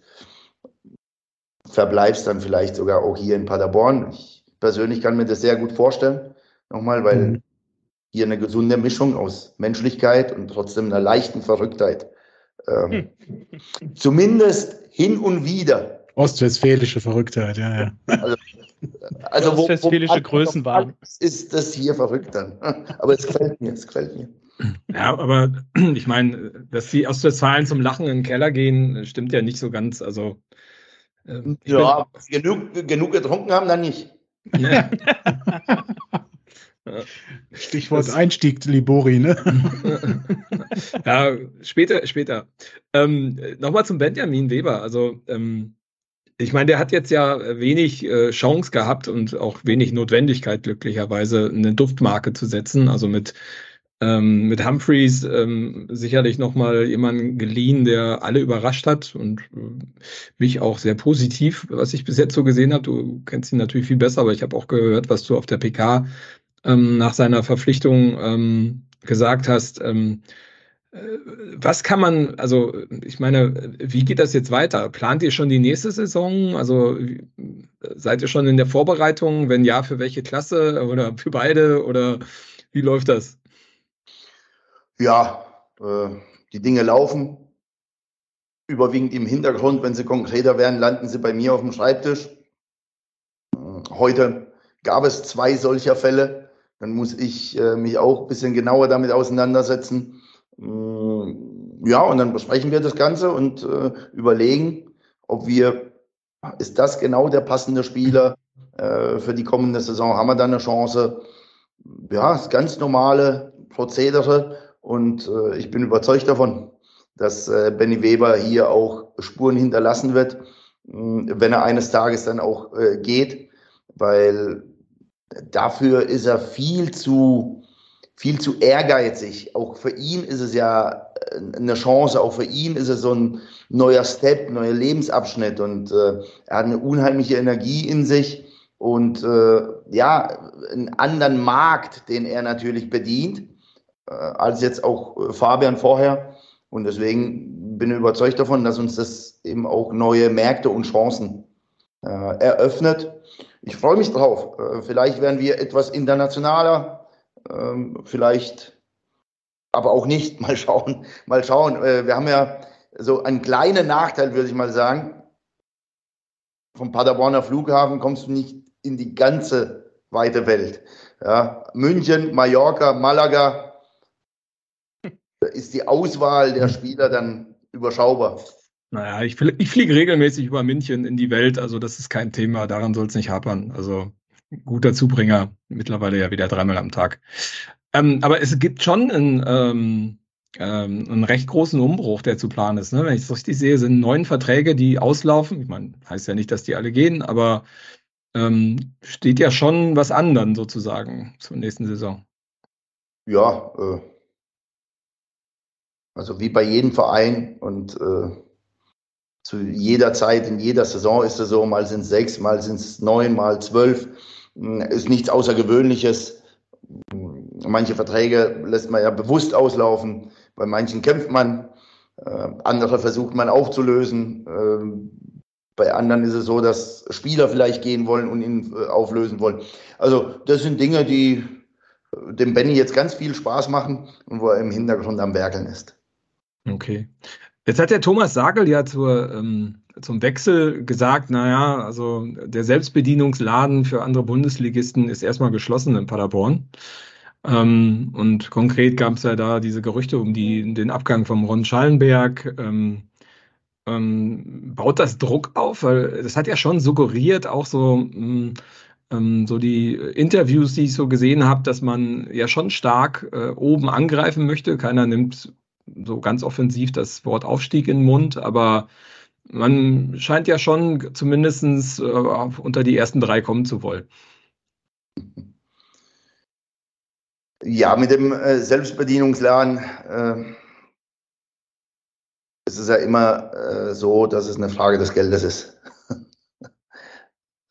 [1.65, 4.11] verbleibst dann vielleicht sogar auch hier in Paderborn.
[4.13, 6.35] Ich persönlich kann mir das sehr gut vorstellen.
[6.71, 7.43] Nochmal, weil mhm.
[8.11, 12.07] hier eine gesunde Mischung aus Menschlichkeit und trotzdem einer leichten Verrücktheit
[12.69, 13.11] ähm,
[13.95, 17.93] zumindest hin und wieder Ostwestfälische Verrücktheit, ja, ja.
[18.07, 18.37] Also,
[19.31, 20.95] also wo, Ostwestfälische Größenwahn.
[21.21, 22.59] Ist das hier verrückt dann?
[22.99, 24.27] Aber es gefällt mir, es gefällt mir.
[24.93, 25.65] Ja, aber
[25.95, 29.71] ich meine, dass die Ostwestfalen zum Lachen in den Keller gehen, stimmt ja nicht so
[29.71, 30.03] ganz.
[30.03, 30.43] Also
[31.27, 34.11] ähm, ja, genug, genug getrunken haben dann nicht.
[34.57, 34.91] Ja.
[37.53, 39.37] Stichwort das, Einstieg, Libori, ne?
[41.05, 42.47] ja, später, später.
[42.93, 44.83] Ähm, Nochmal zum Benjamin Weber.
[44.83, 45.75] Also, ähm,
[46.39, 51.51] ich meine, der hat jetzt ja wenig äh, Chance gehabt und auch wenig Notwendigkeit, glücklicherweise,
[51.53, 52.89] eine Duftmarke zu setzen.
[52.89, 53.35] Also mit
[54.01, 59.85] ähm, mit Humphreys ähm, sicherlich nochmal jemanden geliehen, der alle überrascht hat und äh,
[60.39, 62.83] mich auch sehr positiv, was ich bis jetzt so gesehen habe.
[62.83, 65.59] Du kennst ihn natürlich viel besser, aber ich habe auch gehört, was du auf der
[65.59, 66.07] PK
[66.65, 69.81] ähm, nach seiner Verpflichtung ähm, gesagt hast.
[69.81, 70.23] Ähm,
[70.93, 70.99] äh,
[71.57, 72.75] was kann man, also
[73.05, 74.91] ich meine, wie geht das jetzt weiter?
[74.91, 76.57] Plant ihr schon die nächste Saison?
[76.57, 76.99] Also
[77.95, 79.49] seid ihr schon in der Vorbereitung?
[79.49, 82.19] Wenn ja, für welche Klasse oder für beide oder
[82.73, 83.39] wie läuft das?
[84.99, 85.45] Ja,
[85.81, 86.09] äh,
[86.53, 87.37] die Dinge laufen.
[88.69, 92.29] Überwiegend im Hintergrund, wenn sie konkreter werden, landen sie bei mir auf dem Schreibtisch.
[93.55, 93.59] Äh,
[93.91, 94.53] heute
[94.83, 96.51] gab es zwei solcher Fälle.
[96.79, 100.23] Dann muss ich äh, mich auch ein bisschen genauer damit auseinandersetzen.
[100.59, 101.37] Äh,
[101.89, 104.91] ja, und dann besprechen wir das Ganze und äh, überlegen,
[105.29, 105.93] ob wir,
[106.59, 108.37] ist das genau der passende Spieler
[108.79, 110.17] äh, für die kommende Saison?
[110.17, 111.21] Haben wir da eine Chance?
[112.11, 116.71] Ja, das ganz normale Prozedere und äh, ich bin überzeugt davon,
[117.17, 120.39] dass äh, Benny Weber hier auch Spuren hinterlassen wird,
[120.85, 123.51] mh, wenn er eines Tages dann auch äh, geht,
[123.97, 124.63] weil
[125.51, 127.65] dafür ist er viel zu,
[128.15, 129.57] viel zu ehrgeizig.
[129.57, 133.13] Auch für ihn ist es ja äh, eine Chance, auch für ihn ist es so
[133.13, 135.59] ein neuer Step, neuer Lebensabschnitt.
[135.59, 138.45] Und äh, er hat eine unheimliche Energie in sich.
[138.79, 143.56] Und äh, ja, einen anderen Markt, den er natürlich bedient
[144.09, 146.35] äh, als jetzt auch äh, Fabian vorher.
[146.71, 151.45] Und deswegen bin ich überzeugt davon, dass uns das eben auch neue Märkte und Chancen
[152.03, 153.13] äh, eröffnet.
[153.63, 154.59] Ich freue mich drauf.
[154.59, 157.07] Äh, vielleicht werden wir etwas internationaler,
[157.51, 158.77] ähm, vielleicht
[159.73, 160.41] aber auch nicht.
[160.47, 161.07] Mal schauen.
[161.27, 161.83] Mal schauen.
[161.85, 162.61] Äh, wir haben ja
[162.99, 165.23] so einen kleinen Nachteil, würde ich mal sagen.
[166.75, 170.83] Vom Paderborner Flughafen kommst du nicht in die ganze weite Welt.
[171.23, 173.66] Ja, München, Mallorca, Malaga,
[175.53, 178.41] ist die Auswahl der Spieler dann überschaubar.
[178.91, 182.67] Naja, ich, ich fliege regelmäßig über München in die Welt, also das ist kein Thema,
[182.67, 183.73] daran soll es nicht hapern.
[183.77, 184.13] Also
[184.65, 187.21] guter Zubringer, mittlerweile ja wieder dreimal am Tag.
[187.93, 190.19] Ähm, aber es gibt schon einen, ähm,
[190.59, 192.93] ähm, einen recht großen Umbruch, der zu planen ist.
[192.93, 193.05] Ne?
[193.05, 195.61] Wenn ich es richtig sehe, sind neun Verträge, die auslaufen.
[195.61, 197.65] Ich meine, heißt ja nicht, dass die alle gehen, aber
[198.35, 202.25] ähm, steht ja schon was an dann sozusagen zur nächsten Saison.
[203.27, 204.01] Ja, äh,
[206.17, 208.31] also wie bei jedem Verein und äh,
[209.43, 212.81] zu jeder Zeit, in jeder Saison ist es so, mal sind es sechs, mal sind
[212.81, 214.09] es neun, mal zwölf.
[214.57, 216.43] Hm, ist nichts Außergewöhnliches.
[217.65, 221.69] Manche Verträge lässt man ja bewusst auslaufen, bei manchen kämpft man,
[222.17, 224.47] äh, andere versucht man aufzulösen.
[224.47, 225.37] Äh,
[225.77, 229.61] bei anderen ist es so, dass Spieler vielleicht gehen wollen und ihn äh, auflösen wollen.
[229.99, 231.45] Also das sind Dinge, die
[232.13, 235.67] äh, dem Benny jetzt ganz viel Spaß machen und wo er im Hintergrund am Werkeln
[235.67, 235.96] ist.
[236.69, 237.09] Okay.
[237.67, 243.85] Jetzt hat der Thomas Sagel ja zur, ähm, zum Wechsel gesagt, naja, also der Selbstbedienungsladen
[243.85, 246.69] für andere Bundesligisten ist erstmal geschlossen in Paderborn.
[247.45, 251.65] Ähm, und konkret gab es ja da diese Gerüchte um die, den Abgang vom Ron
[251.65, 252.55] Schallenberg.
[252.59, 253.03] Ähm,
[253.87, 255.83] ähm, baut das Druck auf?
[255.83, 258.55] Weil das hat ja schon suggeriert, auch so, mh, mm,
[259.13, 263.51] ähm, so die Interviews, die ich so gesehen habe, dass man ja schon stark äh,
[263.51, 264.77] oben angreifen möchte.
[264.77, 265.53] Keiner nimmt
[266.05, 268.89] so ganz offensiv das Wort Aufstieg in den Mund, aber
[269.45, 274.09] man scheint ja schon zumindest äh, unter die ersten drei kommen zu wollen.
[277.63, 280.55] Ja, mit dem äh, Selbstbedienungsladen äh,
[282.67, 285.81] ist es ja immer äh, so, dass es eine Frage des Geldes ist.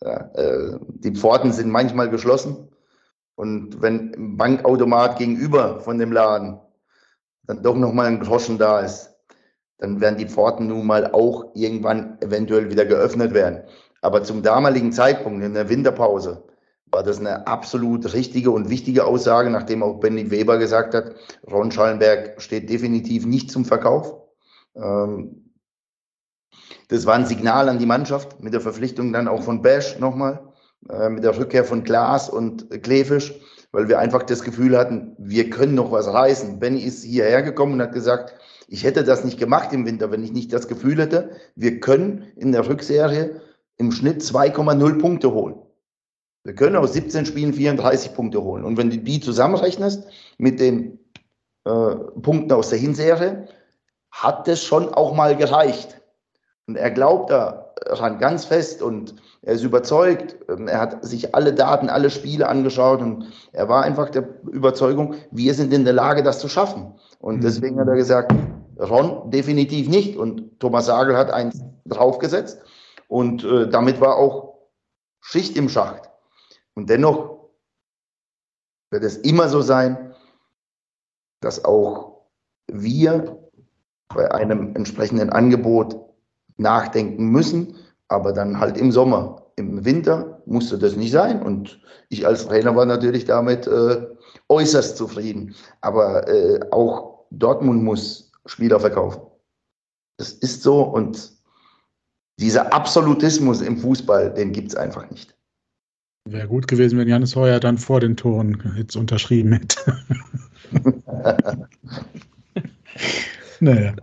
[0.01, 2.69] ja, äh, die Pforten sind manchmal geschlossen
[3.35, 6.59] und wenn ein Bankautomat gegenüber von dem Laden
[7.47, 9.15] dann doch nochmal ein Groschen da ist,
[9.77, 13.63] dann werden die Pforten nun mal auch irgendwann eventuell wieder geöffnet werden.
[14.01, 16.43] Aber zum damaligen Zeitpunkt in der Winterpause
[16.91, 21.15] war das eine absolut richtige und wichtige Aussage, nachdem auch Benny Weber gesagt hat,
[21.51, 24.15] Ron Schallenberg steht definitiv nicht zum Verkauf.
[24.75, 25.41] Ähm,
[26.87, 30.53] Das war ein Signal an die Mannschaft mit der Verpflichtung dann auch von Bash nochmal,
[30.89, 33.33] äh, mit der Rückkehr von Klaas und Klefisch,
[33.71, 36.59] weil wir einfach das Gefühl hatten, wir können noch was reißen.
[36.59, 38.35] Benny ist hierher gekommen und hat gesagt,
[38.67, 42.23] ich hätte das nicht gemacht im Winter, wenn ich nicht das Gefühl hätte, wir können
[42.35, 43.41] in der Rückserie
[43.77, 45.55] im Schnitt 2,0 Punkte holen.
[46.43, 48.63] Wir können aus 17 Spielen 34 Punkte holen.
[48.63, 50.99] Und wenn du die zusammenrechnest mit den
[51.65, 53.47] äh, Punkten aus der Hinserie,
[54.11, 56.01] hat das schon auch mal gereicht.
[56.67, 57.31] Und er glaubt
[57.75, 60.37] daran ganz fest und er ist überzeugt.
[60.49, 65.15] Ähm, er hat sich alle Daten, alle Spiele angeschaut und er war einfach der Überzeugung,
[65.31, 66.95] wir sind in der Lage, das zu schaffen.
[67.19, 67.41] Und mhm.
[67.41, 68.33] deswegen hat er gesagt,
[68.79, 70.17] Ron definitiv nicht.
[70.17, 72.61] Und Thomas Sagel hat eins draufgesetzt.
[73.07, 74.55] Und äh, damit war auch
[75.21, 76.09] Schicht im Schacht.
[76.73, 77.49] Und dennoch
[78.91, 80.13] wird es immer so sein,
[81.41, 82.25] dass auch
[82.67, 83.37] wir
[84.13, 86.04] bei einem entsprechenden Angebot
[86.57, 87.75] nachdenken müssen,
[88.07, 89.43] aber dann halt im Sommer.
[89.57, 91.79] Im Winter musste das nicht sein und
[92.09, 94.05] ich als Trainer war natürlich damit äh,
[94.49, 95.55] äußerst zufrieden.
[95.81, 99.21] Aber äh, auch Dortmund muss Spieler verkaufen.
[100.17, 101.31] Das ist so und
[102.39, 105.33] dieser Absolutismus im Fußball, den gibt es einfach nicht.
[106.27, 109.97] Wäre gut gewesen, wenn Janis Heuer dann vor den Toren jetzt unterschrieben hätte.
[113.59, 113.95] naja.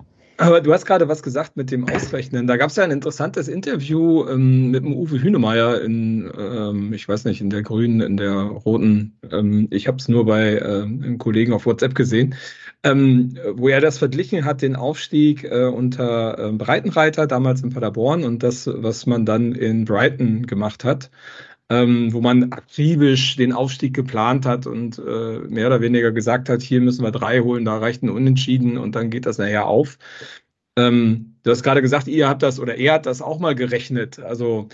[0.43, 2.49] Aber du hast gerade was gesagt mit dem Ausrechnen.
[2.49, 7.09] Da gab es ja ein interessantes Interview ähm, mit dem Uwe Hünemeyer in, ähm, ich
[7.09, 9.17] weiß nicht, in der grünen, in der roten.
[9.31, 12.35] Ähm, ich habe es nur bei äh, einem Kollegen auf WhatsApp gesehen,
[12.83, 18.25] ähm, wo er das verglichen hat, den Aufstieg äh, unter äh, Breitenreiter damals in Paderborn
[18.25, 21.11] und das, was man dann in Brighton gemacht hat
[21.73, 26.61] ähm, wo man akribisch den Aufstieg geplant hat und äh, mehr oder weniger gesagt hat,
[26.61, 29.97] hier müssen wir drei holen, da reicht ein Unentschieden und dann geht das nachher auf.
[30.77, 34.19] Ähm, du hast gerade gesagt, ihr habt das oder er hat das auch mal gerechnet.
[34.19, 34.69] Also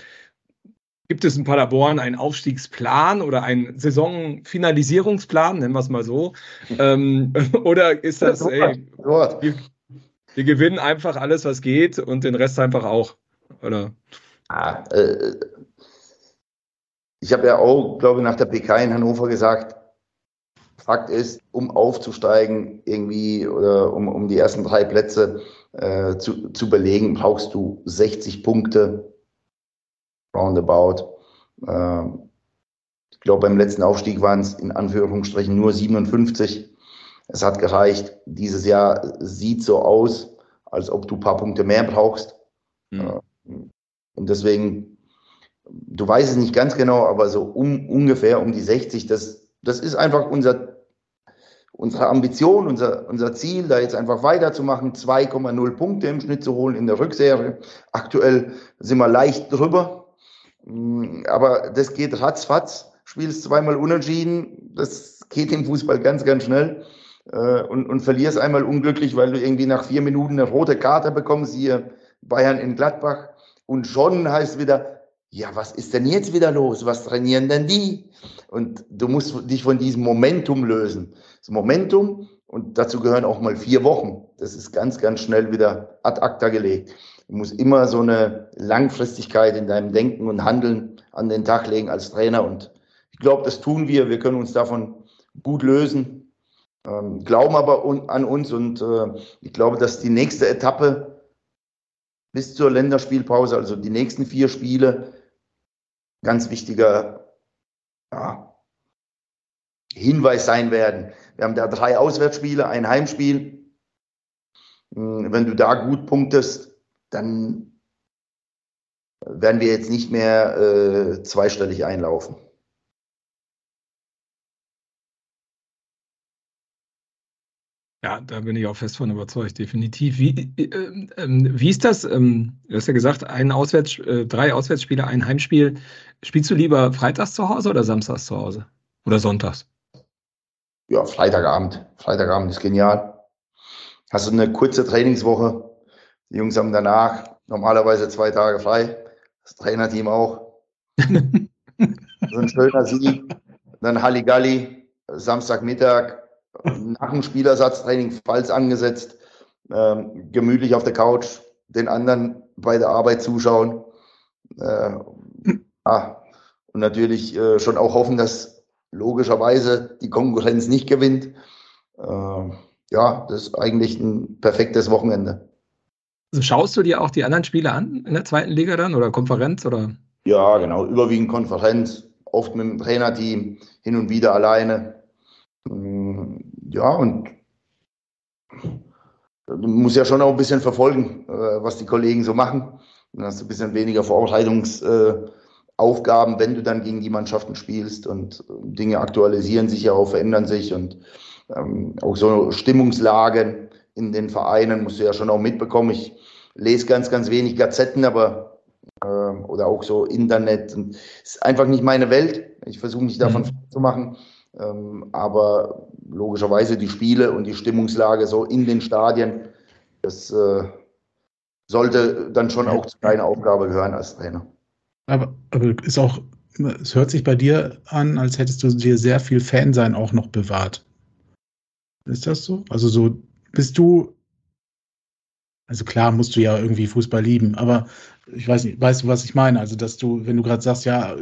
[1.07, 6.33] gibt es in Paderborn einen Aufstiegsplan oder einen Saisonfinalisierungsplan, nennen wir es mal so?
[6.79, 7.31] Ähm,
[7.63, 9.55] oder ist das, ey, wir,
[10.35, 13.15] wir, gewinnen einfach alles, was geht und den Rest einfach auch?
[13.61, 13.93] Oder?
[14.49, 15.33] Ah, äh,
[17.21, 19.75] ich habe ja auch, glaube ich, nach der PK in Hannover gesagt,
[20.77, 25.41] Fakt ist, um aufzusteigen irgendwie oder um, um die ersten drei Plätze
[25.73, 29.13] äh, zu, zu belegen, brauchst du 60 Punkte
[30.35, 31.17] roundabout.
[31.67, 32.05] Äh,
[33.11, 36.73] ich glaube, beim letzten Aufstieg waren es in Anführungsstrichen nur 57.
[37.27, 38.17] Es hat gereicht.
[38.25, 40.35] Dieses Jahr sieht so aus,
[40.65, 42.39] als ob du ein paar Punkte mehr brauchst.
[42.91, 43.19] Mhm.
[44.15, 44.97] Und deswegen
[45.71, 49.79] du weißt es nicht ganz genau, aber so um, ungefähr um die 60, das, das
[49.79, 50.77] ist einfach unser,
[51.71, 56.75] unsere Ambition, unser, unser Ziel, da jetzt einfach weiterzumachen, 2,0 Punkte im Schnitt zu holen
[56.75, 57.57] in der Rückserie.
[57.91, 60.07] Aktuell sind wir leicht drüber,
[60.65, 62.91] mm, aber das geht ratzfatz.
[63.05, 66.85] Spielst zweimal unentschieden, das geht im Fußball ganz, ganz schnell.
[67.31, 71.11] Äh, und, und verlierst einmal unglücklich, weil du irgendwie nach vier Minuten eine rote Karte
[71.11, 71.89] bekommst, hier
[72.21, 73.29] Bayern in Gladbach.
[73.65, 74.98] Und schon heißt wieder,
[75.31, 76.85] ja, was ist denn jetzt wieder los?
[76.85, 78.09] Was trainieren denn die?
[78.47, 81.13] Und du musst dich von diesem Momentum lösen.
[81.39, 85.99] Das Momentum, und dazu gehören auch mal vier Wochen, das ist ganz, ganz schnell wieder
[86.01, 86.95] ad acta gelegt.
[87.27, 91.89] Du musst immer so eine Langfristigkeit in deinem Denken und Handeln an den Tag legen
[91.89, 92.43] als Trainer.
[92.43, 92.71] Und
[93.11, 94.09] ich glaube, das tun wir.
[94.09, 95.03] Wir können uns davon
[95.43, 96.33] gut lösen,
[96.87, 98.51] ähm, glauben aber un an uns.
[98.51, 101.21] Und äh, ich glaube, dass die nächste Etappe
[102.31, 105.08] bis zur Länderspielpause, also die nächsten vier Spiele,
[106.23, 107.35] ganz wichtiger
[108.11, 108.55] ja,
[109.93, 111.11] Hinweis sein werden.
[111.35, 113.73] Wir haben da drei Auswärtsspiele, ein Heimspiel.
[114.93, 116.75] Hm, wenn du da gut punktest,
[117.09, 117.81] dann
[119.25, 122.35] werden wir jetzt nicht mehr äh, zweistellig einlaufen.
[128.01, 130.19] Ja, da bin ich auch fest von überzeugt, definitiv.
[130.19, 132.05] Wie, äh, äh, wie ist das?
[132.05, 135.75] Ähm, du hast ja gesagt, ein Auswärts, äh, drei Auswärtsspiele, ein Heimspiel.
[136.23, 138.65] Spielst du lieber freitags zu Hause oder samstags zu Hause?
[139.05, 139.67] Oder sonntags?
[140.87, 141.85] Ja, Freitagabend.
[141.97, 143.21] Freitagabend ist genial.
[144.11, 145.69] Hast du eine kurze Trainingswoche.
[146.29, 148.95] Die Jungs haben danach normalerweise zwei Tage frei.
[149.43, 150.53] Das Trainerteam auch.
[150.97, 153.35] so ein schöner Sieg.
[153.81, 156.28] Dann Halligalli, Samstagmittag,
[156.63, 159.17] nach dem Spielersatztraining falls angesetzt,
[159.71, 163.83] ähm, gemütlich auf der Couch, den anderen bei der Arbeit zuschauen.
[164.57, 164.91] Äh,
[165.83, 166.15] ah,
[166.73, 171.29] und natürlich äh, schon auch hoffen, dass logischerweise die Konkurrenz nicht gewinnt.
[171.97, 172.49] Äh,
[172.91, 175.49] ja, das ist eigentlich ein perfektes Wochenende.
[176.31, 179.11] Also schaust du dir auch die anderen Spiele an in der zweiten Liga dann oder
[179.11, 179.91] Konferenz oder?
[180.25, 184.98] Ja, genau, überwiegend Konferenz, oft mit dem Trainerteam, hin und wieder alleine.
[186.71, 187.29] Ja, und
[189.47, 192.79] du musst ja schon auch ein bisschen verfolgen, äh, was die Kollegen so machen.
[193.13, 198.43] Dann hast du ein bisschen weniger Vorbereitungsaufgaben, wenn du dann gegen die Mannschaften spielst und
[198.49, 200.97] äh, Dinge aktualisieren sich ja auch, verändern sich und
[201.55, 205.91] ähm, auch so Stimmungslagen in den Vereinen musst du ja schon auch mitbekommen.
[205.91, 206.13] Ich
[206.55, 208.59] lese ganz, ganz wenig Gazetten, aber
[209.03, 210.75] äh, oder auch so Internet.
[210.75, 212.45] Und ist einfach nicht meine Welt.
[212.65, 213.71] Ich versuche mich davon mhm.
[213.71, 214.17] zu machen.
[214.57, 219.41] Ähm, aber logischerweise die Spiele und die Stimmungslage so in den Stadien,
[220.01, 220.63] das äh,
[221.69, 224.45] sollte dann schon auch zu deiner Aufgabe gehören als Trainer.
[225.07, 226.19] Aber, aber ist auch,
[226.81, 230.27] es hört sich bei dir an, als hättest du dir sehr viel Fansein auch noch
[230.27, 230.85] bewahrt.
[232.05, 232.63] Ist das so?
[232.69, 233.17] Also so
[233.51, 234.13] bist du,
[235.69, 237.85] also klar musst du ja irgendwie Fußball lieben, aber
[238.35, 239.59] ich weiß nicht, weißt du, was ich meine?
[239.59, 241.15] Also, dass du, wenn du gerade sagst, ja,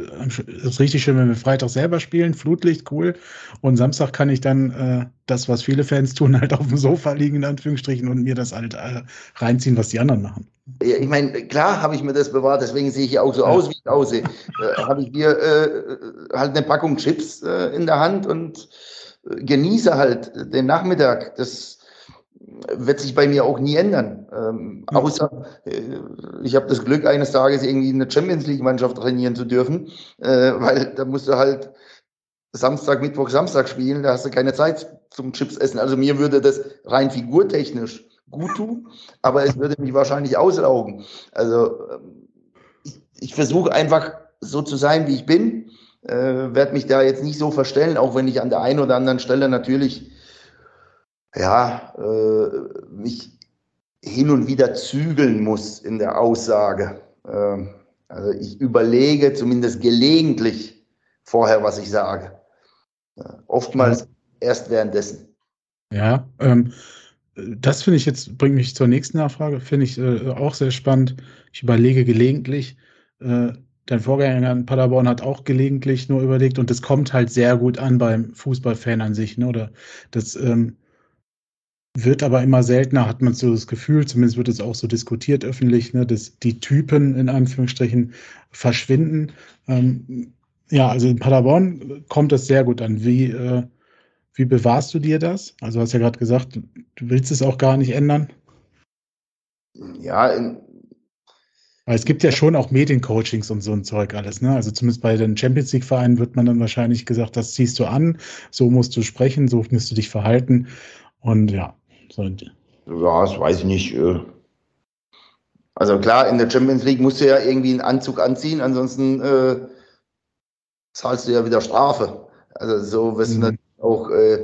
[0.46, 3.14] ist richtig schön, wenn wir Freitag selber spielen, Flutlicht, cool.
[3.60, 7.12] Und Samstag kann ich dann äh, das, was viele Fans tun, halt auf dem Sofa
[7.12, 9.02] liegen, in Anführungsstrichen, und mir das halt äh,
[9.36, 10.46] reinziehen, was die anderen machen.
[10.82, 13.42] Ja, ich meine, klar habe ich mir das bewahrt, deswegen sehe ich ja auch so
[13.42, 13.48] ja.
[13.48, 14.22] aus, wie ich aussehe.
[14.22, 18.68] äh, habe ich mir äh, halt eine Packung Chips äh, in der Hand und
[19.30, 21.36] äh, genieße halt den Nachmittag.
[21.36, 21.77] Das
[22.72, 24.26] wird sich bei mir auch nie ändern.
[24.32, 24.98] Ähm, ja.
[24.98, 25.30] Außer
[25.64, 25.98] äh,
[26.42, 30.94] ich habe das Glück, eines Tages irgendwie eine Champions League-Mannschaft trainieren zu dürfen, äh, weil
[30.94, 31.70] da musst du halt
[32.52, 35.78] Samstag, Mittwoch, Samstag spielen, da hast du keine Zeit zum Chips essen.
[35.78, 38.88] Also mir würde das rein figurtechnisch gut tun,
[39.22, 41.04] aber es würde mich wahrscheinlich auslaugen.
[41.32, 42.28] Also ähm,
[42.84, 45.70] ich, ich versuche einfach so zu sein, wie ich bin,
[46.02, 48.96] äh, werde mich da jetzt nicht so verstellen, auch wenn ich an der einen oder
[48.96, 50.07] anderen Stelle natürlich
[51.34, 53.38] ja, äh, mich
[54.04, 57.00] hin und wieder zügeln muss in der Aussage.
[57.26, 57.74] Ähm,
[58.08, 60.86] also ich überlege zumindest gelegentlich
[61.24, 62.32] vorher, was ich sage.
[63.16, 64.06] Äh, oftmals ja.
[64.40, 65.28] erst währenddessen.
[65.92, 66.72] Ja, ähm,
[67.34, 71.16] das finde ich jetzt, bringt mich zur nächsten Nachfrage, finde ich äh, auch sehr spannend.
[71.52, 72.76] Ich überlege gelegentlich,
[73.20, 73.52] äh,
[73.86, 77.78] dein Vorgänger in Paderborn hat auch gelegentlich nur überlegt und das kommt halt sehr gut
[77.78, 79.46] an beim Fußballfan an sich, ne?
[79.46, 79.70] Oder
[80.10, 80.76] das, ähm,
[82.04, 85.44] wird aber immer seltener, hat man so das Gefühl, zumindest wird es auch so diskutiert
[85.44, 88.14] öffentlich, ne, dass die Typen in Anführungsstrichen
[88.50, 89.32] verschwinden.
[89.66, 90.32] Ähm,
[90.70, 93.04] ja, also in Paderborn kommt das sehr gut an.
[93.04, 93.62] Wie, äh,
[94.34, 95.54] wie bewahrst du dir das?
[95.60, 98.28] Also hast ja gerade gesagt, du willst es auch gar nicht ändern.
[100.00, 100.58] Ja, in,
[101.86, 104.54] weil es gibt ja schon auch Mediencoachings und so ein Zeug alles, ne?
[104.54, 108.18] Also zumindest bei den Champions League-Vereinen wird man dann wahrscheinlich gesagt, das ziehst du an,
[108.50, 110.66] so musst du sprechen, so musst du dich verhalten.
[111.20, 111.77] Und ja,
[112.86, 113.94] Ja, das weiß ich nicht.
[113.94, 114.20] Äh.
[115.74, 119.56] Also klar, in der Champions League musst du ja irgendwie einen Anzug anziehen, ansonsten äh,
[120.92, 122.26] zahlst du ja wieder Strafe.
[122.54, 123.40] Also so wirst mhm.
[123.40, 124.42] du natürlich auch äh,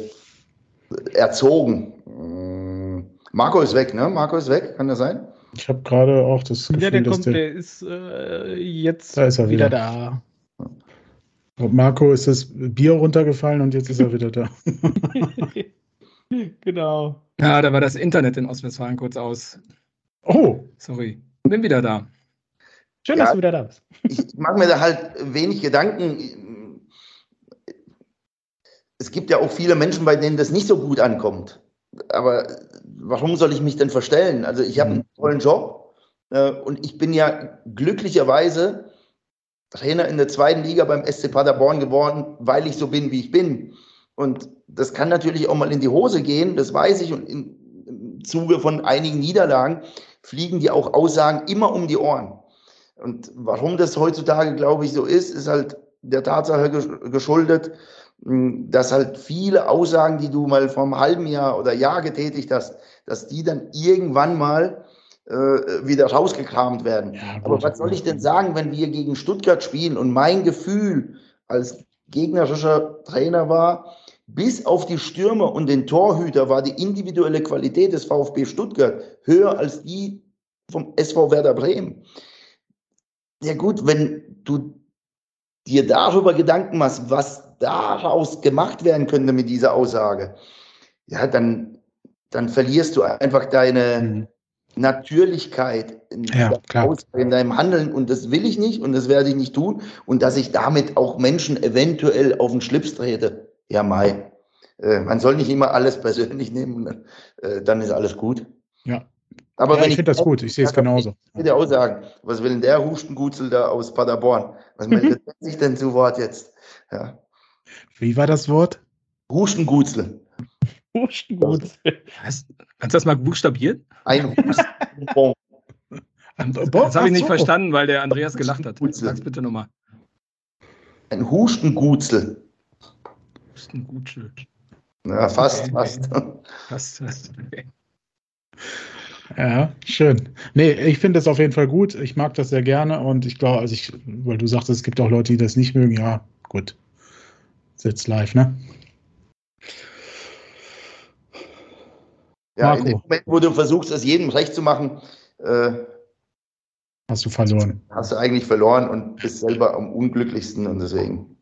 [1.14, 1.92] erzogen.
[2.06, 3.04] Mm.
[3.32, 4.08] Marco ist weg, ne?
[4.08, 5.26] Marco ist weg, kann das sein?
[5.56, 9.26] Ich habe gerade auch das Gefühl, ja, der kommt, der, der ist äh, jetzt da
[9.26, 10.22] ist er wieder, wieder da.
[11.58, 14.48] Marco ist das Bier runtergefallen und jetzt ist er wieder da.
[16.60, 17.20] genau.
[17.40, 19.58] Ja, da war das Internet in Ostwestfalen kurz aus.
[20.22, 20.60] Oh.
[20.78, 21.20] Sorry.
[21.42, 22.06] Bin wieder da.
[23.06, 23.82] Schön, ja, dass du wieder da bist.
[24.04, 26.80] Ich mache mir da halt wenig Gedanken.
[28.98, 31.60] Es gibt ja auch viele Menschen, bei denen das nicht so gut ankommt.
[32.08, 32.46] Aber
[32.84, 34.44] warum soll ich mich denn verstellen?
[34.44, 35.20] Also ich habe einen mhm.
[35.20, 35.94] tollen Job
[36.30, 38.90] äh, und ich bin ja glücklicherweise
[39.70, 43.30] Trainer in der zweiten Liga beim SC Paderborn geworden, weil ich so bin, wie ich
[43.30, 43.74] bin.
[44.16, 47.12] Und das kann natürlich auch mal in die Hose gehen, das weiß ich.
[47.12, 49.82] Und in, im Zuge von einigen Niederlagen
[50.22, 52.38] fliegen die auch Aussagen immer um die Ohren.
[52.96, 56.70] Und warum das heutzutage, glaube ich, so ist, ist halt der Tatsache
[57.10, 57.72] geschuldet,
[58.24, 62.50] hm, dass halt viele Aussagen, die du mal vor einem halben Jahr oder Jahr getätigt
[62.50, 62.76] hast,
[63.06, 64.84] dass die dann irgendwann mal
[65.26, 67.14] äh, wieder rausgekramt werden.
[67.14, 71.16] Ja, Aber was soll ich denn sagen, wenn wir gegen Stuttgart spielen und mein Gefühl
[71.48, 71.78] als
[72.08, 73.96] gegnerischer Trainer war,
[74.26, 79.58] bis auf die Stürmer und den Torhüter war die individuelle Qualität des VfB Stuttgart höher
[79.58, 80.22] als die
[80.70, 82.04] vom SV Werder Bremen.
[83.42, 84.80] Ja gut, wenn du
[85.66, 90.34] dir darüber Gedanken machst, was daraus gemacht werden könnte mit dieser Aussage,
[91.06, 91.78] ja, dann,
[92.30, 94.28] dann verlierst du einfach deine mhm.
[94.76, 96.52] Natürlichkeit in, ja,
[97.14, 100.22] in, deinem Handeln und das will ich nicht und das werde ich nicht tun und
[100.22, 104.32] dass ich damit auch Menschen eventuell auf den Schlips trete ja, Mai.
[104.78, 107.04] Äh, man soll nicht immer alles persönlich nehmen,
[107.38, 108.46] äh, dann ist alles gut.
[108.84, 109.04] Ja.
[109.56, 111.16] Aber Ja, wenn ich finde das gut, ich sehe es genauso.
[111.28, 114.56] Ich würde auch sagen, was will denn der Hustengutzel da aus Paderborn?
[114.76, 116.52] Was meldet der sich denn zu Wort jetzt?
[116.90, 117.18] Ja.
[117.98, 118.80] Wie war das Wort?
[119.30, 120.20] Hustengutzel.
[120.96, 121.62] Hustengut.
[122.24, 122.46] Was?
[122.78, 123.84] Kannst du das mal buchstabieren?
[124.04, 125.34] Ein Hustenbon.
[126.36, 128.80] Das habe ich nicht verstanden, weil der Andreas gelacht hat.
[128.90, 129.68] Sag's bitte nochmal.
[131.10, 131.30] Ein
[133.74, 134.30] Hustengutzel.
[134.30, 134.46] Hustengutsche.
[135.06, 136.10] Ja, fast, fast.
[136.70, 137.02] Was?
[137.02, 137.30] was?
[137.46, 137.64] Okay.
[139.36, 140.28] Ja, schön.
[140.54, 141.94] Nee, ich finde das auf jeden Fall gut.
[141.94, 145.00] Ich mag das sehr gerne und ich glaube, also ich, weil du sagtest, es gibt
[145.00, 145.96] auch Leute, die das nicht mögen.
[145.96, 146.76] Ja, gut.
[147.76, 148.54] Ist jetzt live, ne?
[152.56, 152.84] Ja, in Marco.
[152.84, 155.00] dem Moment, wo du versuchst, es jedem recht zu machen,
[155.38, 155.72] äh,
[157.10, 157.82] Hast du verloren.
[157.90, 161.36] hast du eigentlich verloren und bist selber am unglücklichsten und deswegen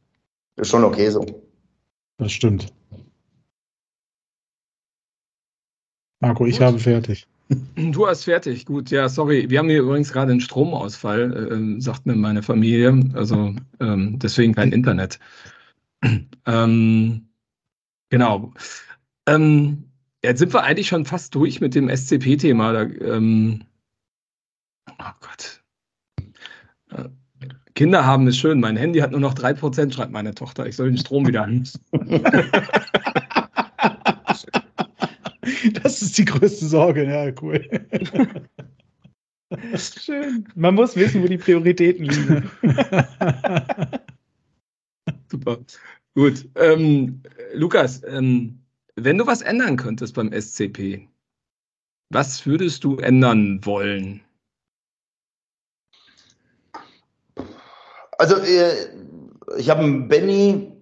[0.56, 1.24] ist schon okay so.
[2.18, 2.72] Das stimmt.
[6.20, 6.66] Marco, ich Gut.
[6.66, 7.26] habe fertig.
[7.76, 8.64] Du hast fertig.
[8.64, 9.50] Gut, ja, sorry.
[9.50, 13.10] Wir haben hier übrigens gerade einen Stromausfall, äh, sagt mir meine Familie.
[13.14, 15.18] Also ähm, deswegen kein Internet.
[16.46, 17.28] ähm,
[18.08, 18.54] genau.
[19.26, 19.84] Ähm,
[20.24, 22.82] jetzt sind wir eigentlich schon fast durch mit dem SCP-Thema.
[22.82, 23.64] Ähm,
[24.88, 25.62] oh Gott.
[26.90, 27.08] Äh,
[27.74, 28.60] Kinder haben ist schön.
[28.60, 30.66] Mein Handy hat nur noch 3%, schreibt meine Tochter.
[30.66, 31.68] Ich soll den Strom wieder an.
[35.82, 37.60] Das ist die größte Sorge, ja, cool.
[39.76, 40.48] Schön.
[40.54, 42.50] Man muss wissen, wo die Prioritäten liegen.
[45.30, 45.58] Super.
[46.14, 46.48] Gut.
[46.54, 47.22] Ähm,
[47.54, 48.60] Lukas, ähm,
[48.96, 51.08] wenn du was ändern könntest beim SCP,
[52.10, 54.20] was würdest du ändern wollen?
[58.22, 58.70] Also, äh,
[59.56, 60.80] ich habe Benny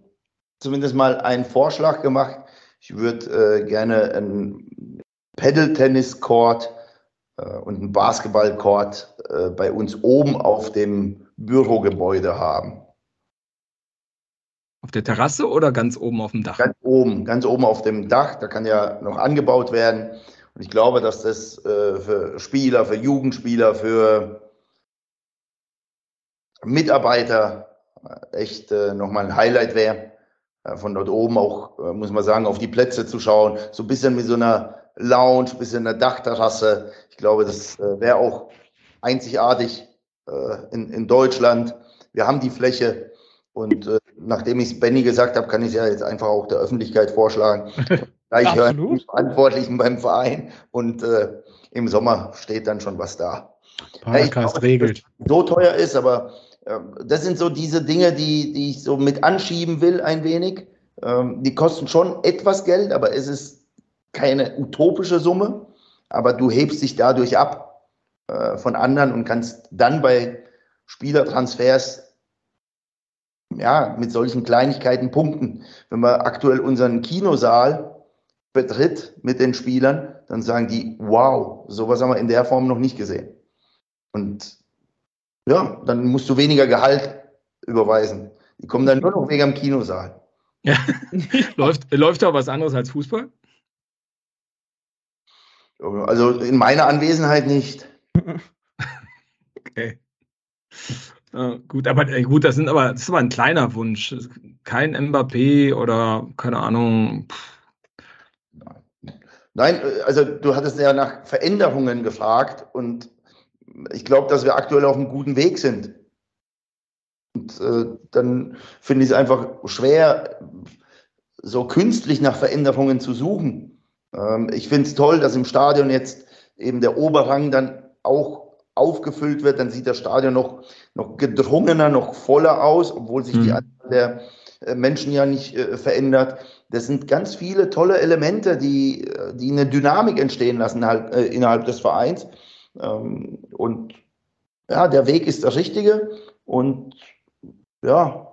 [0.59, 2.37] zumindest mal einen Vorschlag gemacht.
[2.81, 5.01] Ich würde äh, gerne einen
[5.39, 6.71] Pedal-Tennis-Court
[7.39, 12.83] äh, und einen Basketball-Court äh, bei uns oben auf dem Bürogebäude haben.
[14.83, 16.59] Auf der Terrasse oder ganz oben auf dem Dach?
[16.59, 18.35] Ganz oben, ganz oben auf dem Dach.
[18.35, 20.11] Da kann ja noch angebaut werden.
[20.55, 24.50] Und ich glaube, dass das äh, für Spieler, für Jugendspieler, für
[26.65, 27.77] Mitarbeiter
[28.33, 30.13] äh, echt äh, nochmal ein Highlight wäre.
[30.65, 33.59] Äh, von dort oben auch, äh, muss man sagen, auf die Plätze zu schauen.
[33.73, 36.93] So ein bisschen mit so einer Lounge, ein bisschen einer Dachterrasse.
[37.11, 38.51] Ich glaube, das äh, wäre auch
[39.01, 39.87] einzigartig
[40.29, 41.75] äh, in, in Deutschland.
[42.13, 43.11] Wir haben die Fläche.
[43.53, 46.59] Und nachdem ich es Benny gesagt habe, kann ich es ja jetzt einfach auch der
[46.59, 47.73] Öffentlichkeit vorschlagen.
[48.31, 51.05] Gleich hören die Verantwortlichen beim Verein und
[51.73, 53.53] im Sommer steht dann schon was da.
[54.03, 55.03] Paracast glaube, regelt.
[55.27, 56.33] So teuer ist, aber
[56.63, 60.67] das sind so diese Dinge, die, die ich so mit anschieben will ein wenig.
[61.03, 63.67] Ähm, die kosten schon etwas Geld, aber es ist
[64.13, 65.67] keine utopische Summe.
[66.09, 67.89] Aber du hebst dich dadurch ab
[68.27, 70.43] äh, von anderen und kannst dann bei
[70.87, 72.11] Spielertransfers
[73.57, 75.65] ja, mit solchen Kleinigkeiten punkten.
[75.89, 77.97] Wenn man aktuell unseren Kinosaal
[78.53, 82.79] betritt mit den Spielern, dann sagen die, wow, sowas haben wir in der Form noch
[82.79, 83.29] nicht gesehen.
[84.13, 84.60] Und
[85.51, 87.21] ja, dann musst du weniger Gehalt
[87.67, 88.31] überweisen.
[88.59, 90.21] Die kommen dann nur noch wegen am Kinosaal.
[90.63, 90.77] Ja.
[91.57, 93.29] läuft, läuft da was anderes als Fußball?
[95.79, 97.87] Also in meiner Anwesenheit nicht.
[99.73, 100.01] Okay.
[101.33, 104.17] Äh, gut, aber äh, gut, das sind aber das ist aber ein kleiner Wunsch.
[104.65, 107.27] Kein Mbappé oder keine Ahnung.
[107.31, 107.61] Pff,
[109.55, 113.11] Nein, äh, also du hattest ja nach Veränderungen gefragt und
[113.93, 115.95] ich glaube, dass wir aktuell auf einem guten Weg sind.
[117.35, 120.41] Und äh, dann finde ich es einfach schwer,
[121.43, 123.83] so künstlich nach Veränderungen zu suchen.
[124.15, 126.27] Ähm, ich finde es toll, dass im Stadion jetzt
[126.57, 129.59] eben der Oberrang dann auch aufgefüllt wird.
[129.59, 130.63] Dann sieht das Stadion noch,
[130.95, 133.57] noch gedrungener, noch voller aus, obwohl sich die Mhm.
[133.57, 134.21] Anzahl der
[134.61, 136.39] äh, Menschen ja nicht äh, verändert.
[136.71, 141.27] Das sind ganz viele tolle Elemente, die, äh, die eine Dynamik entstehen lassen halt, äh,
[141.27, 142.27] innerhalb des Vereins.
[142.79, 143.95] Ähm, und
[144.69, 146.11] ja, der Weg ist der richtige.
[146.45, 146.95] Und
[147.85, 148.31] ja,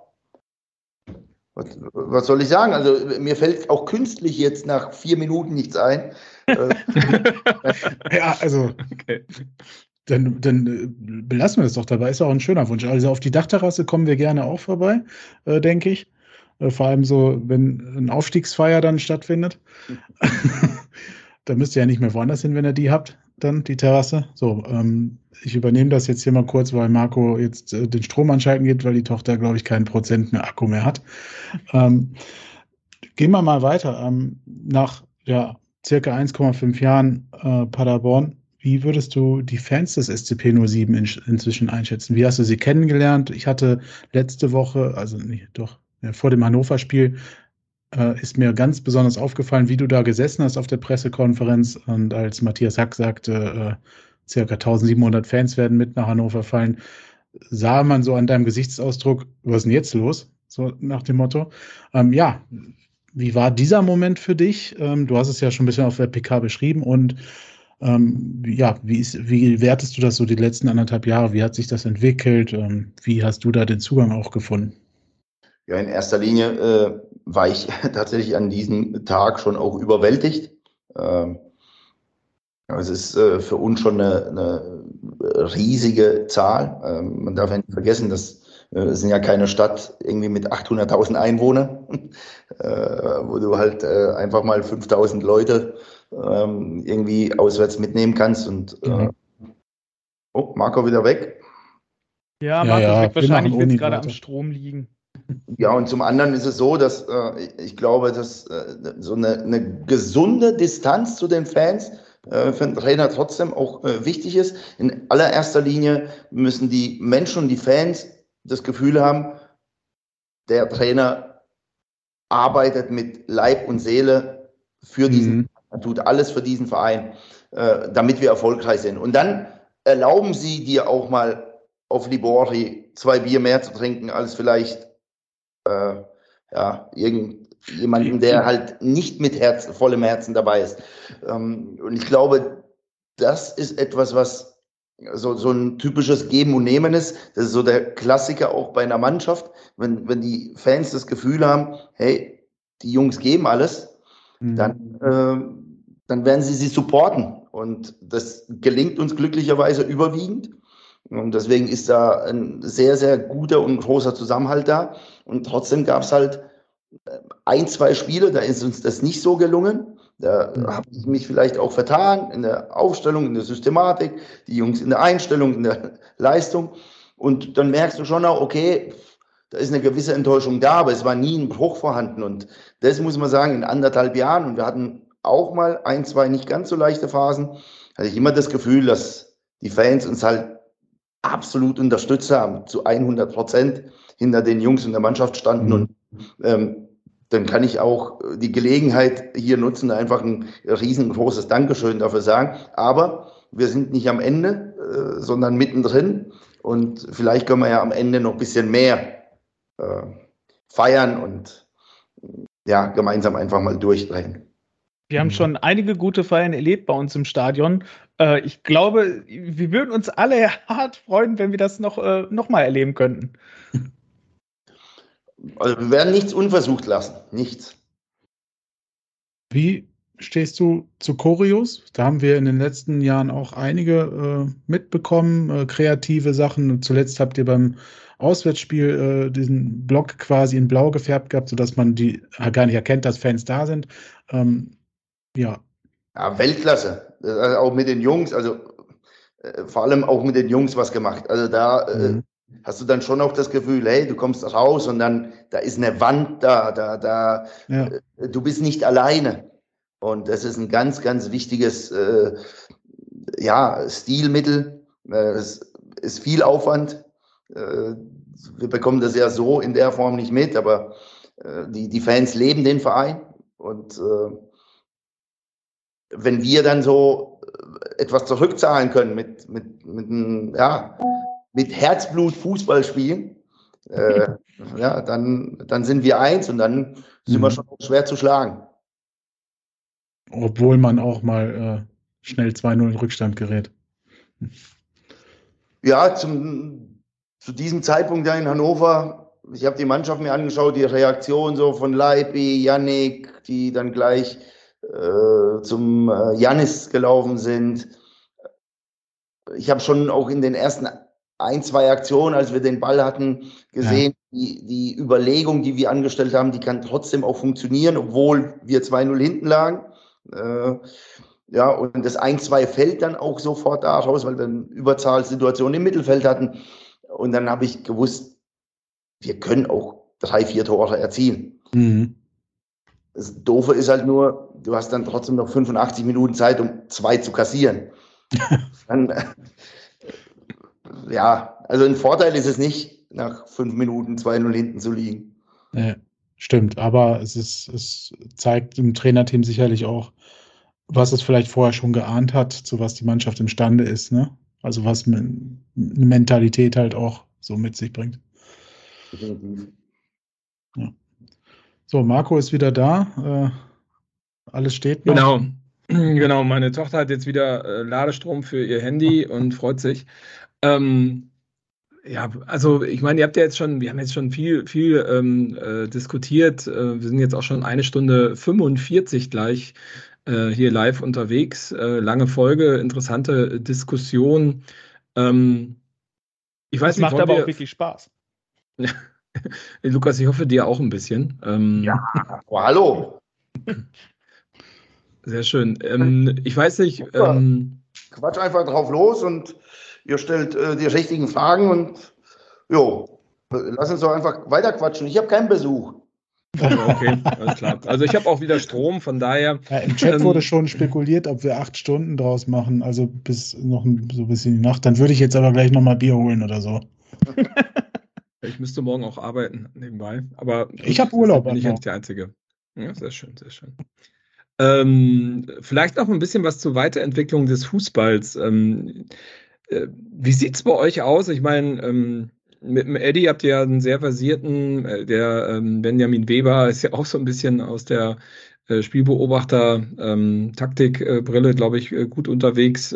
[1.54, 2.72] was, was soll ich sagen?
[2.72, 6.12] Also mir fällt auch künstlich jetzt nach vier Minuten nichts ein.
[6.46, 6.68] Äh,
[8.16, 9.24] Ja, also okay.
[10.06, 10.86] dann, dann äh,
[11.22, 12.10] belassen wir es doch dabei.
[12.10, 12.84] Ist auch ein schöner Wunsch.
[12.84, 15.00] Also auf die Dachterrasse kommen wir gerne auch vorbei,
[15.46, 16.06] äh, denke ich.
[16.60, 19.58] Äh, vor allem so, wenn ein Aufstiegsfeier dann stattfindet.
[21.44, 24.28] da müsst ihr ja nicht mehr woanders hin, wenn ihr die habt, dann die Terrasse.
[24.34, 28.30] So, ähm, ich übernehme das jetzt hier mal kurz, weil Marco jetzt äh, den Strom
[28.30, 31.00] anschalten geht, weil die Tochter, glaube ich, keinen Prozent mehr Akku mehr hat.
[31.72, 32.14] Ähm,
[33.16, 34.02] gehen wir mal weiter.
[34.06, 35.56] Ähm, nach ja,
[35.86, 41.70] circa 1,5 Jahren äh, Paderborn wie würdest du die Fans des SCP 07 in, inzwischen
[41.70, 42.16] einschätzen?
[42.16, 43.30] Wie hast du sie kennengelernt?
[43.30, 43.80] Ich hatte
[44.12, 47.16] letzte Woche, also nee, doch, ja, vor dem Hannover-Spiel,
[47.96, 52.12] äh, ist mir ganz besonders aufgefallen, wie du da gesessen hast auf der Pressekonferenz und
[52.14, 56.78] als Matthias Hack sagte, äh, circa 1700 Fans werden mit nach Hannover fallen,
[57.50, 60.30] sah man so an deinem Gesichtsausdruck, was ist denn jetzt los?
[60.48, 61.50] So nach dem Motto.
[61.92, 62.42] Ähm, ja,
[63.12, 64.74] wie war dieser Moment für dich?
[64.78, 67.16] Ähm, du hast es ja schon ein bisschen auf der PK beschrieben und
[67.80, 71.32] ähm, ja, wie, ist, wie wertest du das so die letzten anderthalb Jahre?
[71.32, 72.52] Wie hat sich das entwickelt?
[72.52, 74.74] Ähm, wie hast du da den Zugang auch gefunden?
[75.66, 76.98] Ja, in erster Linie äh,
[77.28, 80.52] war ich tatsächlich an diesem Tag schon auch überwältigt.
[80.98, 81.38] Ähm,
[82.68, 84.84] es ist äh, für uns schon eine, eine
[85.54, 86.80] riesige Zahl.
[86.84, 88.42] Ähm, man darf ja nicht vergessen, dass
[88.74, 91.86] äh, es sind ja keine Stadt irgendwie mit 800.000 Einwohnern,
[92.58, 95.76] äh, wo du halt äh, einfach mal 5.000 Leute
[96.12, 98.48] ähm, irgendwie auswärts mitnehmen kannst.
[98.48, 99.12] Und mhm.
[100.34, 101.42] oh, Marco wieder weg.
[102.42, 103.14] Ja, Marco ja, ja.
[103.14, 104.88] Wahrscheinlich wird es gerade am Strom liegen.
[105.58, 109.42] Ja, und zum anderen ist es so, dass äh, ich glaube, dass äh, so eine,
[109.42, 111.90] eine, gesunde Distanz zu den Fans
[112.30, 114.56] äh, für einen Trainer trotzdem auch wichtig ist.
[114.78, 118.06] In allererster Linie müssen die Menschen und die Fans
[118.44, 119.34] das Gefühl haben,
[120.48, 121.42] der Trainer
[122.30, 124.50] arbeitet mit Leib und Seele
[124.82, 125.48] für diesen, mhm.
[125.70, 127.12] er tut alles für diesen Verein,
[127.50, 128.98] äh, damit wir erfolgreich sind.
[128.98, 129.46] Und dann
[129.84, 134.87] erlauben sie dir auch mal auf Libori zwei Bier mehr zu trinken als vielleicht
[135.68, 136.02] äh,
[136.52, 140.82] ja, irgendjemanden, der halt nicht mit Herz, vollem Herzen dabei ist.
[141.26, 142.64] Ähm, und ich glaube,
[143.16, 144.58] das ist etwas, was
[145.14, 147.16] so, so ein typisches Geben und Nehmen ist.
[147.34, 151.46] Das ist so der Klassiker auch bei einer Mannschaft, wenn, wenn die Fans das Gefühl
[151.46, 152.40] haben, hey,
[152.82, 153.88] die Jungs geben alles,
[154.40, 154.56] mhm.
[154.56, 157.42] dann, äh, dann werden sie sie supporten.
[157.50, 160.50] Und das gelingt uns glücklicherweise überwiegend.
[161.10, 164.94] Und deswegen ist da ein sehr, sehr guter und großer Zusammenhalt da.
[165.24, 166.40] Und trotzdem gab es halt
[167.06, 169.98] äh, ein, zwei Spiele, da ist uns das nicht so gelungen.
[170.18, 170.66] Da mhm.
[170.66, 174.12] habe ich mich vielleicht auch vertan in der Aufstellung, in der Systematik,
[174.46, 176.72] die Jungs in der Einstellung, in der Leistung.
[177.16, 178.92] Und dann merkst du schon auch, okay,
[179.50, 182.22] da ist eine gewisse Enttäuschung da, aber es war nie ein Bruch vorhanden.
[182.22, 182.46] Und
[182.80, 186.46] das muss man sagen, in anderthalb Jahren, und wir hatten auch mal ein, zwei nicht
[186.46, 187.56] ganz so leichte Phasen,
[187.96, 190.57] hatte ich immer das Gefühl, dass die Fans uns halt
[191.22, 193.82] absolut unterstützt haben, zu 100 Prozent
[194.18, 195.66] hinter den Jungs und der Mannschaft standen.
[195.66, 195.72] Mhm.
[195.72, 195.90] Und
[196.44, 196.88] ähm,
[197.30, 202.56] dann kann ich auch die Gelegenheit hier nutzen, einfach ein riesengroßes Dankeschön dafür sagen.
[202.74, 206.32] Aber wir sind nicht am Ende, äh, sondern mittendrin.
[206.62, 209.22] Und vielleicht können wir ja am Ende noch ein bisschen mehr
[209.78, 210.02] äh,
[210.68, 211.66] feiern und
[212.66, 214.48] ja, gemeinsam einfach mal durchdrehen.
[215.10, 217.84] Wir haben schon einige gute Feiern erlebt bei uns im Stadion.
[218.20, 222.48] Äh, ich glaube, wir würden uns alle hart freuen, wenn wir das noch, äh, noch
[222.48, 223.32] mal erleben könnten.
[225.56, 227.14] Also wir werden nichts unversucht lassen.
[227.30, 227.76] Nichts.
[229.52, 229.88] Wie
[230.18, 231.84] stehst du zu Choreos?
[231.92, 236.82] Da haben wir in den letzten Jahren auch einige äh, mitbekommen, äh, kreative Sachen.
[236.82, 237.76] Zuletzt habt ihr beim
[238.18, 242.20] Auswärtsspiel äh, diesen Block quasi in blau gefärbt gehabt, sodass man die
[242.52, 243.86] gar nicht erkennt, dass Fans da sind.
[244.30, 244.72] Ähm,
[245.36, 245.60] ja.
[246.18, 247.14] Ja, Weltklasse.
[247.22, 248.58] Also auch mit den Jungs, also
[249.42, 251.30] äh, vor allem auch mit den Jungs was gemacht.
[251.30, 252.24] Also da äh, mhm
[252.64, 255.78] hast du dann schon auch das Gefühl, hey, du kommst raus und dann, da ist
[255.78, 257.88] eine Wand da, da, da, ja.
[258.16, 259.50] Äh, du bist nicht alleine.
[260.00, 262.34] Und das ist ein ganz, ganz wichtiges, äh,
[263.38, 264.86] ja, Stilmittel.
[265.10, 265.60] Äh, es
[266.00, 267.04] ist viel Aufwand.
[267.54, 267.94] Äh,
[268.56, 270.94] wir bekommen das ja so in der Form nicht mit, aber
[271.36, 273.20] äh, die, die Fans leben den Verein
[273.56, 274.30] und äh,
[276.10, 277.40] wenn wir dann so
[277.98, 280.98] etwas zurückzahlen können mit, mit, mit ja,
[281.52, 283.36] mit Herzblut Fußball spielen,
[283.90, 284.28] äh,
[284.76, 287.42] ja, dann, dann sind wir eins und dann sind mhm.
[287.42, 288.62] wir schon schwer zu schlagen.
[290.30, 293.70] Obwohl man auch mal äh, schnell 2-0 in Rückstand gerät.
[295.82, 297.02] Ja, zum,
[297.38, 301.72] zu diesem Zeitpunkt da in Hannover, ich habe die Mannschaft mir angeschaut, die Reaktion so
[301.72, 304.38] von Leipi, Yannick, die dann gleich
[304.92, 307.88] äh, zum äh, Janis gelaufen sind.
[309.56, 310.88] Ich habe schon auch in den ersten
[311.38, 314.12] ein, zwei Aktionen, als wir den Ball hatten, gesehen.
[314.12, 314.38] Ja.
[314.38, 319.18] Die, die Überlegung, die wir angestellt haben, die kann trotzdem auch funktionieren, obwohl wir 2-0
[319.18, 319.84] hinten lagen.
[320.32, 320.74] Äh,
[321.50, 326.24] ja, und das 1-2 fällt dann auch sofort daraus, weil wir eine Überzahlsituation im Mittelfeld
[326.24, 326.58] hatten.
[327.08, 328.36] Und dann habe ich gewusst,
[329.20, 331.60] wir können auch drei, vier Tore erzielen.
[331.72, 332.17] Mhm.
[333.18, 337.16] Das Doofe ist halt nur, du hast dann trotzdem noch 85 Minuten Zeit, um zwei
[337.16, 337.88] zu kassieren.
[338.86, 339.12] dann,
[341.10, 345.34] ja, also ein Vorteil ist es nicht, nach fünf Minuten 2-0 hinten zu liegen.
[345.72, 345.96] Ja,
[346.36, 350.12] stimmt, aber es, ist, es zeigt dem Trainerteam sicherlich auch,
[350.86, 354.30] was es vielleicht vorher schon geahnt hat, zu was die Mannschaft imstande ist, ne?
[354.62, 355.34] Also was eine
[355.74, 358.20] Mentalität halt auch so mit sich bringt.
[359.10, 359.72] Definitiv.
[360.76, 360.92] Ja.
[361.90, 363.06] So, Marco ist wieder da.
[364.44, 365.14] Äh, alles steht noch.
[365.14, 365.40] Genau.
[365.90, 370.04] Genau, meine Tochter hat jetzt wieder äh, Ladestrom für ihr Handy und freut sich.
[370.60, 371.30] Ähm,
[372.04, 375.02] ja, also ich meine, ihr habt ja jetzt schon, wir haben jetzt schon viel, viel
[375.08, 376.66] ähm, äh, diskutiert.
[376.66, 379.72] Äh, wir sind jetzt auch schon eine Stunde 45 gleich
[380.26, 381.72] äh, hier live unterwegs.
[381.72, 384.64] Äh, lange Folge, interessante Diskussion.
[385.16, 385.76] Ähm,
[386.68, 388.10] ich weiß das nicht, macht aber wir, auch wirklich Spaß.
[389.82, 391.38] Lukas, ich hoffe dir auch ein bisschen.
[391.44, 391.98] Ähm, ja,
[392.46, 393.18] oh, hallo.
[395.24, 395.78] Sehr schön.
[395.82, 397.04] Ähm, ich weiß nicht.
[397.14, 399.54] Ähm, Quatsch einfach drauf los und
[400.04, 402.14] ihr stellt äh, die richtigen Fragen und
[402.70, 403.20] jo,
[403.50, 405.06] lass uns doch einfach weiter quatschen.
[405.06, 405.94] Ich habe keinen Besuch.
[406.60, 407.78] Okay, alles klar.
[407.86, 409.58] Also ich habe auch wieder Strom, von daher.
[409.68, 413.56] Ja, Im Chat ähm, wurde schon spekuliert, ob wir acht Stunden draus machen, also bis
[413.58, 414.86] noch ein, so ein bisschen die Nacht.
[414.86, 416.80] Dann würde ich jetzt aber gleich nochmal Bier holen oder so.
[418.48, 421.44] Ich müsste morgen auch arbeiten nebenbei, aber ich habe Urlaub.
[421.44, 422.34] Bin ich nicht der Einzige.
[422.76, 423.76] Ja, sehr schön, sehr schön.
[424.58, 428.36] Ähm, vielleicht noch ein bisschen was zur Weiterentwicklung des Fußballs.
[428.36, 429.06] Ähm,
[429.68, 431.28] äh, wie sieht es bei euch aus?
[431.28, 432.30] Ich meine, ähm,
[432.60, 436.82] mit dem Eddie habt ihr ja einen sehr versierten, äh, der ähm, Benjamin Weber ist
[436.82, 438.18] ja auch so ein bisschen aus der
[438.68, 442.92] äh, Spielbeobachter ähm, Taktikbrille, glaube ich, äh, gut unterwegs.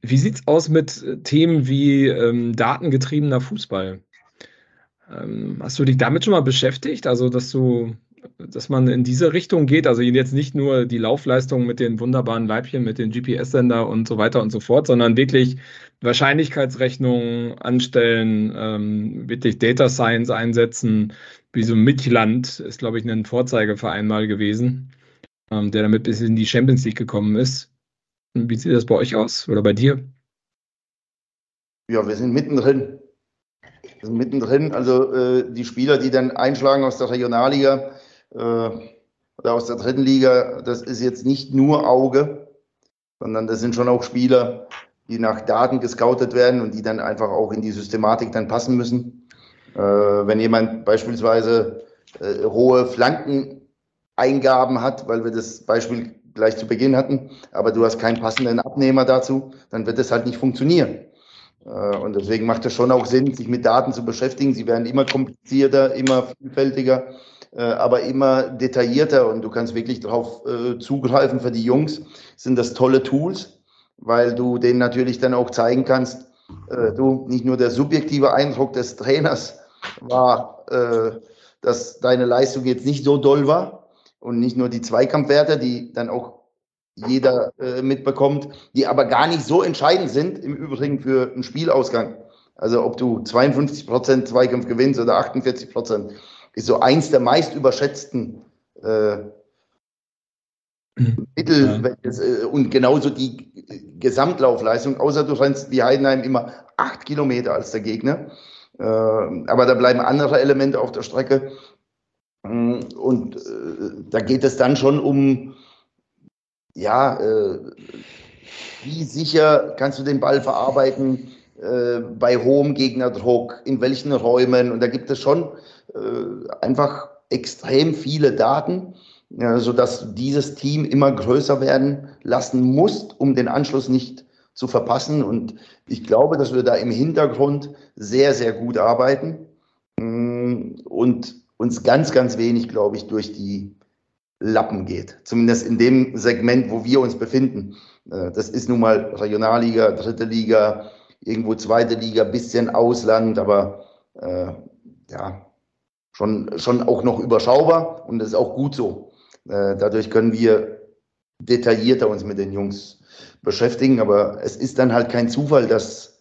[0.00, 4.00] Wie sieht's aus mit äh, Themen wie ähm, datengetriebener Fußball?
[5.10, 7.06] Ähm, hast du dich damit schon mal beschäftigt?
[7.06, 7.96] Also, dass du,
[8.38, 12.46] dass man in diese Richtung geht, also jetzt nicht nur die Laufleistung mit den wunderbaren
[12.46, 15.56] Leibchen, mit den GPS-Sender und so weiter und so fort, sondern wirklich
[16.00, 21.12] Wahrscheinlichkeitsrechnungen anstellen, ähm, wirklich Data Science einsetzen,
[21.52, 24.92] wie so Midland ist, glaube ich, ein Vorzeigeverein mal gewesen,
[25.50, 27.72] ähm, der damit bis in die Champions League gekommen ist.
[28.34, 30.04] Wie sieht das bei euch aus oder bei dir?
[31.90, 32.98] Ja, wir sind mittendrin.
[34.00, 34.72] Wir sind mittendrin.
[34.72, 37.92] Also äh, die Spieler, die dann einschlagen aus der Regionalliga
[38.30, 42.48] äh, oder aus der dritten Liga, das ist jetzt nicht nur Auge,
[43.20, 44.68] sondern das sind schon auch Spieler,
[45.08, 48.76] die nach Daten gescoutet werden und die dann einfach auch in die Systematik dann passen
[48.76, 49.28] müssen.
[49.74, 51.86] Äh, wenn jemand beispielsweise
[52.20, 57.98] äh, hohe Flankeneingaben hat, weil wir das Beispiel gleich zu Beginn hatten, aber du hast
[57.98, 61.00] keinen passenden Abnehmer dazu, dann wird es halt nicht funktionieren.
[61.66, 64.54] Äh, und deswegen macht es schon auch Sinn, sich mit Daten zu beschäftigen.
[64.54, 67.08] Sie werden immer komplizierter, immer vielfältiger,
[67.52, 71.40] äh, aber immer detaillierter und du kannst wirklich darauf äh, zugreifen.
[71.40, 72.00] Für die Jungs
[72.36, 73.60] sind das tolle Tools,
[73.98, 76.26] weil du denen natürlich dann auch zeigen kannst,
[76.96, 79.58] du, nicht nur der subjektive Eindruck des Trainers
[80.00, 80.64] war,
[81.60, 83.87] dass deine Leistung jetzt nicht so doll war,
[84.20, 86.38] und nicht nur die Zweikampfwerte, die dann auch
[87.06, 92.16] jeder äh, mitbekommt, die aber gar nicht so entscheidend sind im Übrigen für einen Spielausgang.
[92.56, 96.12] Also ob du 52 Prozent Zweikampf gewinnst oder 48 Prozent,
[96.54, 98.42] ist so eins der meist überschätzten
[98.82, 99.18] äh,
[101.36, 102.10] Mittel ja.
[102.10, 103.52] äh, und genauso die
[104.00, 108.32] Gesamtlaufleistung, außer du rennst wie Heidenheim immer acht Kilometer als der Gegner.
[108.78, 111.52] Äh, aber da bleiben andere Elemente auf der Strecke,
[112.42, 115.54] und äh, da geht es dann schon um,
[116.74, 117.58] ja, äh,
[118.84, 124.70] wie sicher kannst du den Ball verarbeiten äh, bei hohem Gegnerdruck, in welchen Räumen.
[124.70, 125.48] Und da gibt es schon
[125.94, 128.94] äh, einfach extrem viele Daten,
[129.30, 134.24] ja, sodass du dieses Team immer größer werden lassen musst, um den Anschluss nicht
[134.54, 135.22] zu verpassen.
[135.22, 135.56] Und
[135.86, 139.46] ich glaube, dass wir da im Hintergrund sehr, sehr gut arbeiten.
[139.98, 143.76] Mm, und uns ganz, ganz wenig, glaube ich, durch die
[144.40, 145.18] Lappen geht.
[145.24, 147.76] Zumindest in dem Segment, wo wir uns befinden.
[148.10, 150.90] Äh, das ist nun mal Regionalliga, dritte Liga,
[151.20, 154.52] irgendwo zweite Liga, bisschen Ausland, aber äh,
[155.10, 155.46] ja,
[156.12, 159.10] schon, schon auch noch überschaubar und das ist auch gut so.
[159.48, 160.78] Äh, dadurch können wir
[161.40, 163.00] detaillierter uns mit den Jungs
[163.42, 166.20] beschäftigen, aber es ist dann halt kein Zufall, dass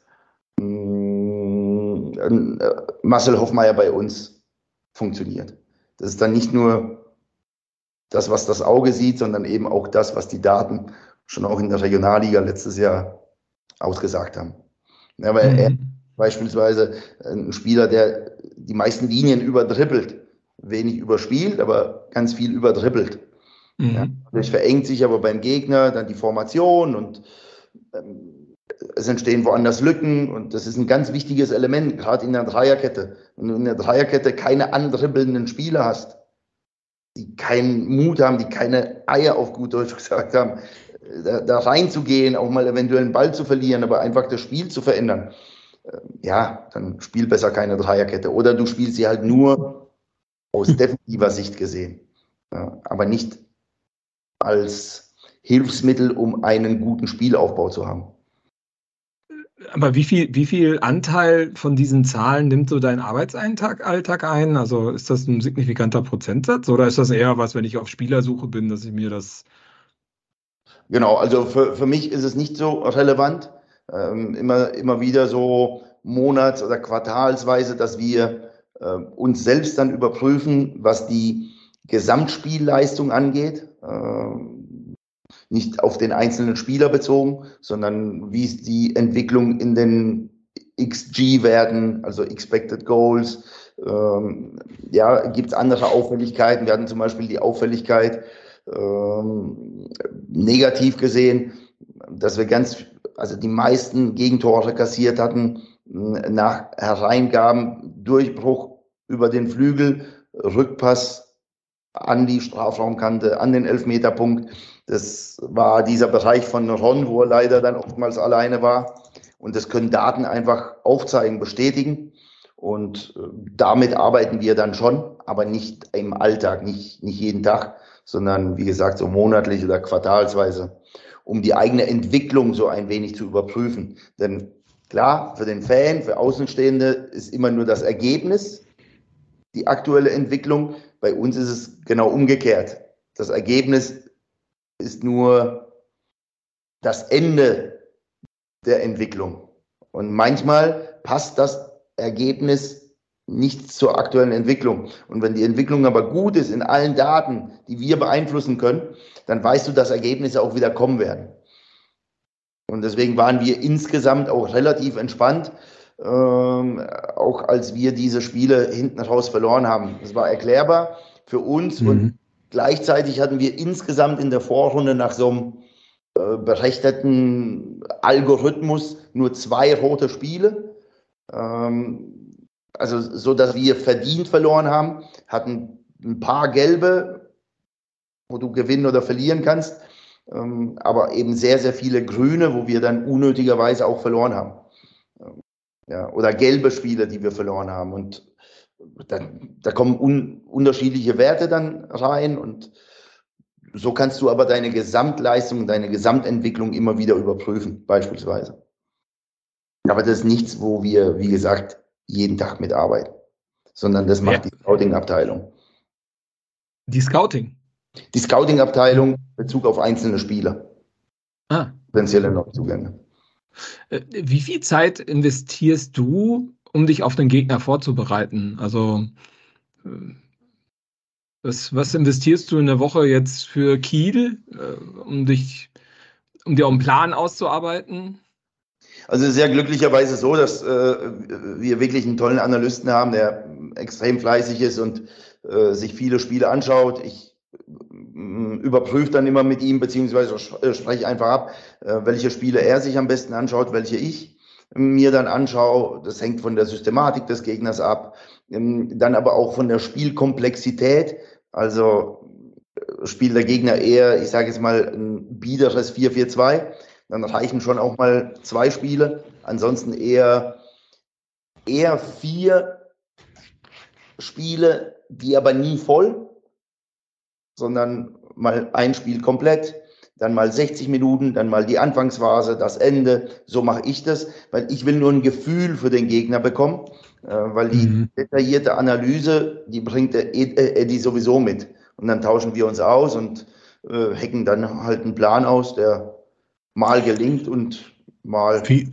[0.59, 4.36] mh, mm, äh, Marcel Hoffmeier bei uns
[4.97, 5.55] funktioniert.
[5.97, 7.13] Das ist dann nicht nur
[8.09, 10.87] das, was das Auge sieht, sondern eben auch das, was die Daten
[11.27, 13.23] schon auch in der Regionalliga letztes Jahr
[13.79, 14.55] ausgesagt haben.
[15.17, 15.59] Ja, weil mhm.
[15.59, 15.71] er
[16.15, 20.15] beispielsweise ein Spieler, der die meisten Linien überdribbelt,
[20.57, 23.19] wenig überspielt, aber ganz viel überdribbelt.
[23.77, 23.93] Mhm.
[23.93, 27.21] Ja, dadurch verengt sich aber beim Gegner dann die Formation und
[27.93, 28.36] ähm,
[28.95, 33.15] es entstehen woanders Lücken und das ist ein ganz wichtiges Element, gerade in der Dreierkette.
[33.35, 36.17] Wenn du in der Dreierkette keine andribbelnden Spieler hast,
[37.15, 40.59] die keinen Mut haben, die keine Eier auf gut Deutsch gesagt haben,
[41.23, 44.81] da, da reinzugehen, auch mal eventuell einen Ball zu verlieren, aber einfach das Spiel zu
[44.81, 45.33] verändern,
[45.83, 48.31] äh, ja, dann spiel besser keine Dreierkette.
[48.31, 49.91] Oder du spielst sie halt nur
[50.51, 52.01] aus defensiver Sicht gesehen,
[52.53, 53.39] ja, aber nicht
[54.39, 58.16] als Hilfsmittel, um einen guten Spielaufbau zu haben.
[59.73, 64.55] Aber wie viel, wie viel Anteil von diesen Zahlen nimmt so dein Arbeitsalltag ein?
[64.55, 68.47] Also ist das ein signifikanter Prozentsatz oder ist das eher was, wenn ich auf Spielersuche
[68.47, 69.45] bin, dass ich mir das.
[70.89, 73.51] Genau, also für, für mich ist es nicht so relevant.
[73.91, 80.75] Ähm, immer, immer wieder so monats- oder quartalsweise, dass wir äh, uns selbst dann überprüfen,
[80.79, 81.51] was die
[81.87, 83.67] Gesamtspielleistung angeht.
[83.81, 84.56] Äh,
[85.49, 90.29] nicht auf den einzelnen Spieler bezogen, sondern wie ist die Entwicklung in den
[90.79, 93.43] XG-Werten, also Expected Goals.
[93.85, 94.59] Ähm,
[94.91, 96.65] ja, gibt es andere Auffälligkeiten?
[96.65, 98.23] Wir hatten zum Beispiel die Auffälligkeit
[98.73, 99.89] ähm,
[100.27, 101.53] negativ gesehen,
[102.11, 110.05] dass wir ganz, also die meisten Gegentore kassiert hatten nach Hereingaben, Durchbruch über den Flügel,
[110.33, 111.35] Rückpass
[111.93, 114.51] an die Strafraumkante, an den Elfmeterpunkt.
[114.87, 119.03] Das war dieser Bereich von Ron, wo er leider dann oftmals alleine war.
[119.37, 122.13] Und das können Daten einfach aufzeigen, bestätigen.
[122.55, 127.75] Und äh, damit arbeiten wir dann schon, aber nicht im Alltag, nicht, nicht jeden Tag,
[128.03, 130.75] sondern wie gesagt so monatlich oder quartalsweise,
[131.23, 133.97] um die eigene Entwicklung so ein wenig zu überprüfen.
[134.19, 134.51] Denn
[134.89, 138.63] klar, für den Fan, für Außenstehende ist immer nur das Ergebnis
[139.53, 140.75] die aktuelle Entwicklung.
[141.01, 142.77] Bei uns ist es genau umgekehrt.
[143.15, 144.06] Das Ergebnis
[144.79, 145.73] ist nur
[146.81, 147.79] das Ende
[148.65, 149.49] der Entwicklung.
[149.91, 152.87] Und manchmal passt das Ergebnis
[153.27, 154.89] nicht zur aktuellen Entwicklung.
[155.07, 158.95] Und wenn die Entwicklung aber gut ist in allen Daten, die wir beeinflussen können,
[159.25, 161.29] dann weißt du, dass Ergebnisse auch wieder kommen werden.
[162.69, 165.51] Und deswegen waren wir insgesamt auch relativ entspannt,
[165.99, 166.81] ähm,
[167.15, 169.99] auch als wir diese Spiele hinten raus verloren haben.
[170.01, 171.89] Das war erklärbar für uns mhm.
[171.89, 175.53] und Gleichzeitig hatten wir insgesamt in der Vorrunde nach so einem
[176.17, 180.75] äh, berechneten Algorithmus nur zwei rote Spiele.
[181.31, 182.37] Ähm,
[182.73, 187.33] also so, dass wir verdient verloren haben, hatten ein paar gelbe,
[188.29, 189.81] wo du gewinnen oder verlieren kannst,
[190.31, 194.53] ähm, aber eben sehr, sehr viele grüne, wo wir dann unnötigerweise auch verloren haben.
[195.19, 195.41] Ähm,
[195.87, 197.93] ja, oder gelbe Spiele, die wir verloren haben.
[197.93, 198.27] Und
[199.07, 199.19] da,
[199.61, 202.71] da kommen un, unterschiedliche Werte dann rein und
[203.73, 208.63] so kannst du aber deine Gesamtleistung, deine Gesamtentwicklung immer wieder überprüfen, beispielsweise.
[209.87, 211.77] Aber das ist nichts, wo wir, wie gesagt,
[212.07, 213.13] jeden Tag mitarbeiten,
[213.73, 214.51] sondern das macht ja.
[214.51, 215.53] die Scouting-Abteilung.
[216.87, 217.55] Die Scouting?
[218.13, 220.69] Die Scouting-Abteilung Bezug auf einzelne Spieler.
[221.49, 221.71] Ah.
[221.91, 222.99] Potenzielle Neuzugänge.
[223.89, 228.57] Äh, wie viel Zeit investierst du um dich auf den Gegner vorzubereiten?
[228.59, 229.05] Also
[229.85, 229.89] äh,
[231.43, 235.69] was, was investierst du in der Woche jetzt für Kiel, äh, um dich,
[236.45, 238.19] um dir einen Plan auszuarbeiten?
[239.07, 240.95] Also sehr glücklicherweise so, dass äh,
[241.59, 243.45] wir wirklich einen tollen Analysten haben, der
[243.75, 245.03] extrem fleißig ist und
[245.47, 247.01] äh, sich viele Spiele anschaut.
[247.05, 247.35] Ich
[247.67, 252.81] äh, überprüfe dann immer mit ihm, beziehungsweise äh, spreche einfach ab, äh, welche Spiele er
[252.81, 254.36] sich am besten anschaut, welche ich
[254.73, 256.01] mir dann anschaue.
[256.03, 258.15] Das hängt von der Systematik des Gegners ab,
[258.49, 261.17] ähm, dann aber auch von der Spielkomplexität.
[261.51, 262.29] Also
[262.75, 266.71] äh, spielt der Gegner eher, ich sage jetzt mal, ein biederes 4-4-2,
[267.09, 269.23] dann reichen schon auch mal zwei Spiele.
[269.43, 270.57] Ansonsten eher,
[271.65, 272.81] eher vier
[274.19, 276.29] Spiele, die aber nie voll,
[277.55, 279.75] sondern mal ein Spiel komplett
[280.19, 283.29] dann mal 60 Minuten, dann mal die Anfangsphase, das Ende.
[283.45, 286.85] So mache ich das, weil ich will nur ein Gefühl für den Gegner bekommen,
[287.23, 288.09] äh, weil die mhm.
[288.17, 291.67] detaillierte Analyse, die bringt der Eddie sowieso mit.
[291.97, 293.45] Und dann tauschen wir uns aus und
[293.89, 296.15] äh, hacken dann halt einen Plan aus, der
[296.73, 298.91] mal gelingt und mal Wie,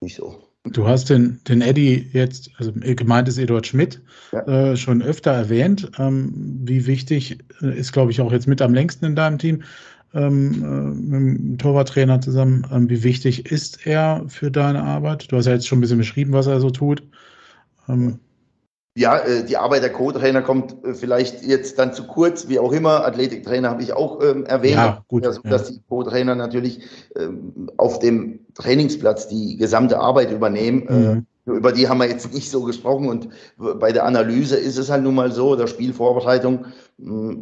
[0.00, 0.42] nicht so.
[0.64, 4.02] Du hast den, den Eddie jetzt, also gemeint ist Eduard Schmidt,
[4.32, 4.40] ja.
[4.72, 5.92] äh, schon öfter erwähnt.
[5.98, 6.32] Ähm,
[6.64, 9.62] wie wichtig äh, ist, glaube ich, auch jetzt mit am längsten in deinem Team
[10.14, 12.66] ähm, äh, mit dem Torwarttrainer zusammen.
[12.72, 15.30] Ähm, wie wichtig ist er für deine Arbeit?
[15.30, 17.02] Du hast ja jetzt schon ein bisschen beschrieben, was er so tut.
[17.88, 18.18] Ähm.
[18.98, 22.72] Ja, äh, die Arbeit der Co-Trainer kommt äh, vielleicht jetzt dann zu kurz, wie auch
[22.72, 23.04] immer.
[23.04, 24.76] Athletiktrainer habe ich auch ähm, erwähnt.
[24.76, 25.26] Ja, gut.
[25.26, 25.50] Also, ja.
[25.50, 26.80] Dass die Co-Trainer natürlich
[27.14, 30.88] ähm, auf dem Trainingsplatz die gesamte Arbeit übernehmen.
[30.88, 31.26] Äh, mhm.
[31.46, 33.08] Äh, über die haben wir jetzt nicht so gesprochen.
[33.08, 33.28] Und
[33.58, 36.64] bei der Analyse ist es halt nun mal so, der Spielvorbereitung,
[36.96, 37.36] mh,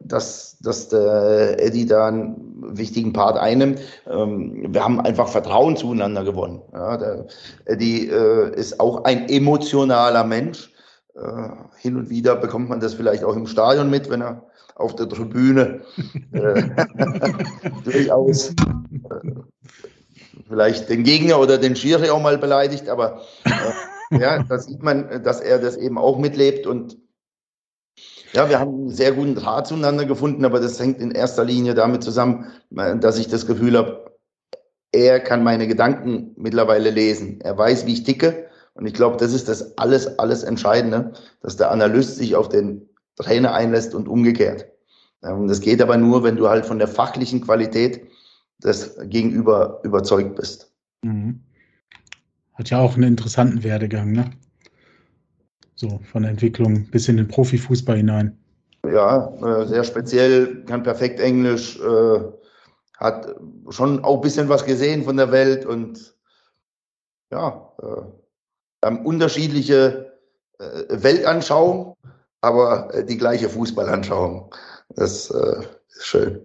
[0.00, 3.80] dass, dass der Eddie da einen wichtigen Part einnimmt.
[4.10, 6.62] Ähm, wir haben einfach Vertrauen zueinander gewonnen.
[6.72, 7.26] Ja, der
[7.64, 10.72] Eddie äh, ist auch ein emotionaler Mensch.
[11.14, 11.48] Äh,
[11.78, 15.08] hin und wieder bekommt man das vielleicht auch im Stadion mit, wenn er auf der
[15.08, 15.82] Tribüne
[16.32, 16.62] äh,
[17.84, 18.54] durchaus äh,
[20.48, 25.22] vielleicht den Gegner oder den Schiri auch mal beleidigt, aber äh, ja, da sieht man,
[25.22, 26.96] dass er das eben auch mitlebt und
[28.34, 31.74] ja, wir haben einen sehr guten Draht zueinander gefunden, aber das hängt in erster Linie
[31.74, 34.12] damit zusammen, dass ich das Gefühl habe,
[34.92, 37.40] er kann meine Gedanken mittlerweile lesen.
[37.40, 38.46] Er weiß, wie ich ticke.
[38.74, 42.88] Und ich glaube, das ist das alles, alles Entscheidende, dass der Analyst sich auf den
[43.16, 44.66] Trainer einlässt und umgekehrt.
[45.20, 48.06] Und das geht aber nur, wenn du halt von der fachlichen Qualität
[48.62, 50.72] des Gegenüber überzeugt bist.
[51.02, 51.40] Mhm.
[52.54, 54.30] Hat ja auch einen interessanten Werdegang, ne?
[55.76, 58.38] So von der Entwicklung bis in den Profifußball hinein.
[58.86, 62.20] Ja, äh, sehr speziell, kann perfekt Englisch, äh,
[62.98, 63.34] hat
[63.70, 66.14] schon auch ein bisschen was gesehen von der Welt und
[67.32, 70.12] ja, äh, haben unterschiedliche
[70.58, 71.96] äh, Weltanschauung,
[72.40, 74.54] aber äh, die gleiche Fußballanschauung.
[74.90, 76.40] Das äh, ist schön.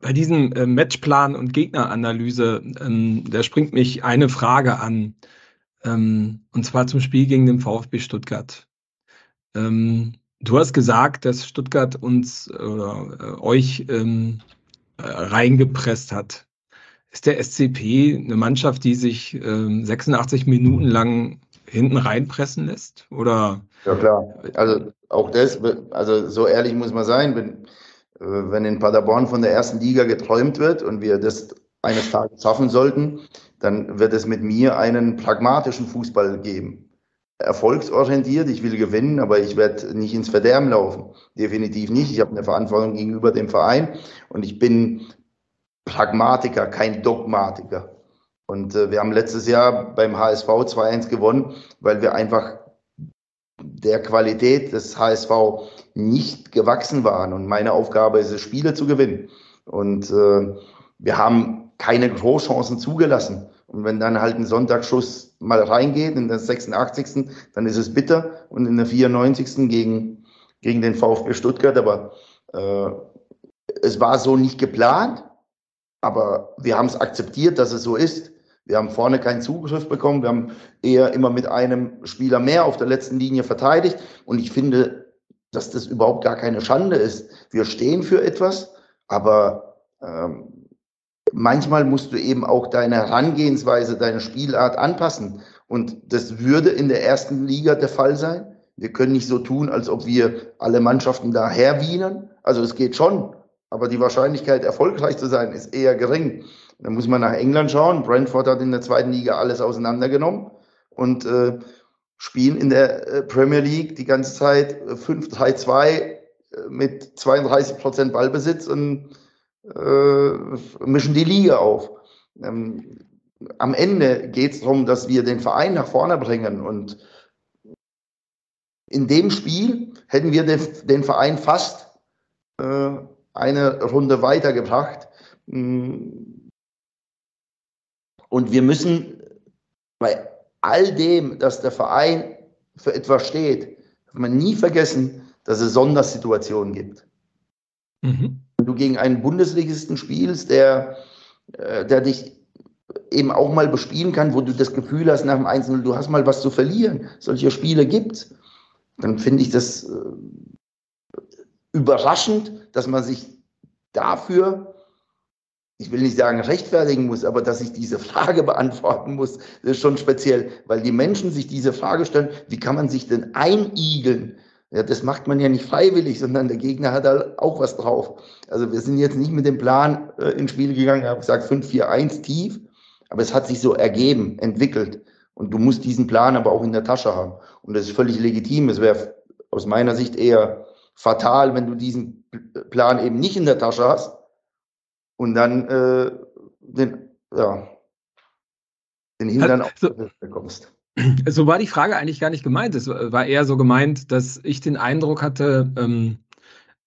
[0.00, 5.14] Bei diesem Matchplan und Gegneranalyse, ähm, da springt mich eine Frage an.
[5.84, 8.66] Ähm, und zwar zum Spiel gegen den VfB Stuttgart.
[9.54, 14.40] Ähm, du hast gesagt, dass Stuttgart uns oder äh, euch ähm,
[14.98, 16.46] äh, reingepresst hat.
[17.10, 23.06] Ist der SCP eine Mannschaft, die sich ähm, 86 Minuten lang hinten reinpressen lässt?
[23.10, 23.60] Oder?
[23.84, 24.34] Ja klar.
[24.54, 25.60] Also auch das,
[25.90, 27.64] also so ehrlich muss man sein, wenn,
[28.20, 32.42] äh, wenn in Paderborn von der ersten Liga geträumt wird und wir das eines Tages
[32.42, 33.20] schaffen sollten,
[33.62, 36.90] dann wird es mit mir einen pragmatischen Fußball geben.
[37.38, 41.14] Erfolgsorientiert, ich will gewinnen, aber ich werde nicht ins Verderben laufen.
[41.36, 42.10] Definitiv nicht.
[42.10, 43.96] Ich habe eine Verantwortung gegenüber dem Verein
[44.28, 45.02] und ich bin
[45.84, 47.96] Pragmatiker, kein Dogmatiker.
[48.46, 52.58] Und äh, wir haben letztes Jahr beim HSV 2-1 gewonnen, weil wir einfach
[53.62, 55.30] der Qualität des HSV
[55.94, 57.32] nicht gewachsen waren.
[57.32, 59.30] Und meine Aufgabe ist es, Spiele zu gewinnen.
[59.64, 60.54] Und äh,
[60.98, 63.50] wir haben keine Großchancen zugelassen.
[63.66, 67.28] Und wenn dann halt ein Sonntagsschuss mal reingeht, in der 86.
[67.54, 69.68] dann ist es bitter und in der 94.
[69.68, 70.24] gegen,
[70.60, 71.76] gegen den VfB Stuttgart.
[71.76, 72.12] Aber
[72.52, 72.90] äh,
[73.82, 75.24] es war so nicht geplant,
[76.00, 78.30] aber wir haben es akzeptiert, dass es so ist.
[78.64, 80.22] Wir haben vorne keinen Zugriff bekommen.
[80.22, 80.52] Wir haben
[80.82, 83.98] eher immer mit einem Spieler mehr auf der letzten Linie verteidigt.
[84.24, 85.12] Und ich finde,
[85.50, 87.28] dass das überhaupt gar keine Schande ist.
[87.50, 88.72] Wir stehen für etwas,
[89.08, 90.61] aber ähm,
[91.32, 95.42] manchmal musst du eben auch deine Herangehensweise, deine Spielart anpassen.
[95.66, 98.56] Und das würde in der ersten Liga der Fall sein.
[98.76, 102.30] Wir können nicht so tun, als ob wir alle Mannschaften da herwienen.
[102.42, 103.34] Also es geht schon,
[103.70, 106.44] aber die Wahrscheinlichkeit, erfolgreich zu sein, ist eher gering.
[106.78, 108.02] Da muss man nach England schauen.
[108.02, 110.50] Brentford hat in der zweiten Liga alles auseinandergenommen
[110.90, 111.58] und äh,
[112.16, 116.16] spielen in der äh, Premier League die ganze Zeit 5-3-2 äh,
[116.68, 119.10] mit 32 Prozent Ballbesitz und
[119.64, 120.32] äh,
[120.84, 121.90] mischen die Liga auf.
[122.42, 122.98] Ähm,
[123.58, 126.60] am Ende geht es darum, dass wir den Verein nach vorne bringen.
[126.60, 126.98] Und
[128.88, 131.88] in dem Spiel hätten wir den, den Verein fast
[132.58, 132.96] äh,
[133.34, 135.08] eine Runde weitergebracht.
[135.46, 136.48] Mm.
[138.28, 139.22] Und wir müssen
[139.98, 140.28] bei
[140.60, 142.36] all dem, dass der Verein
[142.76, 143.78] für etwas steht,
[144.12, 147.06] man nie vergessen, dass es Sondersituationen gibt.
[148.02, 150.96] Mhm du gegen einen Bundesligisten spielst, der,
[151.52, 152.32] äh, der dich
[153.10, 156.08] eben auch mal bespielen kann, wo du das Gefühl hast nach dem Einzelnen, du hast
[156.08, 157.08] mal was zu verlieren.
[157.18, 158.34] Solche Spiele gibt's.
[158.98, 161.18] Dann finde ich das äh,
[161.72, 163.26] überraschend, dass man sich
[163.92, 164.74] dafür,
[165.78, 169.80] ich will nicht sagen rechtfertigen muss, aber dass ich diese Frage beantworten muss, das ist
[169.80, 174.36] schon speziell, weil die Menschen sich diese Frage stellen, wie kann man sich denn einigeln
[174.72, 178.18] ja, das macht man ja nicht freiwillig, sondern der Gegner hat da auch was drauf.
[178.52, 181.50] Also wir sind jetzt nicht mit dem Plan äh, ins Spiel gegangen, ich habe gesagt
[181.50, 182.60] 5-4-1 tief,
[183.08, 185.02] aber es hat sich so ergeben, entwickelt.
[185.34, 187.32] Und du musst diesen Plan aber auch in der Tasche haben.
[187.62, 188.68] Und das ist völlig legitim.
[188.68, 189.14] Es wäre
[189.50, 192.24] aus meiner Sicht eher fatal, wenn du diesen
[192.70, 194.12] Plan eben nicht in der Tasche hast
[195.16, 196.10] und dann äh,
[196.60, 197.66] den, ja,
[199.20, 200.72] den Hintern also, bekommst.
[201.28, 202.74] so war die Frage eigentlich gar nicht gemeint.
[202.74, 206.18] Es war eher so gemeint, dass ich den Eindruck hatte, ähm,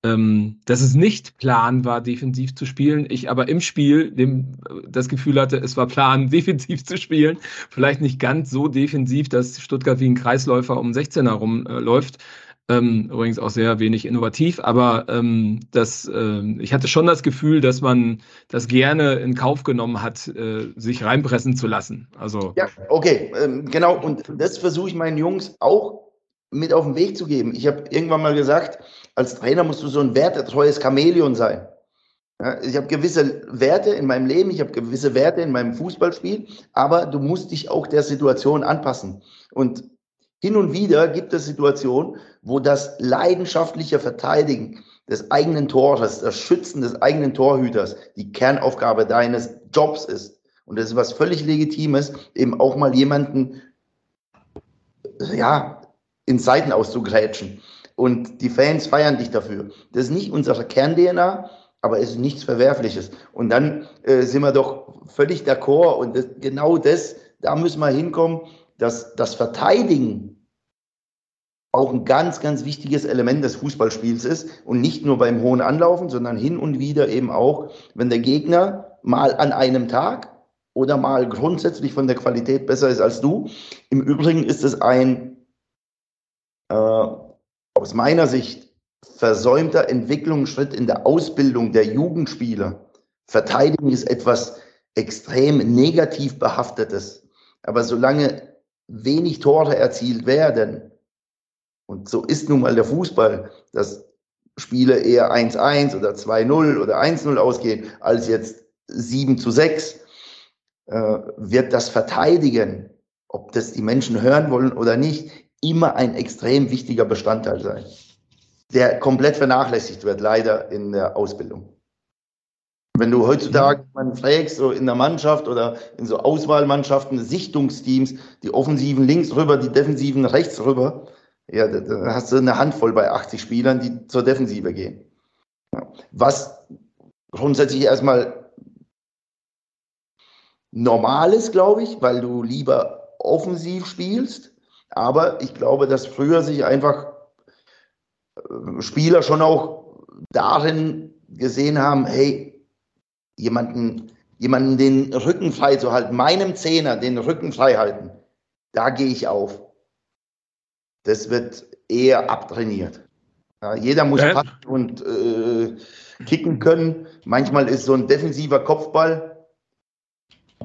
[0.05, 3.07] ähm, dass es nicht Plan war, defensiv zu spielen.
[3.09, 4.51] Ich aber im Spiel dem,
[4.87, 7.37] das Gefühl hatte, es war Plan, defensiv zu spielen.
[7.69, 12.19] Vielleicht nicht ganz so defensiv, dass Stuttgart wie ein Kreisläufer um 16 herum äh, läuft.
[12.67, 17.61] Ähm, übrigens auch sehr wenig innovativ, aber ähm, das, äh, ich hatte schon das Gefühl,
[17.61, 22.07] dass man das gerne in Kauf genommen hat, äh, sich reinpressen zu lassen.
[22.17, 23.99] Also ja, okay, ähm, genau.
[24.03, 26.05] Und das versuche ich meinen Jungs auch
[26.49, 27.53] mit auf den Weg zu geben.
[27.53, 28.79] Ich habe irgendwann mal gesagt,
[29.15, 31.67] als Trainer musst du so ein wertetreues Chamäleon sein.
[32.41, 36.47] Ja, ich habe gewisse Werte in meinem Leben, ich habe gewisse Werte in meinem Fußballspiel,
[36.73, 39.21] aber du musst dich auch der Situation anpassen.
[39.51, 39.85] Und
[40.41, 46.81] hin und wieder gibt es Situationen, wo das leidenschaftliche Verteidigen des eigenen Tores, das Schützen
[46.81, 50.39] des eigenen Torhüters die Kernaufgabe deines Jobs ist.
[50.65, 53.61] Und das ist was völlig Legitimes, eben auch mal jemanden,
[55.33, 55.81] ja,
[56.25, 57.61] in Seiten auszugrätschen.
[57.95, 59.69] Und die Fans feiern dich dafür.
[59.91, 61.49] Das ist nicht unsere Kern-DNA,
[61.81, 63.11] aber es ist nichts Verwerfliches.
[63.31, 65.97] Und dann äh, sind wir doch völlig d'accord.
[65.97, 68.41] Und das, genau das, da müssen wir hinkommen,
[68.77, 70.47] dass das Verteidigen
[71.71, 74.49] auch ein ganz, ganz wichtiges Element des Fußballspiels ist.
[74.65, 78.97] Und nicht nur beim hohen Anlaufen, sondern hin und wieder eben auch, wenn der Gegner
[79.03, 80.35] mal an einem Tag
[80.73, 83.47] oder mal grundsätzlich von der Qualität besser ist als du.
[83.89, 85.37] Im Übrigen ist es ein
[86.69, 87.07] äh,
[87.85, 88.67] aus meiner Sicht
[89.17, 92.83] versäumter Entwicklungsschritt in der Ausbildung der Jugendspieler.
[93.27, 94.59] Verteidigen ist etwas
[94.95, 97.27] extrem negativ behaftetes.
[97.61, 98.41] Aber solange
[98.87, 100.93] wenig Tore erzielt werden,
[101.85, 104.03] und so ist nun mal der Fußball, dass
[104.57, 109.99] Spiele eher 1-1 oder 2-0 oder 1-0 ausgehen, als jetzt 7 zu 6,
[110.87, 112.89] äh, wird das Verteidigen,
[113.27, 117.85] ob das die Menschen hören wollen oder nicht, immer ein extrem wichtiger Bestandteil sein,
[118.73, 121.69] der komplett vernachlässigt wird, leider in der Ausbildung.
[122.97, 128.53] Wenn du heutzutage man fragst, so in der Mannschaft oder in so Auswahlmannschaften, Sichtungsteams, die
[128.53, 131.07] Offensiven links rüber, die Defensiven rechts rüber,
[131.51, 135.03] ja, da hast du eine Handvoll bei 80 Spielern, die zur Defensive gehen.
[136.11, 136.57] Was
[137.31, 138.49] grundsätzlich erstmal
[140.71, 144.54] normal ist, glaube ich, weil du lieber offensiv spielst.
[144.89, 147.13] Aber ich glaube, dass früher sich einfach
[148.37, 152.65] äh, Spieler schon auch darin gesehen haben, hey,
[153.37, 158.11] jemanden, jemanden den Rücken frei zu halten, meinem Zehner den Rücken frei halten,
[158.71, 159.61] da gehe ich auf.
[161.03, 163.01] Das wird eher abtrainiert.
[163.61, 164.41] Ja, jeder muss ja.
[164.67, 165.75] und äh,
[166.25, 167.07] kicken können.
[167.25, 169.35] Manchmal ist so ein defensiver Kopfball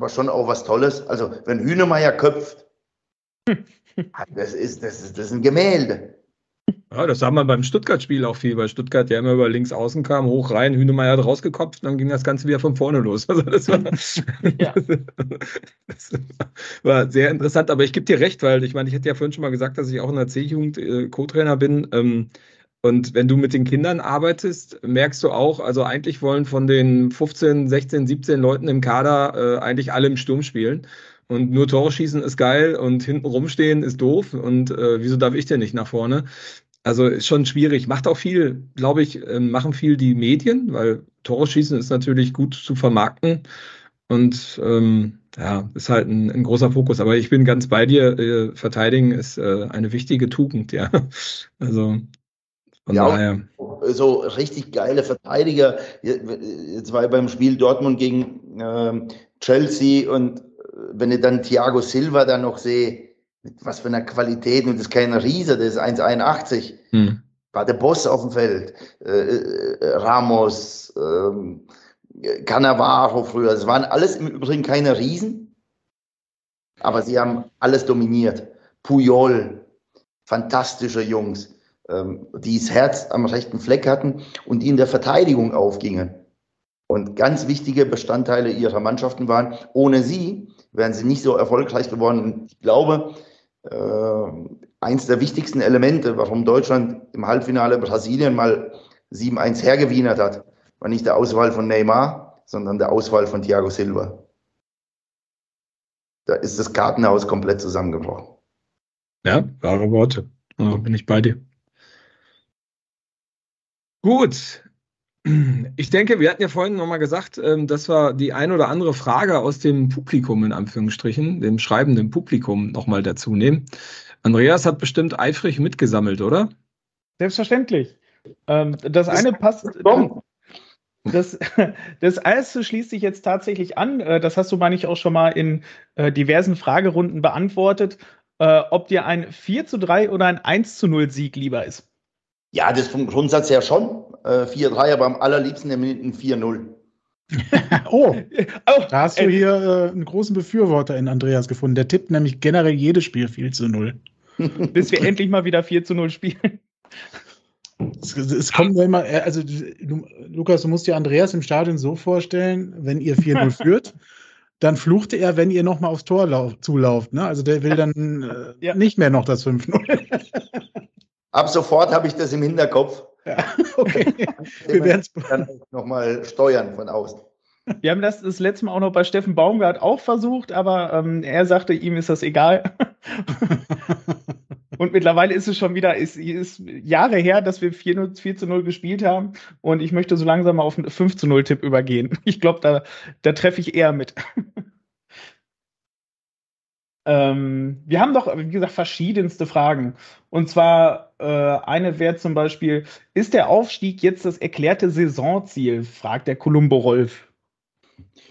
[0.01, 1.06] aber schon auch was Tolles.
[1.06, 2.66] Also, wenn Hühnemeier köpft,
[4.35, 6.15] Das ist, das ist, das ist ein Gemälde.
[6.93, 10.03] Ja, das sah man beim Stuttgart-Spiel auch viel, weil Stuttgart ja immer über links außen
[10.03, 13.29] kam, hoch rein, Hünemeyer hat rausgekopft, dann ging das Ganze wieder von vorne los.
[13.29, 13.81] Also das war,
[14.59, 14.75] ja.
[15.87, 16.11] das
[16.83, 19.33] war sehr interessant, aber ich gebe dir recht, weil ich meine, ich hätte ja vorhin
[19.33, 21.87] schon mal gesagt, dass ich auch in der C-Jugend äh, Co-Trainer bin.
[21.93, 22.31] Ähm,
[22.83, 27.11] und wenn du mit den Kindern arbeitest, merkst du auch, also eigentlich wollen von den
[27.12, 30.87] 15, 16, 17 Leuten im Kader äh, eigentlich alle im Sturm spielen.
[31.31, 34.35] Und nur Tore schießen ist geil und hinten rumstehen ist doof.
[34.35, 36.24] Und äh, wieso darf ich denn nicht nach vorne?
[36.82, 37.86] Also ist schon schwierig.
[37.86, 42.32] Macht auch viel, glaube ich, äh, machen viel die Medien, weil Tore schießen ist natürlich
[42.32, 43.44] gut zu vermarkten.
[44.09, 46.98] Und ähm, ja, ist halt ein, ein, großer Fokus.
[46.98, 48.19] Aber ich bin ganz bei dir.
[48.19, 50.90] Äh, verteidigen ist äh, eine wichtige Tugend, ja.
[51.61, 51.98] Also
[52.86, 53.40] von ja, daher.
[53.82, 55.78] So richtig geile Verteidiger.
[56.02, 59.01] Jetzt war ich beim Spiel Dortmund gegen äh,
[59.40, 63.10] Chelsea und wenn ich dann Thiago Silva dann noch sehe,
[63.42, 67.22] mit was für einer Qualität, und das ist kein Riese, das ist 1,81, hm.
[67.52, 68.74] war der Boss auf dem Feld,
[69.05, 75.56] äh, äh, Ramos, äh, Cannavaro früher, das waren alles im Übrigen keine Riesen,
[76.80, 78.48] aber sie haben alles dominiert.
[78.82, 79.64] Puyol,
[80.24, 81.55] fantastische Jungs,
[81.88, 86.14] ähm, die das Herz am rechten Fleck hatten und die in der Verteidigung aufgingen
[86.86, 89.55] und ganz wichtige Bestandteile ihrer Mannschaften waren.
[89.74, 92.47] Ohne sie wären sie nicht so erfolgreich geworden.
[92.48, 93.14] Ich glaube,
[93.62, 98.72] äh, eins der wichtigsten Elemente, warum Deutschland im Halbfinale Brasilien mal
[99.10, 100.44] 7-1 hergewienert hat,
[100.78, 104.24] war nicht der Auswahl von Neymar, sondern der Auswahl von Thiago Silva.
[106.26, 108.36] Da ist das Kartenhaus komplett zusammengebrochen.
[109.24, 110.30] Ja, wahre Worte.
[110.56, 111.40] Da bin ich bei dir.
[114.02, 114.64] Gut,
[115.76, 118.94] Ich denke, wir hatten ja vorhin nochmal gesagt, ähm, dass wir die ein oder andere
[118.94, 123.66] Frage aus dem Publikum in Anführungsstrichen, dem schreibenden Publikum nochmal dazu nehmen.
[124.22, 126.48] Andreas hat bestimmt eifrig mitgesammelt, oder?
[127.18, 127.98] Selbstverständlich.
[128.47, 129.66] Ähm, das eine passt.
[131.05, 131.38] Das,
[132.01, 134.01] das erste schließt sich jetzt tatsächlich an.
[134.01, 135.64] Äh, das hast du, meine ich, auch schon mal in
[135.94, 137.97] äh, diversen Fragerunden beantwortet,
[138.38, 141.90] äh, ob dir ein 4 zu 3 oder ein 1 zu 0 Sieg lieber ist.
[142.52, 144.05] Ja, das vom Grundsatz her schon.
[144.24, 146.66] Äh, 4-3, aber am allerliebsten ein 4-0.
[147.90, 148.16] oh,
[148.66, 151.77] oh, da hast du äh, hier äh, einen großen Befürworter in Andreas gefunden.
[151.77, 153.94] Der tippt nämlich generell jedes Spiel 4 zu 0.
[154.72, 156.60] Bis wir endlich mal wieder 4 zu 0 spielen.
[158.02, 161.78] Es, es kommt nur immer, äh, also du, Lukas, du musst dir Andreas im Stadion
[161.78, 163.94] so vorstellen, wenn ihr 4-0 führt,
[164.59, 167.12] dann fluchte er, wenn ihr nochmal aufs Tor lauf, zulauft.
[167.12, 167.24] Ne?
[167.24, 168.74] Also der will dann äh, ja.
[168.74, 170.40] nicht mehr noch das 5-0.
[171.32, 173.05] Ab sofort habe ich das im Hinterkopf.
[173.24, 173.36] Ja,
[173.77, 174.15] okay.
[174.66, 177.20] Wir werden es dann nochmal steuern von außen.
[177.81, 181.23] Wir haben das das letzte Mal auch noch bei Steffen Baumgart auch versucht, aber ähm,
[181.23, 182.74] er sagte, ihm ist das egal.
[184.78, 188.47] und mittlerweile ist es schon wieder, ist, ist Jahre her, dass wir 4, 4 zu
[188.47, 191.62] 0 gespielt haben und ich möchte so langsam mal auf einen 5 zu 0 Tipp
[191.62, 192.19] übergehen.
[192.24, 192.82] Ich glaube, da,
[193.23, 194.15] da treffe ich eher mit.
[197.05, 199.94] ähm, wir haben doch, wie gesagt, verschiedenste Fragen.
[200.31, 202.84] Und zwar eine wäre zum Beispiel,
[203.14, 205.84] ist der Aufstieg jetzt das erklärte Saisonziel?
[205.84, 207.28] fragt der Columbo Rolf.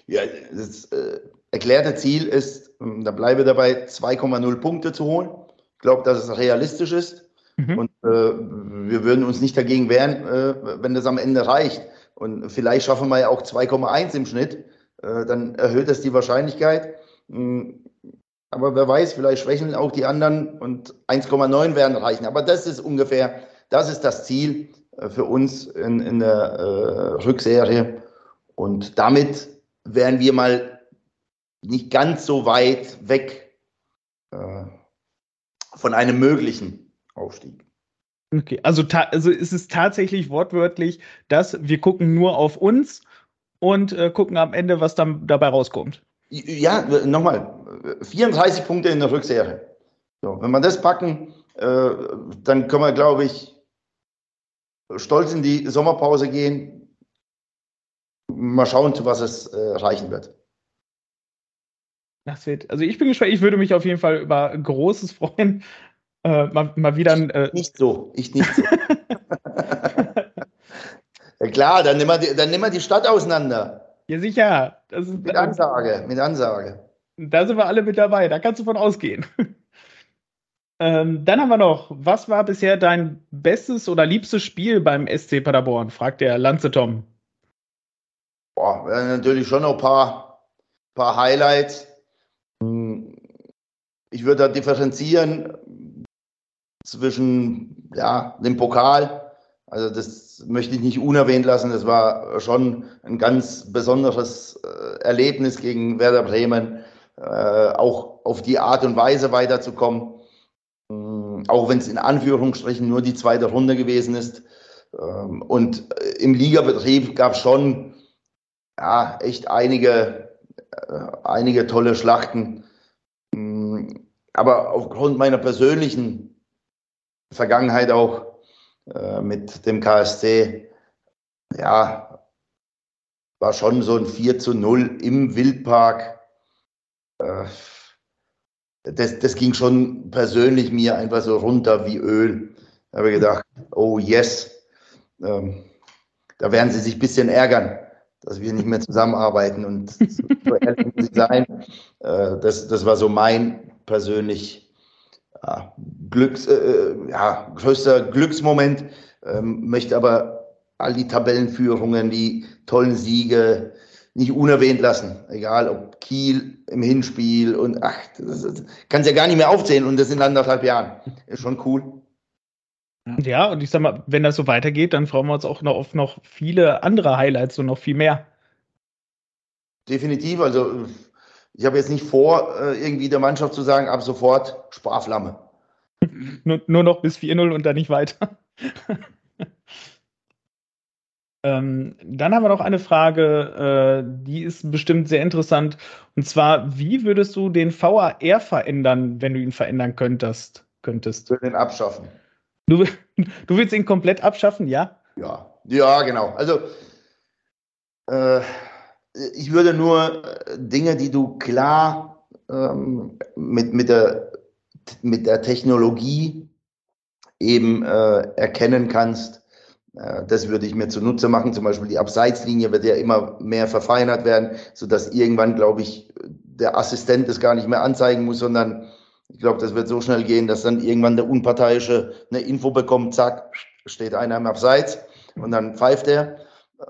[0.07, 0.21] Ja,
[0.51, 1.19] das äh,
[1.51, 5.29] erklärte Ziel ist, ähm, da bleibe dabei, 2,0 Punkte zu holen.
[5.75, 7.29] Ich glaube, dass es realistisch ist.
[7.57, 7.77] Mhm.
[7.77, 11.81] Und äh, wir würden uns nicht dagegen wehren, äh, wenn das am Ende reicht.
[12.15, 14.65] Und vielleicht schaffen wir ja auch 2,1 im Schnitt.
[15.01, 16.95] Äh, dann erhöht das die Wahrscheinlichkeit.
[18.51, 22.25] Aber wer weiß, vielleicht schwächeln auch die anderen und 1,9 werden reichen.
[22.25, 27.23] Aber das ist ungefähr, das ist das Ziel äh, für uns in, in der äh,
[27.23, 28.01] Rückserie.
[28.55, 29.47] Und damit
[29.87, 30.79] wären wir mal
[31.61, 33.57] nicht ganz so weit weg
[34.31, 34.65] äh,
[35.75, 37.65] von einem möglichen Aufstieg.
[38.35, 40.99] Okay, also, also ist es tatsächlich wortwörtlich,
[41.29, 43.01] dass wir gucken nur auf uns
[43.59, 46.03] und äh, gucken am Ende, was dann dabei rauskommt.
[46.29, 47.53] Ja, nochmal,
[48.01, 49.75] 34 Punkte in der Rückserie.
[50.21, 51.89] So, wenn wir das packen, äh,
[52.43, 53.55] dann können wir, glaube ich,
[54.97, 56.79] stolz in die Sommerpause gehen
[58.29, 60.33] mal schauen, zu was es äh, reichen wird.
[62.25, 65.63] Das wird, also ich bin gespannt, ich würde mich auf jeden Fall über Großes freuen.
[66.23, 68.61] Äh, mal, mal, wieder ein, äh Nicht so, ich nicht so.
[71.39, 73.88] ja klar, dann nehmen, wir die, dann nehmen wir die Stadt auseinander.
[74.09, 74.81] Ja, sicher.
[74.89, 76.79] Ist, mit Ansage, mit Ansage.
[77.17, 79.23] Da sind wir alle mit dabei, da kannst du von ausgehen.
[80.79, 85.43] ähm, dann haben wir noch, was war bisher dein bestes oder liebstes Spiel beim SC
[85.43, 85.91] Paderborn?
[85.91, 87.03] fragt der Lanze Tom.
[88.55, 90.47] Boah, natürlich schon noch ein paar,
[90.95, 91.87] paar Highlights.
[94.09, 95.55] Ich würde da differenzieren
[96.83, 99.28] zwischen ja, dem Pokal.
[99.71, 101.71] Also das möchte ich nicht unerwähnt lassen.
[101.71, 106.83] Das war schon ein ganz besonderes äh, Erlebnis gegen Werder Bremen,
[107.17, 110.15] äh, auch auf die Art und Weise weiterzukommen.
[111.47, 114.41] Auch wenn es in Anführungsstrichen nur die zweite Runde gewesen ist.
[114.99, 117.93] Ähm, und äh, im Ligabetrieb gab es schon
[118.79, 120.39] ja, echt einige,
[121.23, 122.63] einige tolle Schlachten.
[123.35, 123.87] Mm,
[124.33, 126.41] aber aufgrund meiner persönlichen
[127.33, 128.28] Vergangenheit auch
[128.95, 130.69] äh, mit dem KSC,
[131.57, 132.23] ja,
[133.39, 136.19] war schon so ein 4 zu 0 im Wildpark.
[137.19, 137.45] Äh,
[138.83, 142.55] das, das ging schon persönlich mir einfach so runter wie Öl.
[142.91, 144.49] Da habe ich gedacht, oh yes,
[145.21, 145.65] ähm,
[146.37, 147.79] da werden sie sich ein bisschen ärgern
[148.21, 149.65] dass wir nicht mehr zusammenarbeiten.
[149.65, 151.45] Und so ehrlich muss ich sein,
[151.99, 154.68] äh, das, das war so mein persönlich
[155.45, 155.73] ja,
[156.09, 158.85] Glücks, äh, äh, ja, größter Glücksmoment.
[159.25, 163.73] Ähm, möchte aber all die Tabellenführungen, die tollen Siege
[164.13, 165.15] nicht unerwähnt lassen.
[165.29, 169.85] Egal ob Kiel im Hinspiel und ach, das, das kannst ja gar nicht mehr aufzählen
[169.85, 170.99] und das in anderthalb Jahren.
[171.27, 171.83] Ist schon cool.
[173.17, 175.75] Ja, und ich sag mal, wenn das so weitergeht, dann freuen wir uns auch noch
[175.75, 178.27] auf noch viele andere Highlights und noch viel mehr.
[179.87, 180.39] Definitiv.
[180.39, 180.85] Also,
[181.59, 185.37] ich habe jetzt nicht vor, äh, irgendwie der Mannschaft zu sagen, ab sofort Sparflamme.
[186.45, 188.37] nur, nur noch bis 4-0 und dann nicht weiter.
[191.43, 195.77] ähm, dann haben wir noch eine Frage, äh, die ist bestimmt sehr interessant.
[196.15, 200.65] Und zwar, wie würdest du den VAR verändern, wenn du ihn verändern könntest?
[200.81, 201.25] könntest?
[201.25, 202.07] Ich würde ihn abschaffen.
[202.67, 202.85] Du,
[203.47, 204.97] du willst ihn komplett abschaffen, ja?
[205.17, 206.29] Ja, Ja, genau.
[206.37, 206.61] Also
[208.07, 208.39] äh,
[209.13, 210.21] ich würde nur
[210.57, 214.31] Dinge, die du klar ähm, mit, mit, der,
[215.01, 216.49] mit der Technologie
[217.39, 219.41] eben äh, erkennen kannst,
[219.95, 221.53] äh, das würde ich mir zunutze machen.
[221.53, 226.77] Zum Beispiel die Abseitslinie wird ja immer mehr verfeinert werden, sodass irgendwann, glaube ich, der
[226.77, 228.87] Assistent es gar nicht mehr anzeigen muss, sondern
[229.29, 233.13] ich glaube, das wird so schnell gehen, dass dann irgendwann der Unparteiische eine Info bekommt,
[233.13, 233.51] zack,
[233.85, 234.97] steht einer im Abseits
[235.35, 236.37] und dann pfeift er.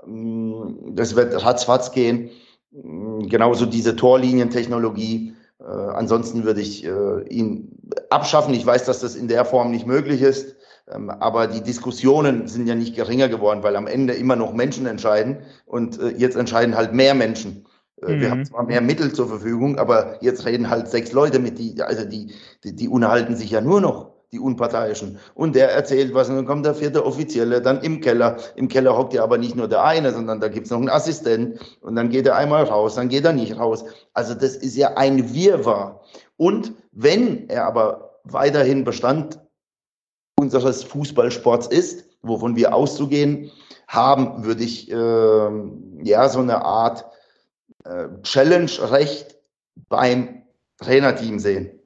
[0.06, 2.30] Ähm, das wird ratzfatz gehen.
[2.72, 5.34] Ähm, genauso diese Torlinientechnologie.
[5.60, 7.76] Äh, ansonsten würde ich äh, ihn
[8.10, 8.54] abschaffen.
[8.54, 10.56] Ich weiß, dass das in der Form nicht möglich ist.
[10.90, 14.86] Ähm, aber die Diskussionen sind ja nicht geringer geworden, weil am Ende immer noch Menschen
[14.86, 17.66] entscheiden und äh, jetzt entscheiden halt mehr Menschen.
[18.00, 18.20] Mhm.
[18.20, 21.80] Wir haben zwar mehr Mittel zur Verfügung, aber jetzt reden halt sechs Leute mit, die,
[21.82, 22.32] also die,
[22.64, 25.18] die, die unterhalten sich ja nur noch die Unparteiischen.
[25.34, 28.36] Und der erzählt was und dann kommt der vierte Offizielle, dann im Keller.
[28.54, 31.58] Im Keller hockt ja aber nicht nur der eine, sondern da gibt's noch einen Assistent
[31.80, 33.84] und dann geht er einmal raus, dann geht er nicht raus.
[34.14, 36.00] Also das ist ja ein Wirrwarr.
[36.36, 39.40] Und wenn er aber weiterhin Bestand
[40.38, 43.50] unseres Fußballsports ist, wovon wir auszugehen
[43.88, 45.50] haben, würde ich äh,
[46.04, 47.04] ja so eine Art
[47.84, 49.36] äh, Challenge-Recht
[49.88, 50.42] beim
[50.78, 51.79] Trainerteam sehen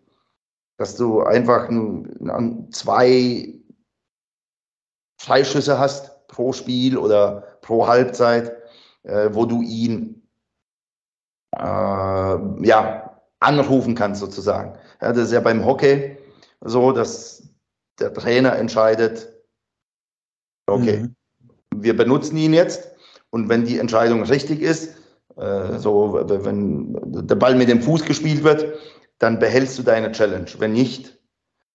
[0.76, 3.54] dass du einfach ein, zwei
[5.20, 8.52] Freischüsse hast pro Spiel oder pro Halbzeit,
[9.04, 10.28] äh, wo du ihn
[11.56, 14.76] äh, ja, anrufen kannst sozusagen.
[15.00, 16.18] Ja, das ist ja beim Hockey
[16.60, 17.48] so, dass
[18.00, 19.32] der Trainer entscheidet,
[20.66, 21.14] okay, mhm.
[21.76, 22.90] wir benutzen ihn jetzt
[23.30, 24.96] und wenn die Entscheidung richtig ist,
[25.36, 28.74] äh, so wenn der Ball mit dem Fuß gespielt wird,
[29.18, 30.50] dann behältst du deine Challenge.
[30.58, 31.18] Wenn nicht,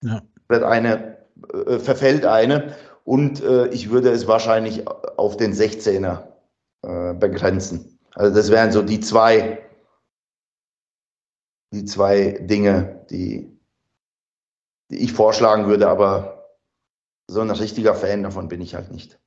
[0.02, 0.22] ja.
[0.48, 1.18] wird eine,
[1.54, 6.28] äh, verfällt eine und äh, ich würde es wahrscheinlich auf den 16er
[6.84, 8.00] äh, begrenzen.
[8.14, 9.60] Also das wären so die zwei,
[11.74, 13.58] die zwei Dinge, die,
[14.92, 16.58] die ich vorschlagen würde, aber
[17.30, 19.20] so ein richtiger Fan davon bin ich halt nicht.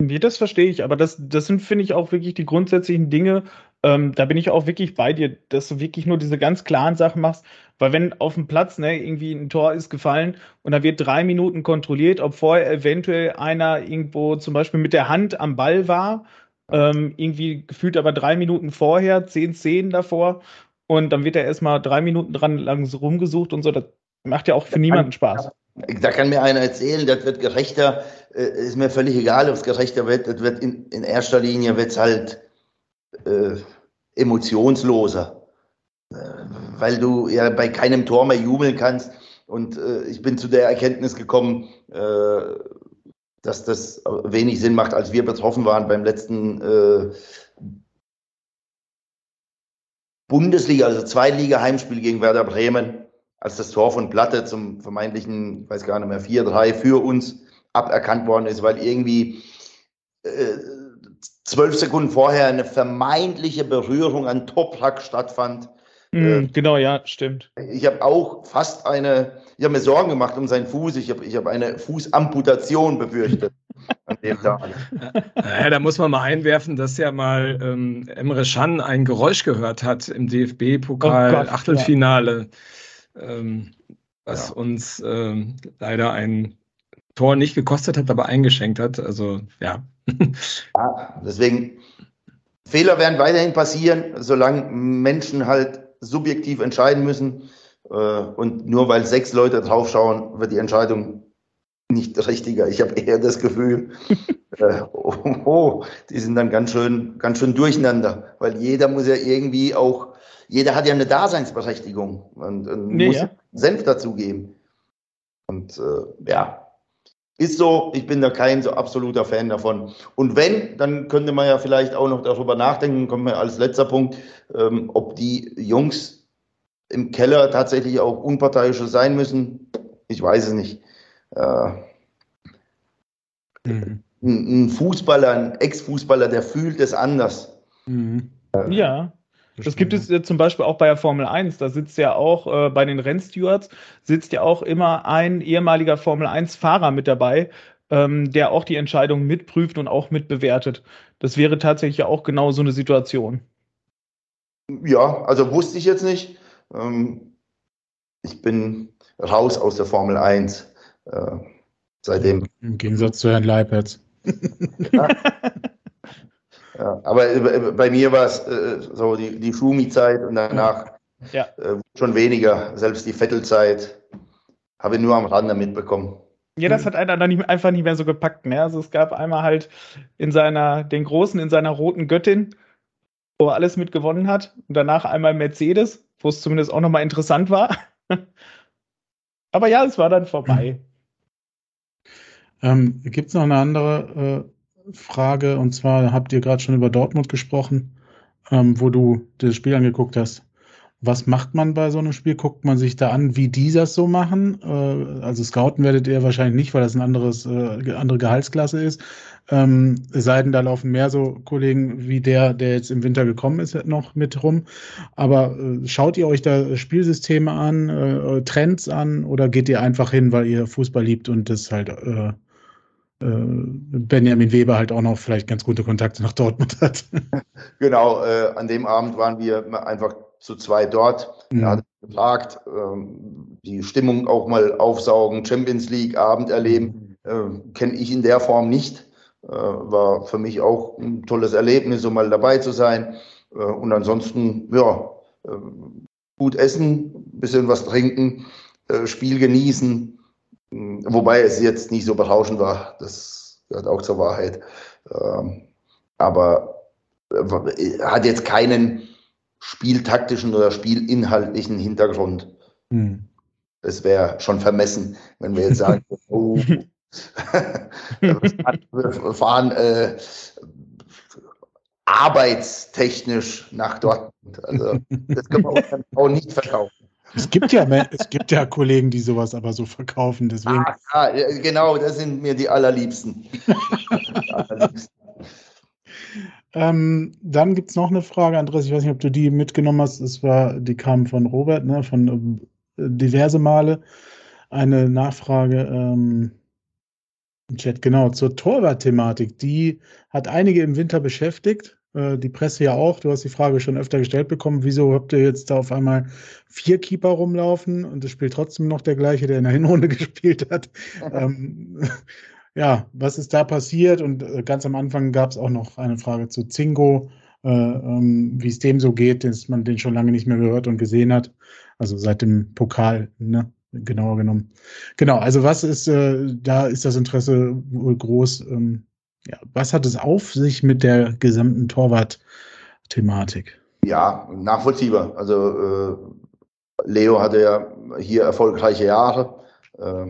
[0.00, 3.44] Nee, das verstehe ich, aber das, das sind, finde ich, auch wirklich die grundsätzlichen Dinge.
[3.84, 6.96] Ähm, da bin ich auch wirklich bei dir, dass du wirklich nur diese ganz klaren
[6.96, 7.44] Sachen machst,
[7.78, 11.22] weil wenn auf dem Platz ne, irgendwie ein Tor ist gefallen und da wird drei
[11.22, 16.24] Minuten kontrolliert, ob vorher eventuell einer irgendwo zum Beispiel mit der Hand am Ball war,
[16.72, 20.40] ähm, irgendwie gefühlt aber drei Minuten vorher, zehn Szenen davor
[20.86, 23.84] und dann wird er erstmal drei Minuten dran lang rumgesucht und so, das
[24.26, 25.50] macht ja auch für niemanden Spaß.
[26.00, 28.02] Da kann mir einer erzählen, das wird gerechter,
[28.34, 31.76] äh, ist mir völlig egal, ob es gerechter wird, das wird in, in erster Linie
[31.76, 32.43] wird's halt
[33.24, 33.56] äh,
[34.14, 35.46] emotionsloser,
[36.10, 36.16] äh,
[36.78, 39.10] weil du ja bei keinem Tor mehr jubeln kannst.
[39.46, 42.40] Und äh, ich bin zu der Erkenntnis gekommen, äh,
[43.42, 47.12] dass das wenig Sinn macht, als wir betroffen waren beim letzten äh,
[50.28, 53.04] Bundesliga, also Zweitliga-Heimspiel gegen Werder Bremen
[53.44, 57.40] als das Tor von Platte zum vermeintlichen, ich weiß gar nicht mehr, 4-3 für uns
[57.74, 59.42] aberkannt worden ist, weil irgendwie
[60.22, 60.54] äh,
[61.44, 65.68] zwölf Sekunden vorher eine vermeintliche Berührung an Toprak stattfand.
[66.12, 67.50] Mm, äh, genau, ja, stimmt.
[67.70, 70.96] Ich habe auch fast eine, ich habe mir Sorgen gemacht um seinen Fuß.
[70.96, 73.52] Ich habe ich hab eine Fußamputation befürchtet.
[74.06, 74.70] an dem Tag.
[75.36, 79.82] Ja, da muss man mal einwerfen, dass ja mal ähm, Emre Can ein Geräusch gehört
[79.82, 82.48] hat im DFB-Pokal-Achtelfinale.
[83.14, 83.72] Oh ähm,
[84.24, 84.54] was ja.
[84.54, 86.54] uns ähm, leider ein
[87.14, 88.98] Tor nicht gekostet hat, aber eingeschenkt hat.
[88.98, 89.82] Also ja.
[90.76, 91.78] ja deswegen,
[92.66, 97.50] Fehler werden weiterhin passieren, solange Menschen halt subjektiv entscheiden müssen.
[97.90, 101.22] Äh, und nur weil sechs Leute draufschauen, wird die Entscheidung
[101.90, 102.68] nicht richtiger.
[102.68, 103.90] Ich habe eher das Gefühl,
[104.58, 105.14] äh, oh,
[105.44, 110.14] oh, die sind dann ganz schön, ganz schön durcheinander, weil jeder muss ja irgendwie auch
[110.48, 113.30] jeder hat ja eine Daseinsberechtigung und, und nee, muss ja.
[113.52, 114.54] Senf dazugeben.
[115.46, 116.63] Und äh, ja,
[117.38, 119.92] ist so, ich bin da kein so absoluter Fan davon.
[120.14, 123.84] Und wenn, dann könnte man ja vielleicht auch noch darüber nachdenken, kommen wir als letzter
[123.84, 124.16] Punkt,
[124.54, 126.26] ähm, ob die Jungs
[126.90, 129.70] im Keller tatsächlich auch unparteiische sein müssen.
[130.06, 130.82] Ich weiß es nicht.
[131.30, 131.68] Äh,
[133.66, 134.02] mhm.
[134.22, 137.58] ein, ein, Fußballer, ein Ex-Fußballer, der fühlt es anders.
[137.86, 138.30] Mhm.
[138.70, 139.12] Ja.
[139.56, 141.58] Das gibt es ja zum Beispiel auch bei der Formel 1.
[141.58, 143.68] Da sitzt ja auch äh, bei den Rennstewards,
[144.02, 147.50] sitzt ja auch immer ein ehemaliger Formel 1-Fahrer mit dabei,
[147.90, 150.82] ähm, der auch die Entscheidung mitprüft und auch mitbewertet.
[151.20, 153.42] Das wäre tatsächlich auch genau so eine Situation.
[154.84, 156.36] Ja, also wusste ich jetzt nicht.
[156.74, 157.36] Ähm,
[158.22, 158.88] ich bin
[159.22, 160.74] raus aus der Formel 1.
[161.04, 161.36] Äh,
[162.00, 162.44] seitdem.
[162.60, 164.00] Im Gegensatz zu Herrn Leipitz.
[164.92, 165.06] ja.
[166.78, 167.00] Ja.
[167.04, 170.92] aber äh, bei mir war es äh, so die, die Schumi-Zeit und danach
[171.32, 171.46] ja.
[171.58, 172.76] äh, schon weniger.
[172.76, 174.00] Selbst die Vettelzeit
[174.80, 176.16] habe ich nur am Rande mitbekommen.
[176.58, 178.46] Ja, das hat einer dann nicht, einfach nicht mehr so gepackt.
[178.46, 178.62] Ne?
[178.62, 179.68] Also es gab einmal halt
[180.18, 182.54] in seiner, den Großen in seiner roten Göttin,
[183.38, 184.54] wo er alles mitgewonnen hat.
[184.68, 187.76] Und danach einmal Mercedes, wo es zumindest auch nochmal interessant war.
[189.52, 190.80] Aber ja, es war dann vorbei.
[192.62, 194.53] Ähm, Gibt es noch eine andere äh,
[194.92, 195.58] Frage?
[195.58, 197.92] Und zwar habt ihr gerade schon über Dortmund gesprochen,
[198.50, 200.42] ähm, wo du das Spiel angeguckt hast.
[201.00, 202.34] Was macht man bei so einem Spiel?
[202.34, 204.58] Guckt man sich da an, wie die das so machen?
[204.62, 209.02] Äh, also scouten werdet ihr wahrscheinlich nicht, weil das ein anderes, äh, andere Gehaltsklasse ist.
[209.50, 213.74] Ähm, es da laufen mehr so Kollegen wie der, der jetzt im Winter gekommen ist,
[213.84, 214.64] noch mit rum.
[215.16, 220.10] Aber äh, schaut ihr euch da Spielsysteme an, äh, Trends an oder geht ihr einfach
[220.10, 222.32] hin, weil ihr Fußball liebt und das halt äh,
[223.26, 227.04] Benjamin Weber halt auch noch vielleicht ganz gute Kontakte nach Dortmund hat.
[227.78, 230.14] Genau, an dem Abend waren wir einfach
[230.44, 231.32] zu zwei dort.
[231.50, 231.62] Mhm.
[231.62, 237.32] Er hat gefragt, ähm, die Stimmung auch mal aufsaugen, Champions League Abend erleben, äh,
[237.72, 239.06] kenne ich in der Form nicht.
[239.42, 243.16] Äh, war für mich auch ein tolles Erlebnis, um mal dabei zu sein.
[243.54, 245.10] Äh, und ansonsten, ja,
[245.44, 245.50] äh,
[246.38, 248.46] gut essen, bisschen was trinken,
[248.88, 250.18] äh, Spiel genießen.
[250.74, 254.60] Wobei es jetzt nicht so berauschend war, das gehört auch zur Wahrheit.
[255.10, 255.68] Ähm,
[256.18, 256.88] aber
[257.30, 259.08] äh, hat jetzt keinen
[259.60, 262.52] spieltaktischen oder spielinhaltlichen Hintergrund.
[262.90, 263.28] Hm.
[263.82, 266.80] Es wäre schon vermessen, wenn wir jetzt sagen, oh, wir
[269.34, 270.16] fahren äh,
[272.04, 274.64] arbeitstechnisch nach Dortmund.
[274.64, 277.03] Also das können wir uns dann auch nicht verkaufen.
[277.36, 280.48] Es gibt ja, es gibt ja Kollegen, die sowas aber so verkaufen.
[280.48, 280.84] Deswegen.
[281.12, 283.46] Ah, ja, genau, das sind mir die allerliebsten.
[283.66, 285.08] die allerliebsten.
[286.74, 290.00] Ähm, dann gibt es noch eine Frage, Andreas, ich weiß nicht, ob du die mitgenommen
[290.00, 290.20] hast.
[290.20, 292.60] Es war, die kam von Robert, ne, von
[292.98, 294.02] äh, diverse Male.
[294.70, 296.50] Eine Nachfrage ähm,
[297.70, 299.58] im Chat, genau, zur Torwart-Thematik.
[299.58, 300.00] Die
[300.30, 301.96] hat einige im Winter beschäftigt.
[302.14, 303.20] Äh, die Presse ja auch.
[303.20, 304.82] Du hast die Frage schon öfter gestellt bekommen.
[304.84, 306.26] Wieso habt ihr jetzt da auf einmal
[306.66, 310.70] vier Keeper rumlaufen und es spielt trotzdem noch der gleiche, der in der Hinrunde gespielt
[310.70, 310.88] hat?
[311.32, 312.00] ähm,
[312.74, 314.20] ja, was ist da passiert?
[314.20, 317.30] Und äh, ganz am Anfang gab es auch noch eine Frage zu Zingo,
[317.64, 320.86] äh, ähm, wie es dem so geht, dass man den schon lange nicht mehr gehört
[320.86, 321.52] und gesehen hat.
[321.98, 323.72] Also seit dem Pokal, ne?
[323.92, 324.72] genauer genommen.
[325.16, 328.62] Genau, also was ist, äh, da ist das Interesse wohl groß.
[328.62, 329.06] Ähm,
[329.48, 333.80] ja, was hat es auf sich mit der gesamten Torwart-Thematik?
[334.04, 335.36] Ja, nachvollziehbar.
[335.36, 336.16] Also äh,
[337.04, 337.86] Leo hatte ja
[338.18, 339.54] hier erfolgreiche Jahre.
[339.98, 340.26] Äh,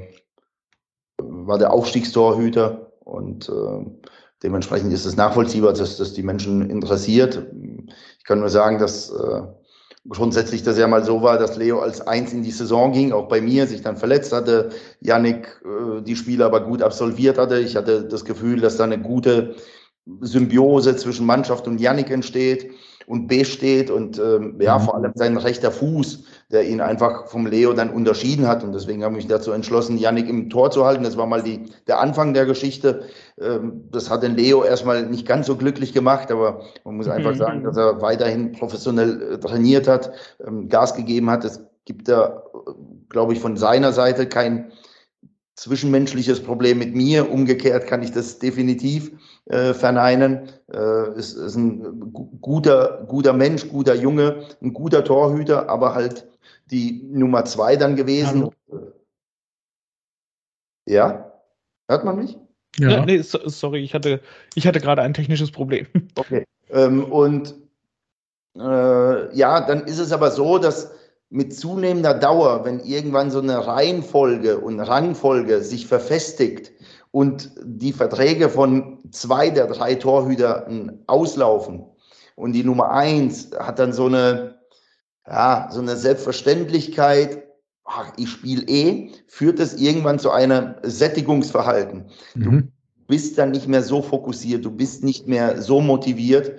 [1.19, 3.87] war der Aufstiegstorhüter und äh,
[4.43, 7.47] dementsprechend ist es nachvollziehbar, dass das die Menschen interessiert.
[8.19, 9.43] Ich kann nur sagen, dass äh,
[10.09, 13.29] grundsätzlich das ja mal so war, dass Leo als Eins in die Saison ging, auch
[13.29, 14.71] bei mir, sich dann verletzt hatte,
[15.01, 17.59] Yannick äh, die Spiele aber gut absolviert hatte.
[17.59, 19.55] Ich hatte das Gefühl, dass da eine gute
[20.21, 22.71] Symbiose zwischen Mannschaft und Yannick entsteht
[23.07, 26.25] und besteht und ähm, ja, vor allem sein rechter Fuß,
[26.55, 28.63] der ihn einfach vom Leo dann unterschieden hat.
[28.63, 31.03] Und deswegen habe ich mich dazu entschlossen, Yannick im Tor zu halten.
[31.03, 33.03] Das war mal die, der Anfang der Geschichte.
[33.41, 37.33] Ähm, das hat den Leo erstmal nicht ganz so glücklich gemacht, aber man muss einfach
[37.33, 37.39] mhm.
[37.39, 40.13] sagen, dass er weiterhin professionell äh, trainiert hat,
[40.47, 41.45] ähm, Gas gegeben hat.
[41.45, 42.45] Es gibt da,
[43.09, 44.71] glaube ich, von seiner Seite kein
[45.57, 47.33] zwischenmenschliches Problem mit mir.
[47.33, 49.11] Umgekehrt kann ich das definitiv
[49.47, 50.51] äh, verneinen.
[50.73, 56.29] Äh, ist, ist ein guter, guter Mensch, guter Junge, ein guter Torhüter, aber halt
[56.75, 58.51] die Nummer zwei dann gewesen.
[58.71, 58.93] Hallo.
[60.87, 61.33] Ja?
[61.89, 62.37] Hört man mich?
[62.79, 64.21] Ja, ja nee, sorry, ich hatte,
[64.55, 65.87] ich hatte gerade ein technisches Problem.
[66.17, 66.45] Okay.
[66.71, 67.55] Ähm, und
[68.57, 70.93] äh, ja, dann ist es aber so, dass
[71.31, 76.73] mit zunehmender Dauer, wenn irgendwann so eine Reihenfolge und Rangfolge sich verfestigt,
[77.15, 81.85] und die Verträge von zwei der drei Torhütern auslaufen
[82.35, 84.54] und die Nummer eins hat dann so eine,
[85.27, 87.43] ja, so eine Selbstverständlichkeit,
[87.85, 92.07] ach, ich spiele eh, führt es irgendwann zu einem Sättigungsverhalten.
[92.35, 92.73] Mhm.
[92.97, 96.53] Du bist dann nicht mehr so fokussiert, du bist nicht mehr so motiviert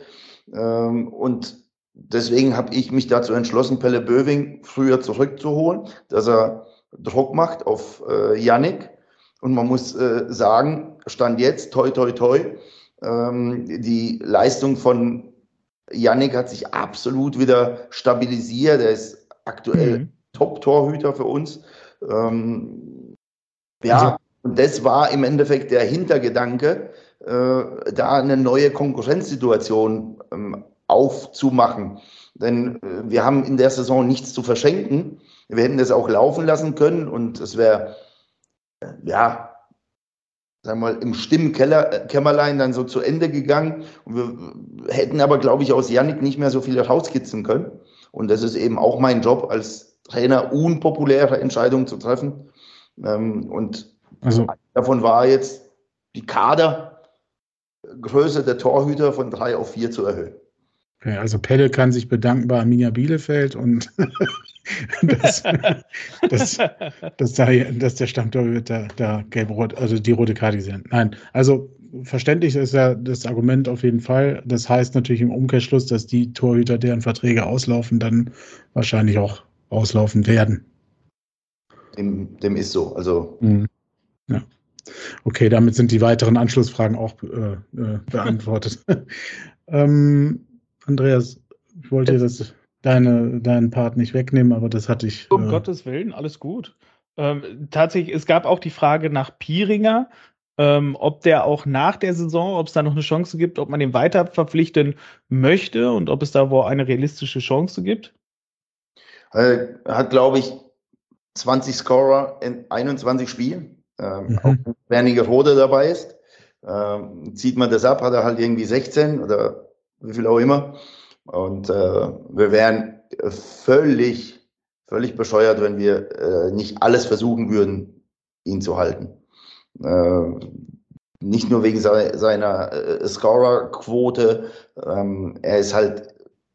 [0.54, 1.58] ähm, und
[1.94, 6.68] deswegen habe ich mich dazu entschlossen, Pelle Böwing früher zurückzuholen, dass er
[7.00, 8.90] Druck macht auf äh, Yannick
[9.42, 12.56] und man muss äh, sagen, Stand jetzt, toi, toi, toi,
[13.02, 15.35] ähm, die Leistung von
[15.91, 18.82] Yannick hat sich absolut wieder stabilisiert.
[18.82, 20.10] Er ist aktuell mhm.
[20.34, 21.62] Top-Torhüter für uns.
[22.07, 23.16] Ähm,
[23.84, 24.16] ja, also.
[24.44, 26.90] und das war im Endeffekt der Hintergedanke,
[27.20, 31.99] äh, da eine neue Konkurrenzsituation ähm, aufzumachen.
[32.36, 35.22] Denn äh, wir haben in der Saison nichts zu verschenken.
[35.48, 37.95] Wir hätten das auch laufen lassen können und es wäre,
[38.82, 39.44] äh, ja,
[40.66, 43.84] sagen wir mal, im Stimmkämmerlein dann so zu Ende gegangen.
[44.04, 47.72] Und wir hätten aber, glaube ich, aus Yannick nicht mehr so viel rauskitzeln können.
[48.12, 52.50] Und das ist eben auch mein Job als Trainer, unpopuläre Entscheidungen zu treffen.
[53.04, 54.48] Ähm, und also.
[54.74, 55.70] davon war jetzt
[56.16, 60.34] die Kadergröße der Torhüter von drei auf vier zu erhöhen.
[61.00, 63.92] Okay, also Pelle kann sich bedanken bei Arminia Bielefeld und
[65.02, 65.44] dass,
[66.30, 66.58] dass,
[67.18, 71.70] dass, da, dass der Stammtorhüter da gelb-rot, also die rote Karte gesehen Nein, also
[72.04, 74.44] verständlich ist ja das Argument auf jeden Fall.
[74.46, 78.32] Das heißt natürlich im Umkehrschluss, dass die Torhüter, deren Verträge auslaufen, dann
[78.74, 80.66] wahrscheinlich auch auslaufen werden.
[81.98, 82.96] Dem, dem ist so.
[82.96, 83.38] Also.
[83.40, 83.68] Mhm.
[84.28, 84.44] Ja.
[85.24, 88.84] Okay, damit sind die weiteren Anschlussfragen auch äh, äh, beantwortet.
[89.68, 90.46] ähm,
[90.86, 91.40] Andreas,
[91.82, 92.54] ich wollte dir das,
[92.86, 95.30] deine, deinen Part nicht wegnehmen, aber das hatte ich.
[95.32, 96.76] Um äh, Gottes Willen, alles gut.
[97.18, 100.10] Ähm, tatsächlich, es gab auch die Frage nach Pieringer,
[100.57, 103.70] ähm, ob der auch nach der Saison, ob es da noch eine Chance gibt, ob
[103.70, 104.95] man den weiter verpflichten
[105.30, 108.14] möchte und ob es da wohl eine realistische Chance gibt.
[109.32, 110.53] Er hat, glaube ich,
[111.34, 113.84] 20 Scorer in 21 Spielen.
[113.99, 114.40] Ähm, mhm.
[114.40, 116.16] Auch wenn Werniger Rode dabei ist.
[116.66, 120.78] Ähm, zieht man das ab, hat er halt irgendwie 16 oder wie viel auch immer.
[121.26, 124.39] Und äh, wir wären völlig,
[124.88, 128.03] völlig bescheuert, wenn wir äh, nicht alles versuchen würden,
[128.43, 129.10] ihn zu halten.
[129.84, 130.45] Äh,
[131.22, 134.52] nicht nur wegen seiner, seiner äh, Scorer-Quote,
[134.85, 136.14] ähm, er ist halt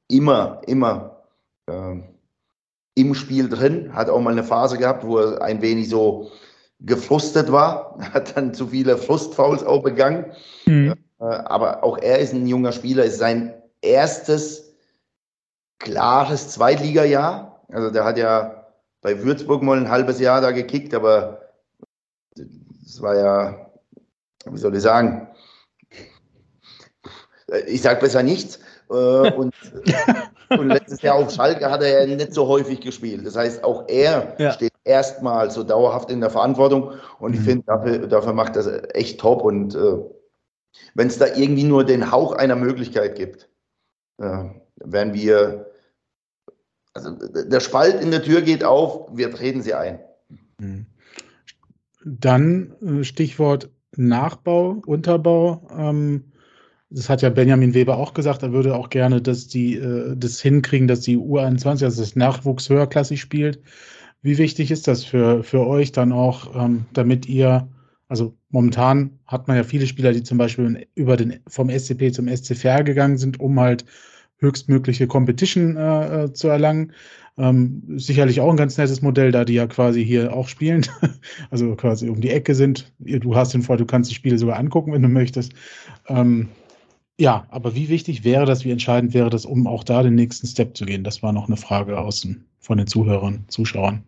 [0.09, 1.25] immer, immer
[1.67, 1.97] äh,
[2.95, 6.31] im Spiel drin, hat auch mal eine Phase gehabt, wo er ein wenig so
[6.81, 10.27] gefrustet war, hat dann zu viele Frustfouls auch begangen.
[10.67, 10.95] Mhm.
[11.19, 14.75] Äh, aber auch er ist ein junger Spieler, ist sein erstes
[15.79, 17.65] klares Zweitliga-Jahr.
[17.69, 18.67] Also der hat ja
[19.01, 21.41] bei Würzburg mal ein halbes Jahr da gekickt, aber
[22.35, 23.71] das war ja,
[24.47, 25.29] wie soll ich sagen,
[27.67, 28.61] ich sage besser nichts.
[28.91, 29.55] Äh, und,
[30.51, 33.27] und, letztes Jahr auf Schalke hat er ja nicht so häufig gespielt.
[33.27, 34.53] Das heißt, auch er ja.
[34.53, 36.93] steht erstmal so dauerhaft in der Verantwortung.
[37.19, 37.45] Und ich mhm.
[37.45, 39.43] finde, dafür, dafür macht das echt top.
[39.43, 39.99] Und äh,
[40.95, 43.50] wenn es da irgendwie nur den Hauch einer Möglichkeit gibt,
[44.21, 44.45] äh,
[44.77, 45.67] werden wir,
[46.93, 49.99] also der Spalt in der Tür geht auf, wir treten sie ein.
[50.59, 50.87] Mhm.
[52.05, 55.69] Dann äh, Stichwort Nachbau, Unterbau.
[55.77, 56.25] Ähm,
[56.91, 60.41] das hat ja Benjamin Weber auch gesagt, er würde auch gerne, dass die äh, das
[60.41, 63.61] hinkriegen, dass die U21, also das Nachwuchs höherklassig spielt.
[64.23, 67.69] Wie wichtig ist das für, für euch dann auch, ähm, damit ihr,
[68.09, 72.29] also momentan hat man ja viele Spieler, die zum Beispiel über den, vom SCP zum
[72.29, 73.85] SCFR gegangen sind, um halt
[74.41, 76.93] höchstmögliche Competition äh, äh, zu erlangen.
[77.39, 80.87] Ähm, sicherlich auch ein ganz nettes Modell, da die ja quasi hier auch spielen,
[81.51, 82.93] also quasi um die Ecke sind.
[82.99, 85.53] Du hast den Vorteil, du kannst die Spiele sogar angucken, wenn du möchtest.
[86.09, 86.49] Ähm,
[87.19, 90.47] ja, aber wie wichtig wäre das, wie entscheidend wäre das, um auch da den nächsten
[90.47, 91.05] Step zu gehen?
[91.05, 94.03] Das war noch eine Frage außen von den Zuhörern, Zuschauern.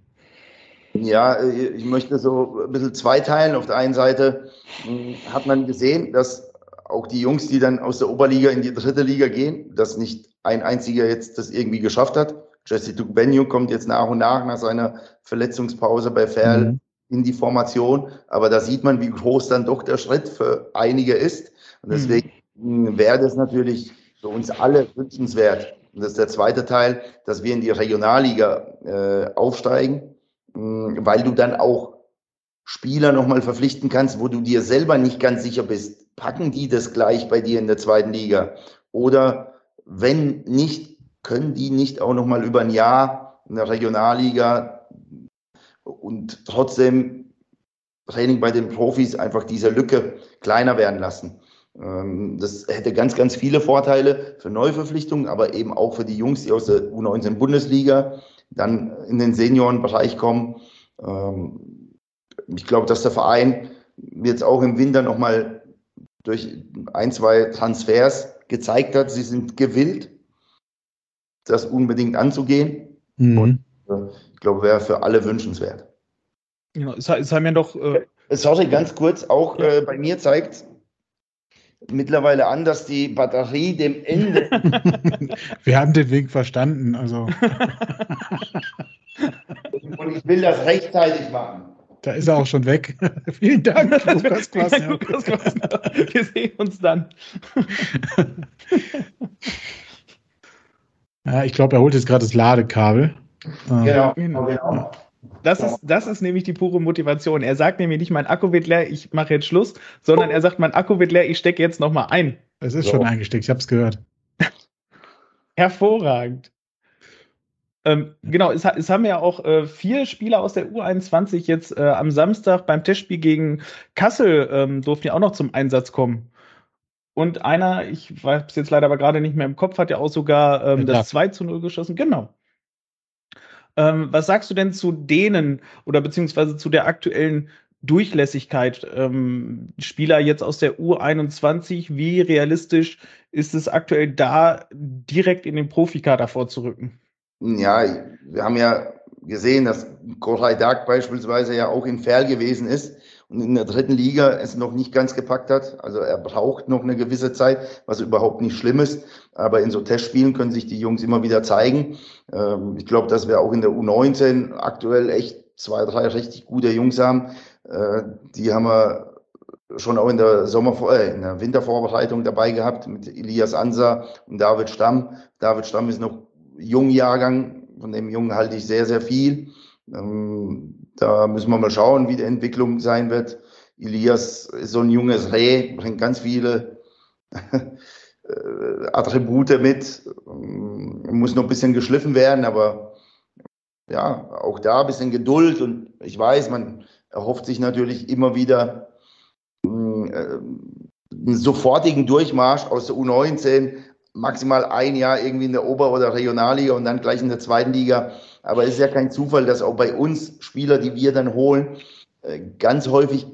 [0.94, 3.54] Ja, ich möchte so ein bisschen zweiteilen.
[3.54, 4.50] Auf der einen Seite
[4.84, 6.51] hm, hat man gesehen, dass
[6.92, 10.28] auch die Jungs, die dann aus der Oberliga in die dritte Liga gehen, dass nicht
[10.42, 12.34] ein einziger jetzt das irgendwie geschafft hat.
[12.66, 16.80] Jesse Dugbenio kommt jetzt nach und nach nach seiner Verletzungspause bei Ferl mhm.
[17.08, 18.12] in die Formation.
[18.28, 21.52] Aber da sieht man, wie groß dann doch der Schritt für einige ist.
[21.82, 21.94] Und mhm.
[21.94, 22.98] deswegen mhm.
[22.98, 25.74] wäre das natürlich für uns alle wünschenswert.
[25.92, 30.14] Und das ist der zweite Teil, dass wir in die Regionalliga äh, aufsteigen,
[30.54, 31.92] mh, weil du dann auch
[32.64, 36.92] Spieler nochmal verpflichten kannst, wo du dir selber nicht ganz sicher bist, packen die das
[36.92, 38.54] gleich bei dir in der zweiten Liga?
[38.92, 44.86] Oder wenn nicht, können die nicht auch nochmal über ein Jahr in der Regionalliga
[45.84, 47.32] und trotzdem
[48.06, 51.40] Training bei den Profis einfach diese Lücke kleiner werden lassen?
[51.80, 56.42] Ähm, das hätte ganz, ganz viele Vorteile für Neuverpflichtungen, aber eben auch für die Jungs,
[56.42, 58.20] die aus der U19 Bundesliga
[58.50, 60.56] dann in den Seniorenbereich kommen.
[61.02, 61.92] Ähm,
[62.48, 65.61] ich glaube, dass der Verein jetzt auch im Winter nochmal
[66.22, 70.10] durch ein, zwei Transfers gezeigt hat, sie sind gewillt,
[71.44, 72.98] das unbedingt anzugehen.
[73.16, 73.38] Mhm.
[73.38, 75.86] Und äh, ich glaube, wäre für alle wünschenswert.
[76.76, 77.74] Ja, es, es haben ja doch.
[77.76, 79.78] Äh, äh Sorry, ganz kurz, auch ja.
[79.78, 80.64] äh, bei mir zeigt
[81.90, 84.48] mittlerweile an, dass die Batterie dem Ende.
[85.64, 87.28] Wir haben den Weg verstanden, also.
[89.98, 91.71] Und ich will das rechtzeitig machen.
[92.02, 92.96] Da ist er auch schon weg.
[93.32, 94.90] Vielen Dank, Lukas Klassen.
[94.90, 97.08] Lukas Wir sehen uns dann.
[101.24, 103.14] ja, ich glaube, er holt jetzt gerade das Ladekabel.
[103.68, 104.44] Genau, genau.
[104.46, 104.90] genau.
[105.44, 107.42] Das ist, das ist nämlich die pure Motivation.
[107.42, 110.58] Er sagt nämlich nicht, mein Akku wird leer, ich mache jetzt Schluss, sondern er sagt,
[110.58, 112.36] mein Akku wird leer, ich stecke jetzt nochmal ein.
[112.60, 112.92] Es ist so.
[112.92, 114.00] schon eingesteckt, ich habe es gehört.
[115.56, 116.52] Hervorragend.
[117.84, 121.82] Ähm, genau, es, es, haben ja auch äh, vier Spieler aus der U21 jetzt äh,
[121.82, 123.62] am Samstag beim Testspiel gegen
[123.94, 126.30] Kassel ähm, durften ja auch noch zum Einsatz kommen.
[127.14, 129.98] Und einer, ich weiß es jetzt leider aber gerade nicht mehr im Kopf, hat ja
[129.98, 131.96] auch sogar ähm, das 2 zu 0 geschossen.
[131.96, 132.32] Genau.
[133.76, 137.50] Ähm, was sagst du denn zu denen oder beziehungsweise zu der aktuellen
[137.82, 138.86] Durchlässigkeit?
[138.94, 142.98] Ähm, Spieler jetzt aus der U21, wie realistisch
[143.30, 146.98] ist es aktuell da, direkt in den Profikader vorzurücken?
[147.44, 147.84] Ja,
[148.24, 148.92] wir haben ja
[149.22, 149.86] gesehen, dass
[150.20, 152.96] Koray Dark beispielsweise ja auch in Ferl gewesen ist
[153.28, 155.82] und in der dritten Liga es noch nicht ganz gepackt hat.
[155.82, 159.04] Also er braucht noch eine gewisse Zeit, was überhaupt nicht schlimm ist.
[159.34, 161.98] Aber in so Testspielen können sich die Jungs immer wieder zeigen.
[162.32, 166.70] Ähm, ich glaube, dass wir auch in der U19 aktuell echt zwei, drei richtig gute
[166.70, 167.30] Jungs haben.
[167.64, 168.02] Äh,
[168.36, 169.14] die haben wir
[169.78, 174.38] schon auch in der Sommer, äh, in der Wintervorbereitung dabei gehabt mit Elias Ansa und
[174.38, 175.16] David Stamm.
[175.40, 176.18] David Stamm ist noch
[176.58, 179.48] Jungjahrgang, von dem Jungen halte ich sehr, sehr viel.
[179.92, 183.38] Ähm, da müssen wir mal schauen, wie die Entwicklung sein wird.
[183.78, 186.80] Elias ist so ein junges Reh, bringt ganz viele
[187.32, 192.94] äh, Attribute mit, ähm, muss noch ein bisschen geschliffen werden, aber
[193.90, 198.92] ja, auch da ein bisschen Geduld und ich weiß, man erhofft sich natürlich immer wieder
[199.64, 203.74] äh, einen sofortigen Durchmarsch aus der U19
[204.14, 207.72] maximal ein Jahr irgendwie in der Ober- oder Regionalliga und dann gleich in der zweiten
[207.72, 208.12] Liga.
[208.42, 211.76] Aber es ist ja kein Zufall, dass auch bei uns Spieler, die wir dann holen,
[212.22, 213.26] äh, ganz häufig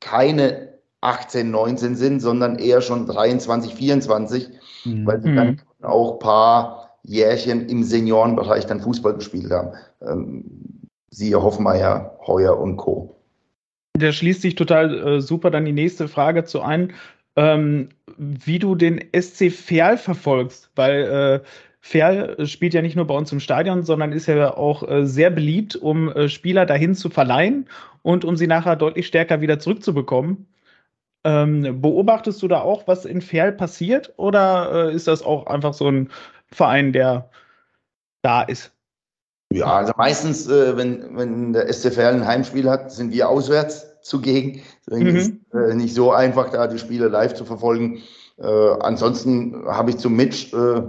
[0.00, 0.70] keine
[1.00, 4.48] 18, 19 sind, sondern eher schon 23, 24,
[4.84, 5.06] mhm.
[5.06, 9.72] weil sie dann auch paar Jährchen im Seniorenbereich dann Fußball gespielt haben.
[10.02, 10.44] Ähm,
[11.10, 13.16] siehe Hoffmeier, Heuer und Co.
[13.96, 16.92] Der schließt sich total äh, super dann die nächste Frage zu ein
[17.40, 17.88] ähm,
[18.18, 21.46] wie du den SC Verl verfolgst, weil äh,
[21.80, 25.30] Ferl spielt ja nicht nur bei uns im Stadion, sondern ist ja auch äh, sehr
[25.30, 27.66] beliebt, um äh, Spieler dahin zu verleihen
[28.02, 30.46] und um sie nachher deutlich stärker wieder zurückzubekommen.
[31.24, 35.72] Ähm, beobachtest du da auch, was in Ferl passiert, oder äh, ist das auch einfach
[35.72, 36.10] so ein
[36.52, 37.30] Verein, der
[38.20, 38.72] da ist?
[39.50, 43.89] Ja, also meistens, äh, wenn, wenn der SC Verl ein Heimspiel hat, sind wir auswärts
[44.02, 44.62] zugegen.
[44.86, 45.16] Deswegen mhm.
[45.16, 48.00] ist äh, nicht so einfach, da die Spiele live zu verfolgen.
[48.38, 48.46] Äh,
[48.80, 50.82] ansonsten habe ich zum Mitch, äh,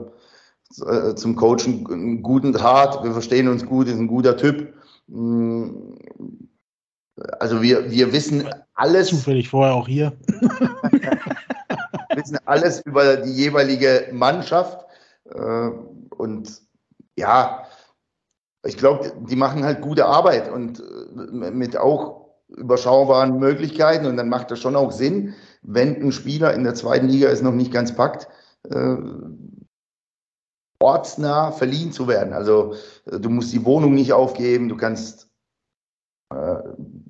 [0.85, 3.03] äh, zum Coachen einen guten Draht.
[3.03, 4.73] Wir verstehen uns gut, ist ein guter Typ.
[5.07, 5.95] Mm,
[7.40, 9.09] also wir, wir wissen alles.
[9.09, 10.14] Zufällig vorher auch hier.
[12.15, 14.85] wissen alles über die jeweilige Mannschaft.
[15.25, 15.69] Äh,
[16.17, 16.61] und
[17.17, 17.65] ja,
[18.64, 22.20] ich glaube, die machen halt gute Arbeit und äh, mit auch
[22.55, 27.07] überschaubaren Möglichkeiten und dann macht das schon auch Sinn, wenn ein Spieler in der zweiten
[27.07, 28.27] Liga es noch nicht ganz packt,
[28.69, 28.97] äh,
[30.80, 32.33] ortsnah verliehen zu werden.
[32.33, 32.73] Also
[33.05, 35.30] äh, du musst die Wohnung nicht aufgeben, du kannst
[36.33, 36.55] äh,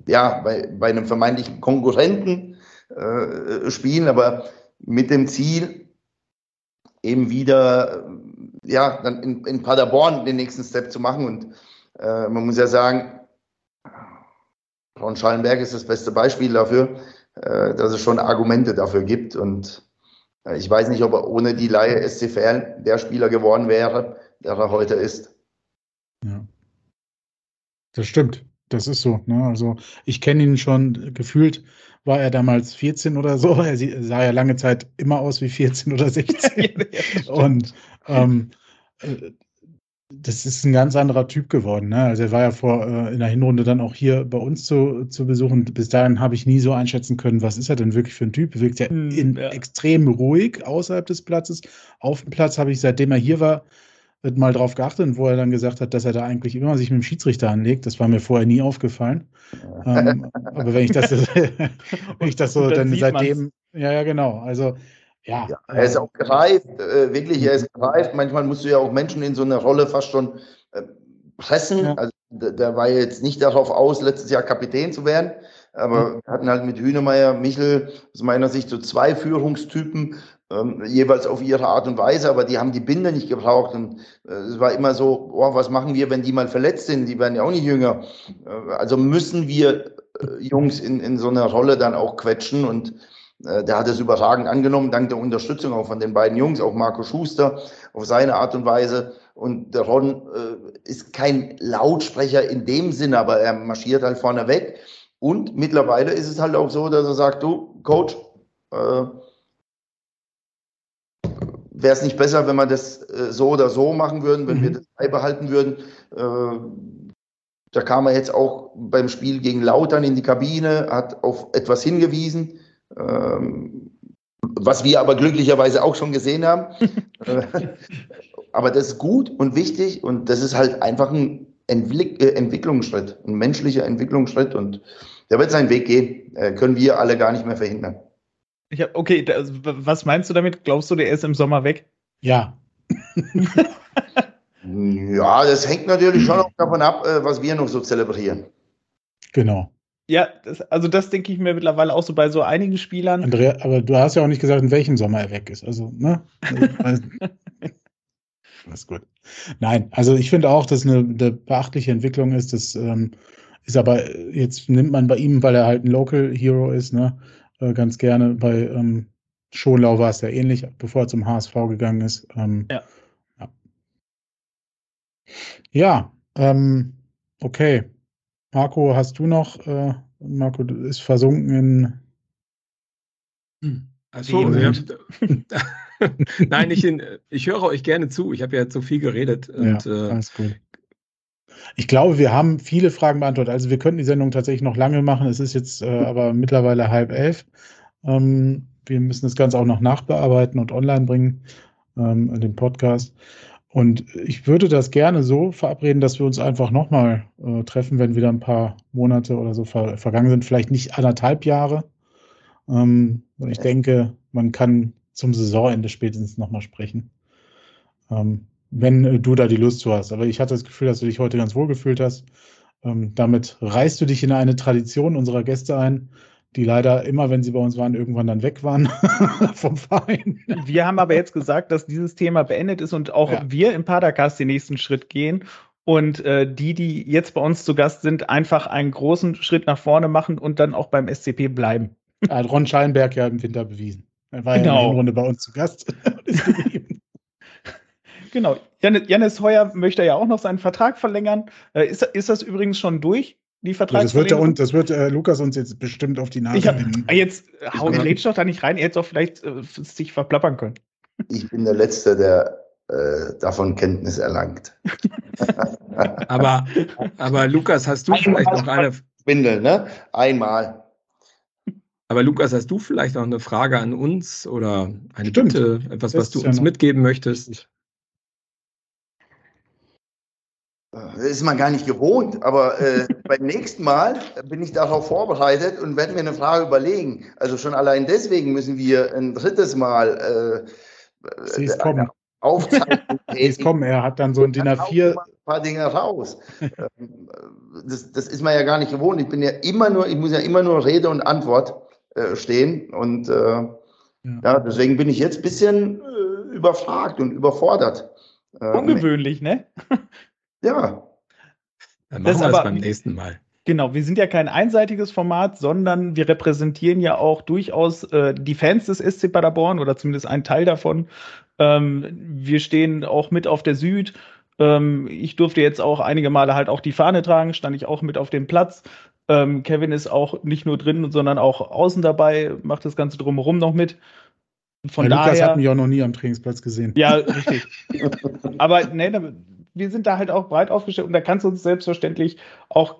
[0.07, 2.57] ja bei, bei einem vermeintlichen Konkurrenten
[2.89, 4.45] äh, spielen, aber
[4.79, 5.87] mit dem Ziel
[7.03, 8.09] eben wieder
[8.63, 11.47] ja dann in, in Paderborn den nächsten Step zu machen und
[11.99, 13.20] äh, man muss ja sagen,
[15.01, 16.99] Ron Schallenberg ist das beste Beispiel dafür,
[17.35, 19.35] äh, dass es schon Argumente dafür gibt.
[19.35, 19.89] Und
[20.45, 24.53] äh, ich weiß nicht, ob er ohne die Laie SCFL der Spieler geworden wäre, der
[24.53, 25.35] er heute ist.
[26.25, 26.45] Ja.
[27.93, 28.45] Das stimmt.
[28.69, 29.19] Das ist so.
[29.25, 29.43] Ne?
[29.43, 31.63] Also ich kenne ihn schon gefühlt,
[32.05, 33.61] war er damals 14 oder so.
[33.61, 36.85] Er sah ja lange Zeit immer aus wie 14 oder 16.
[37.25, 37.73] ja, und
[38.07, 38.51] ähm,
[39.01, 39.31] äh,
[40.21, 41.89] das ist ein ganz anderer Typ geworden.
[41.89, 42.03] Ne?
[42.03, 45.05] Also er war ja vor äh, in der Hinrunde dann auch hier bei uns zu,
[45.05, 45.65] zu besuchen.
[45.65, 48.33] Bis dahin habe ich nie so einschätzen können, was ist er denn wirklich für ein
[48.33, 48.55] Typ.
[48.55, 49.49] Er wirkt ja, hm, in, ja.
[49.49, 51.61] extrem ruhig außerhalb des Platzes.
[51.99, 53.63] Auf dem Platz habe ich, seitdem er hier war,
[54.35, 57.01] mal drauf geachtet, wo er dann gesagt hat, dass er da eigentlich immer sich mit
[57.01, 57.85] dem Schiedsrichter anlegt.
[57.85, 59.27] Das war mir vorher nie aufgefallen.
[59.85, 64.39] ähm, aber wenn ich das, wenn ich das so dann seitdem, ja, ja, genau.
[64.39, 64.75] Also
[65.23, 68.13] ja, ja, er ist auch gereift, äh, wirklich, er ist gereift.
[68.15, 70.39] Manchmal musst du ja auch Menschen in so einer Rolle fast schon
[70.71, 70.81] äh,
[71.37, 71.85] pressen.
[71.85, 71.93] Ja.
[71.95, 75.31] Also der, war jetzt nicht darauf aus, letztes Jahr Kapitän zu werden.
[75.73, 76.21] Aber mhm.
[76.25, 80.15] wir hatten halt mit Hünemeyer, Michel aus meiner Sicht so zwei Führungstypen,
[80.49, 83.75] ähm, jeweils auf ihre Art und Weise, aber die haben die Binde nicht gebraucht.
[83.75, 87.05] Und äh, es war immer so, oh, was machen wir, wenn die mal verletzt sind?
[87.05, 88.03] Die werden ja auch nicht jünger.
[88.45, 89.95] Äh, also müssen wir
[90.39, 92.93] Jungs in, in so einer Rolle dann auch quetschen und äh,
[93.43, 97.03] der hat es überragend angenommen, dank der Unterstützung auch von den beiden Jungs, auch Marco
[97.03, 97.59] Schuster
[97.93, 99.13] auf seine Art und Weise.
[99.33, 104.47] Und der Ron äh, ist kein Lautsprecher in dem Sinne, aber er marschiert halt vorne
[104.47, 104.79] weg.
[105.19, 108.15] Und mittlerweile ist es halt auch so, dass er sagt, du, Coach,
[108.71, 109.05] äh,
[111.81, 114.63] wäre es nicht besser, wenn wir das äh, so oder so machen würden, wenn mhm.
[114.63, 115.77] wir das beibehalten würden.
[116.15, 116.59] Äh,
[117.71, 121.83] da kam er jetzt auch beim Spiel gegen Lautern in die Kabine, hat auf etwas
[121.83, 122.59] hingewiesen,
[122.97, 123.91] ähm,
[124.41, 126.75] was wir aber glücklicherweise auch schon gesehen haben.
[128.53, 133.17] Aber das ist gut und wichtig und das ist halt einfach ein Entwick äh, Entwicklungsschritt,
[133.25, 134.81] ein menschlicher Entwicklungsschritt und
[135.29, 136.35] der wird seinen Weg gehen.
[136.35, 137.95] Äh, können wir alle gar nicht mehr verhindern.
[138.77, 140.65] Hab, okay, da, was meinst du damit?
[140.65, 141.85] Glaubst du, der ist im Sommer weg?
[142.21, 142.57] Ja.
[144.63, 148.45] ja, das hängt natürlich schon auch davon ab, äh, was wir noch so zelebrieren.
[149.33, 149.71] Genau.
[150.11, 153.23] Ja, das, also das denke ich mir mittlerweile auch so bei so einigen Spielern.
[153.23, 155.63] Andrea, aber du hast ja auch nicht gesagt, in welchem Sommer er weg ist.
[155.63, 156.21] Also, ne?
[156.81, 156.99] das
[158.73, 159.03] ist gut.
[159.61, 162.51] Nein, also ich finde auch, dass eine, eine, beachtliche Entwicklung ist.
[162.51, 163.11] Das ähm,
[163.63, 167.17] ist aber, jetzt nimmt man bei ihm, weil er halt ein Local Hero ist, ne,
[167.61, 168.33] äh, ganz gerne.
[168.33, 169.05] Bei ähm,
[169.53, 172.27] Schonlau war es ja ähnlich, bevor er zum HSV gegangen ist.
[172.35, 172.83] Ähm, ja.
[173.39, 173.49] Ja,
[175.71, 176.97] ja ähm,
[177.39, 177.85] okay.
[178.53, 181.99] Marco, hast du noch, äh, Marco ist versunken in.
[183.63, 183.87] Hm.
[184.11, 184.71] Also, ja.
[186.49, 188.33] Nein, ich, in, ich höre euch gerne zu.
[188.33, 189.49] Ich habe ja zu viel geredet.
[189.49, 190.55] Und, ja, äh, alles gut.
[191.75, 193.53] Ich glaube, wir haben viele Fragen beantwortet.
[193.53, 195.27] Also wir könnten die Sendung tatsächlich noch lange machen.
[195.27, 197.45] Es ist jetzt äh, aber mittlerweile halb elf.
[198.03, 201.43] Ähm, wir müssen das Ganze auch noch nachbearbeiten und online bringen,
[201.97, 203.13] ähm, den Podcast.
[203.71, 208.15] Und ich würde das gerne so verabreden, dass wir uns einfach nochmal äh, treffen, wenn
[208.15, 211.85] wieder ein paar Monate oder so ver vergangen sind, vielleicht nicht anderthalb Jahre.
[212.67, 217.11] Ähm, und ich denke, man kann zum Saisonende spätestens nochmal sprechen,
[218.09, 220.11] ähm, wenn äh, du da die Lust zu hast.
[220.11, 222.25] Aber ich hatte das Gefühl, dass du dich heute ganz wohl gefühlt hast.
[222.83, 226.09] Ähm, damit reißt du dich in eine Tradition unserer Gäste ein,
[226.55, 228.87] die leider immer, wenn sie bei uns waren, irgendwann dann weg waren
[229.53, 230.41] vom Verein.
[230.65, 233.43] Wir haben aber jetzt gesagt, dass dieses Thema beendet ist und auch ja.
[233.47, 235.45] wir im Padercast den nächsten Schritt gehen
[235.85, 239.77] und äh, die, die jetzt bei uns zu Gast sind, einfach einen großen Schritt nach
[239.77, 241.95] vorne machen und dann auch beim SCP bleiben.
[242.29, 244.07] Hat Ron Schallenberg ja im Winter bewiesen.
[244.31, 244.75] Er war genau.
[244.75, 245.93] ja in der Runde bei uns zu Gast.
[248.31, 248.57] genau.
[248.81, 251.45] Janis Heuer möchte ja auch noch seinen Vertrag verlängern.
[251.73, 253.37] Äh, ist, ist das übrigens schon durch?
[253.61, 253.71] Die.
[253.71, 256.79] Ja, das wird, das wird äh, Lukas uns jetzt bestimmt auf die Nase ich hab,
[257.11, 257.45] Jetzt
[257.79, 260.75] hauen Rage doch da nicht rein, er hätte doch vielleicht äh, sich verplappern können.
[261.29, 264.75] Ich bin der Letzte, der äh, davon Kenntnis erlangt.
[266.27, 266.65] aber,
[267.17, 268.91] aber Lukas, hast du vielleicht noch eine.
[269.19, 269.87] Spindel, ne?
[270.13, 270.83] Einmal.
[272.07, 275.53] Aber Lukas, hast du vielleicht noch eine Frage an uns oder eine Stimmt.
[275.53, 277.69] Bitte, etwas, was du uns ja mitgeben möchtest?
[280.91, 285.79] Das ist man gar nicht gewohnt, aber äh, beim nächsten Mal bin ich darauf vorbereitet
[285.79, 287.25] und werde mir eine Frage überlegen.
[287.37, 290.69] Also schon allein deswegen müssen wir ein drittes Mal äh,
[291.45, 292.09] Sie ist kommen.
[292.41, 293.83] Aufzeichnung ist kommen.
[293.83, 296.37] Er hat dann so ein DIN A4 ein paar Dinge raus.
[296.99, 297.29] Ähm,
[297.85, 299.21] das, das, ist man ja gar nicht gewohnt.
[299.21, 301.73] Ich bin ja immer nur, ich muss ja immer nur Rede und Antwort
[302.15, 303.71] äh, stehen und äh, ja.
[304.43, 304.59] ja.
[304.59, 308.09] deswegen bin ich jetzt ein bisschen äh, überfragt und überfordert.
[308.59, 309.65] Ähm, Ungewöhnlich, ne?
[310.61, 311.03] Ja.
[312.09, 313.39] Dann machen das wir aber, das beim nächsten Mal.
[313.65, 318.55] Genau, wir sind ja kein einseitiges Format, sondern wir repräsentieren ja auch durchaus äh, die
[318.55, 321.07] Fans des SC Paderborn oder zumindest einen Teil davon.
[321.59, 324.13] Ähm, wir stehen auch mit auf der Süd.
[324.57, 328.01] Ähm, ich durfte jetzt auch einige Male halt auch die Fahne tragen, stand ich auch
[328.01, 328.81] mit auf dem Platz.
[329.27, 333.59] Ähm, Kevin ist auch nicht nur drin, sondern auch außen dabei, macht das Ganze drumherum
[333.59, 333.97] noch mit.
[334.87, 336.93] Von ja, daher, Lukas hat mich auch noch nie am Trainingsplatz gesehen.
[336.95, 337.67] Ja, richtig.
[338.57, 339.35] Aber ne,
[339.73, 342.37] wir sind da halt auch breit aufgestellt und da kannst du uns selbstverständlich
[342.69, 342.97] auch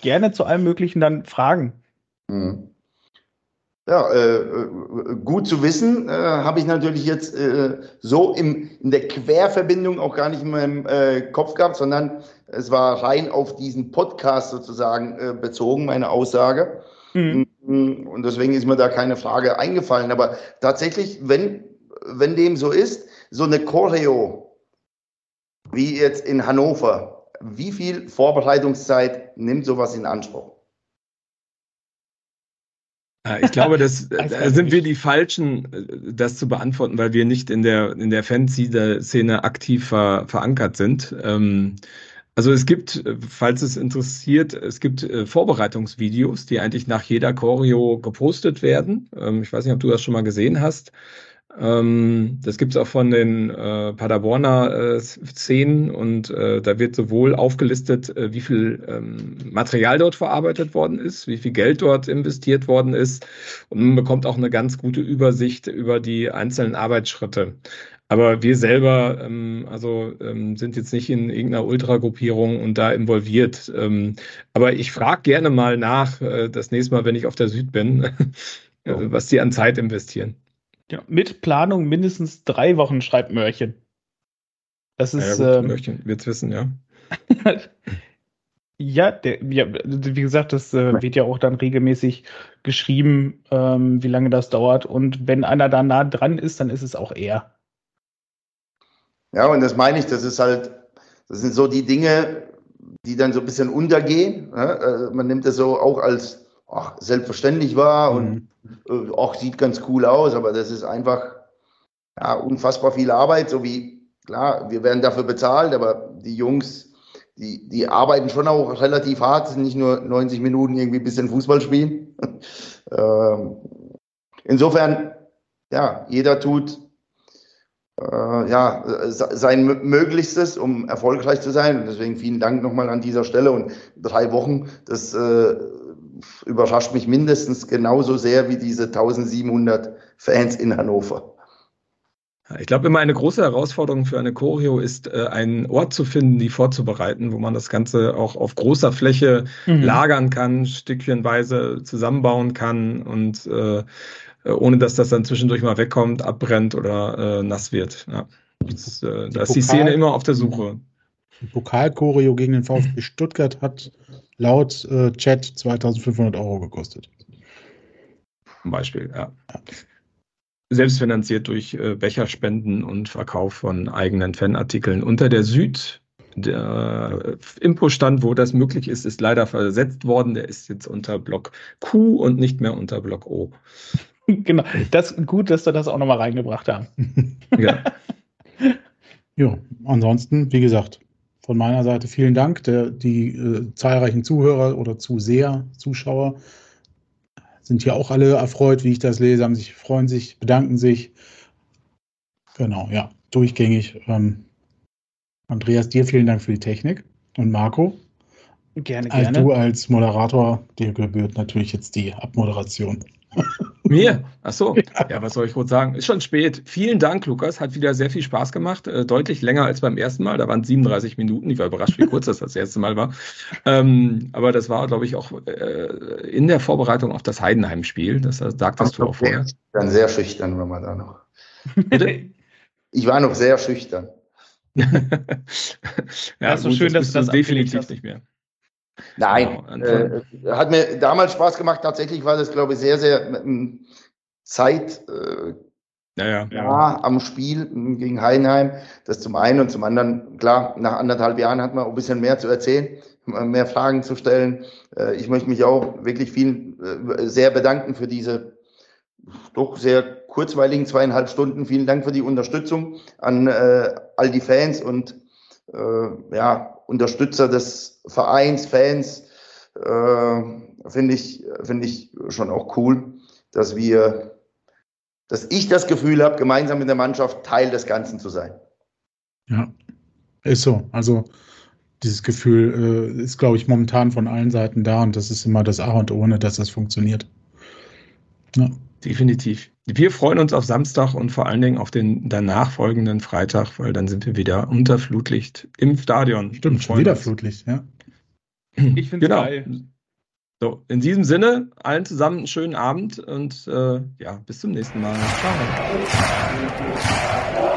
[0.00, 1.72] gerne zu allem Möglichen dann fragen.
[2.28, 2.70] Mhm.
[3.88, 4.68] Ja, äh, äh,
[5.24, 10.14] gut zu wissen, äh, habe ich natürlich jetzt äh, so im, in der Querverbindung auch
[10.14, 15.18] gar nicht in meinem äh, Kopf gehabt, sondern es war rein auf diesen Podcast sozusagen
[15.18, 16.82] äh, bezogen, meine Aussage.
[17.14, 17.46] Mhm.
[17.62, 20.12] Mm, und deswegen ist mir da keine Frage eingefallen.
[20.12, 21.64] Aber tatsächlich, wenn,
[22.06, 24.49] wenn dem so ist, so eine Choreo,
[25.72, 27.26] wie jetzt in Hannover.
[27.40, 30.56] Wie viel Vorbereitungszeit nimmt sowas in Anspruch?
[33.26, 37.24] Äh, ich glaube, das, da sind wir die Falschen, äh, das zu beantworten, weil wir
[37.24, 41.14] nicht in der, in der Fanszene aktiv ver, verankert sind.
[41.22, 41.76] Ähm,
[42.36, 47.98] Also es gibt, falls es interessiert, es gibt äh, Vorbereitungsvideos, die eigentlich nach jeder Choreo
[47.98, 49.10] gepostet werden.
[49.16, 50.92] Ähm, ich weiß nicht, ob du das schon mal gesehen hast.
[51.58, 56.94] Ähm, das gibt es auch von den äh, Paderborner äh, Szenen und äh, da wird
[56.94, 62.06] sowohl aufgelistet, äh, wie viel ähm, Material dort verarbeitet worden ist, wie viel Geld dort
[62.06, 63.26] investiert worden ist
[63.68, 67.54] und man bekommt auch eine ganz gute Übersicht über die einzelnen Arbeitsschritte.
[68.08, 73.72] Aber wir selber, ähm, also ähm, sind jetzt nicht in irgendeiner Ultragruppierung und da involviert.
[73.76, 74.16] Ähm,
[74.52, 77.70] aber ich frage gerne mal nach, äh, das nächste Mal, wenn ich auf der Süd
[77.72, 78.08] bin,
[78.84, 80.39] was die an Zeit investieren.
[80.90, 83.74] Ja, mit Planung mindestens drei Wochen, schreibt Mörchen.
[84.96, 85.38] Das ist.
[85.38, 86.68] Ja, gut, ähm, Mörchen wird's wissen, ja.
[88.78, 92.24] ja, der, ja, wie gesagt, das äh, wird ja auch dann regelmäßig
[92.64, 94.84] geschrieben, ähm, wie lange das dauert.
[94.84, 97.54] Und wenn einer da nah dran ist, dann ist es auch er.
[99.32, 100.72] Ja, und das meine ich, das ist halt,
[101.28, 102.48] das sind so die Dinge,
[103.06, 104.50] die dann so ein bisschen untergehen.
[104.50, 105.10] Ne?
[105.12, 108.49] Man nimmt das so auch als ach, selbstverständlich wahr und mhm
[108.88, 111.22] äh, auch sieht ganz cool aus, aber das ist einfach
[112.20, 116.92] ja, unfassbar viel Arbeit, so wie, klar, wir werden dafür bezahlt, aber die Jungs,
[117.36, 121.28] die, die arbeiten schon auch relativ hart, sind nicht nur 90 Minuten irgendwie ein bisschen
[121.28, 122.16] Fußball spielen.
[122.92, 123.56] Ähm,
[124.42, 125.12] insofern,
[125.72, 126.80] ja, jeder tut
[128.00, 131.80] äh, ja, sein Möglichstes, um erfolgreich zu sein.
[131.80, 133.52] Und deswegen vielen Dank nochmal an dieser Stelle.
[133.52, 135.54] Und drei Wochen, das äh,
[136.46, 141.34] überrascht mich mindestens genauso sehr wie diese 1700 Fans in Hannover.
[142.58, 146.38] Ich glaube, immer eine große Herausforderung für eine Choreo ist, äh, einen Ort zu finden,
[146.38, 149.82] die vorzubereiten, wo man das Ganze auch auf großer Fläche mhm.
[149.82, 153.84] lagern kann, stückchenweise zusammenbauen kann und äh,
[154.44, 158.06] ohne dass das dann zwischendurch mal wegkommt, abbrennt oder äh, nass wird.
[158.10, 158.26] Ja.
[158.58, 160.80] Das, äh, da ist die Szene immer auf der Suche.
[161.40, 163.92] Die Pokalchoreo gegen den VfB Stuttgart hat
[164.40, 167.08] laut äh, Chat 2500 Euro gekostet.
[168.62, 169.32] Zum Beispiel, ja.
[169.52, 169.60] ja.
[170.70, 175.02] Selbstfinanziert durch äh, Becherspenden und Verkauf von eigenen Fanartikeln.
[175.02, 176.00] Unter der Süd,
[176.36, 180.34] der äh, Impostand, wo das möglich ist, ist leider versetzt worden.
[180.34, 183.52] Der ist jetzt unter Block Q und nicht mehr unter Block O.
[184.26, 184.62] Genau,
[184.92, 186.86] das gut, dass wir das auch nochmal reingebracht haben.
[187.58, 187.82] ja.
[189.34, 191.00] ja, ansonsten, wie gesagt,
[191.50, 192.62] von meiner Seite vielen Dank.
[192.62, 196.36] Der, die äh, zahlreichen Zuhörer oder Zuseher, Zuschauer
[197.62, 201.10] sind hier auch alle erfreut, wie ich das lese, haben sich, freuen sich, bedanken sich.
[202.56, 204.00] Genau, ja, durchgängig.
[204.06, 204.44] Ähm,
[205.48, 207.02] Andreas, dir vielen Dank für die Technik.
[207.36, 207.98] Und Marco?
[208.76, 209.26] Gerne, gerne.
[209.26, 213.04] Als du als Moderator, dir gebührt natürlich jetzt die Abmoderation.
[213.84, 214.24] Mir?
[214.42, 214.76] Ach so.
[215.08, 215.94] Ja, was soll ich wohl sagen?
[215.94, 216.62] Ist schon spät.
[216.64, 217.60] Vielen Dank, Lukas.
[217.60, 218.86] Hat wieder sehr viel Spaß gemacht.
[218.86, 220.38] Äh, deutlich länger als beim ersten Mal.
[220.38, 221.50] Da waren 37 Minuten.
[221.50, 223.12] Ich war überrascht, wie kurz das das erste Mal war.
[223.66, 228.20] Ähm, aber das war, glaube ich, auch äh, in der Vorbereitung auf das Heidenheim-Spiel.
[228.20, 229.44] Das sagtest du auch vorher.
[229.72, 231.20] Dann sehr schüchtern war man da noch.
[231.74, 232.30] Bitte?
[232.92, 234.08] Ich war noch sehr schüchtern.
[234.74, 234.86] ja,
[236.40, 238.22] ja so gut, schön, dass du das definitiv nicht mehr.
[239.16, 239.86] Nein, genau.
[239.86, 241.80] äh, hat mir damals Spaß gemacht.
[241.82, 243.86] Tatsächlich war das, glaube ich, sehr, sehr ähm,
[244.44, 245.54] Zeit äh,
[246.16, 247.00] ja, ja, ja.
[247.02, 248.72] am Spiel gegen Heinheim.
[249.04, 252.20] Das zum einen und zum anderen, klar, nach anderthalb Jahren hat man auch ein bisschen
[252.20, 252.88] mehr zu erzählen,
[253.26, 254.64] mehr Fragen zu stellen.
[254.96, 258.58] Äh, ich möchte mich auch wirklich viel äh, sehr bedanken für diese
[259.54, 261.66] doch sehr kurzweiligen zweieinhalb Stunden.
[261.66, 265.14] Vielen Dank für die Unterstützung an äh, all die Fans und
[265.72, 269.22] äh, ja, Unterstützer des Vereins, Fans,
[269.76, 270.42] äh,
[270.88, 273.14] finde ich, finde ich schon auch cool,
[273.52, 274.36] dass wir,
[275.28, 278.52] dass ich das Gefühl habe, gemeinsam mit der Mannschaft Teil des Ganzen zu sein.
[279.48, 279.72] Ja,
[280.42, 280.88] ist so.
[280.90, 281.22] Also
[282.02, 285.62] dieses Gefühl äh, ist, glaube ich, momentan von allen Seiten da und das ist immer
[285.62, 287.24] das A und O, ohne dass das funktioniert.
[288.56, 288.68] Ja.
[289.04, 289.70] Definitiv.
[289.94, 293.92] Wir freuen uns auf Samstag und vor allen Dingen auf den danach folgenden Freitag, weil
[293.92, 296.54] dann sind wir wieder unter Flutlicht im Stadion.
[296.54, 297.22] Stimmt, schon wieder uns.
[297.22, 297.84] Flutlicht, ja.
[298.76, 299.42] Ich finde genau.
[299.42, 299.84] geil.
[300.62, 305.00] So, in diesem Sinne, allen zusammen einen schönen Abend und äh, ja, bis zum nächsten
[305.00, 305.16] Mal.
[307.54, 307.76] Ciao.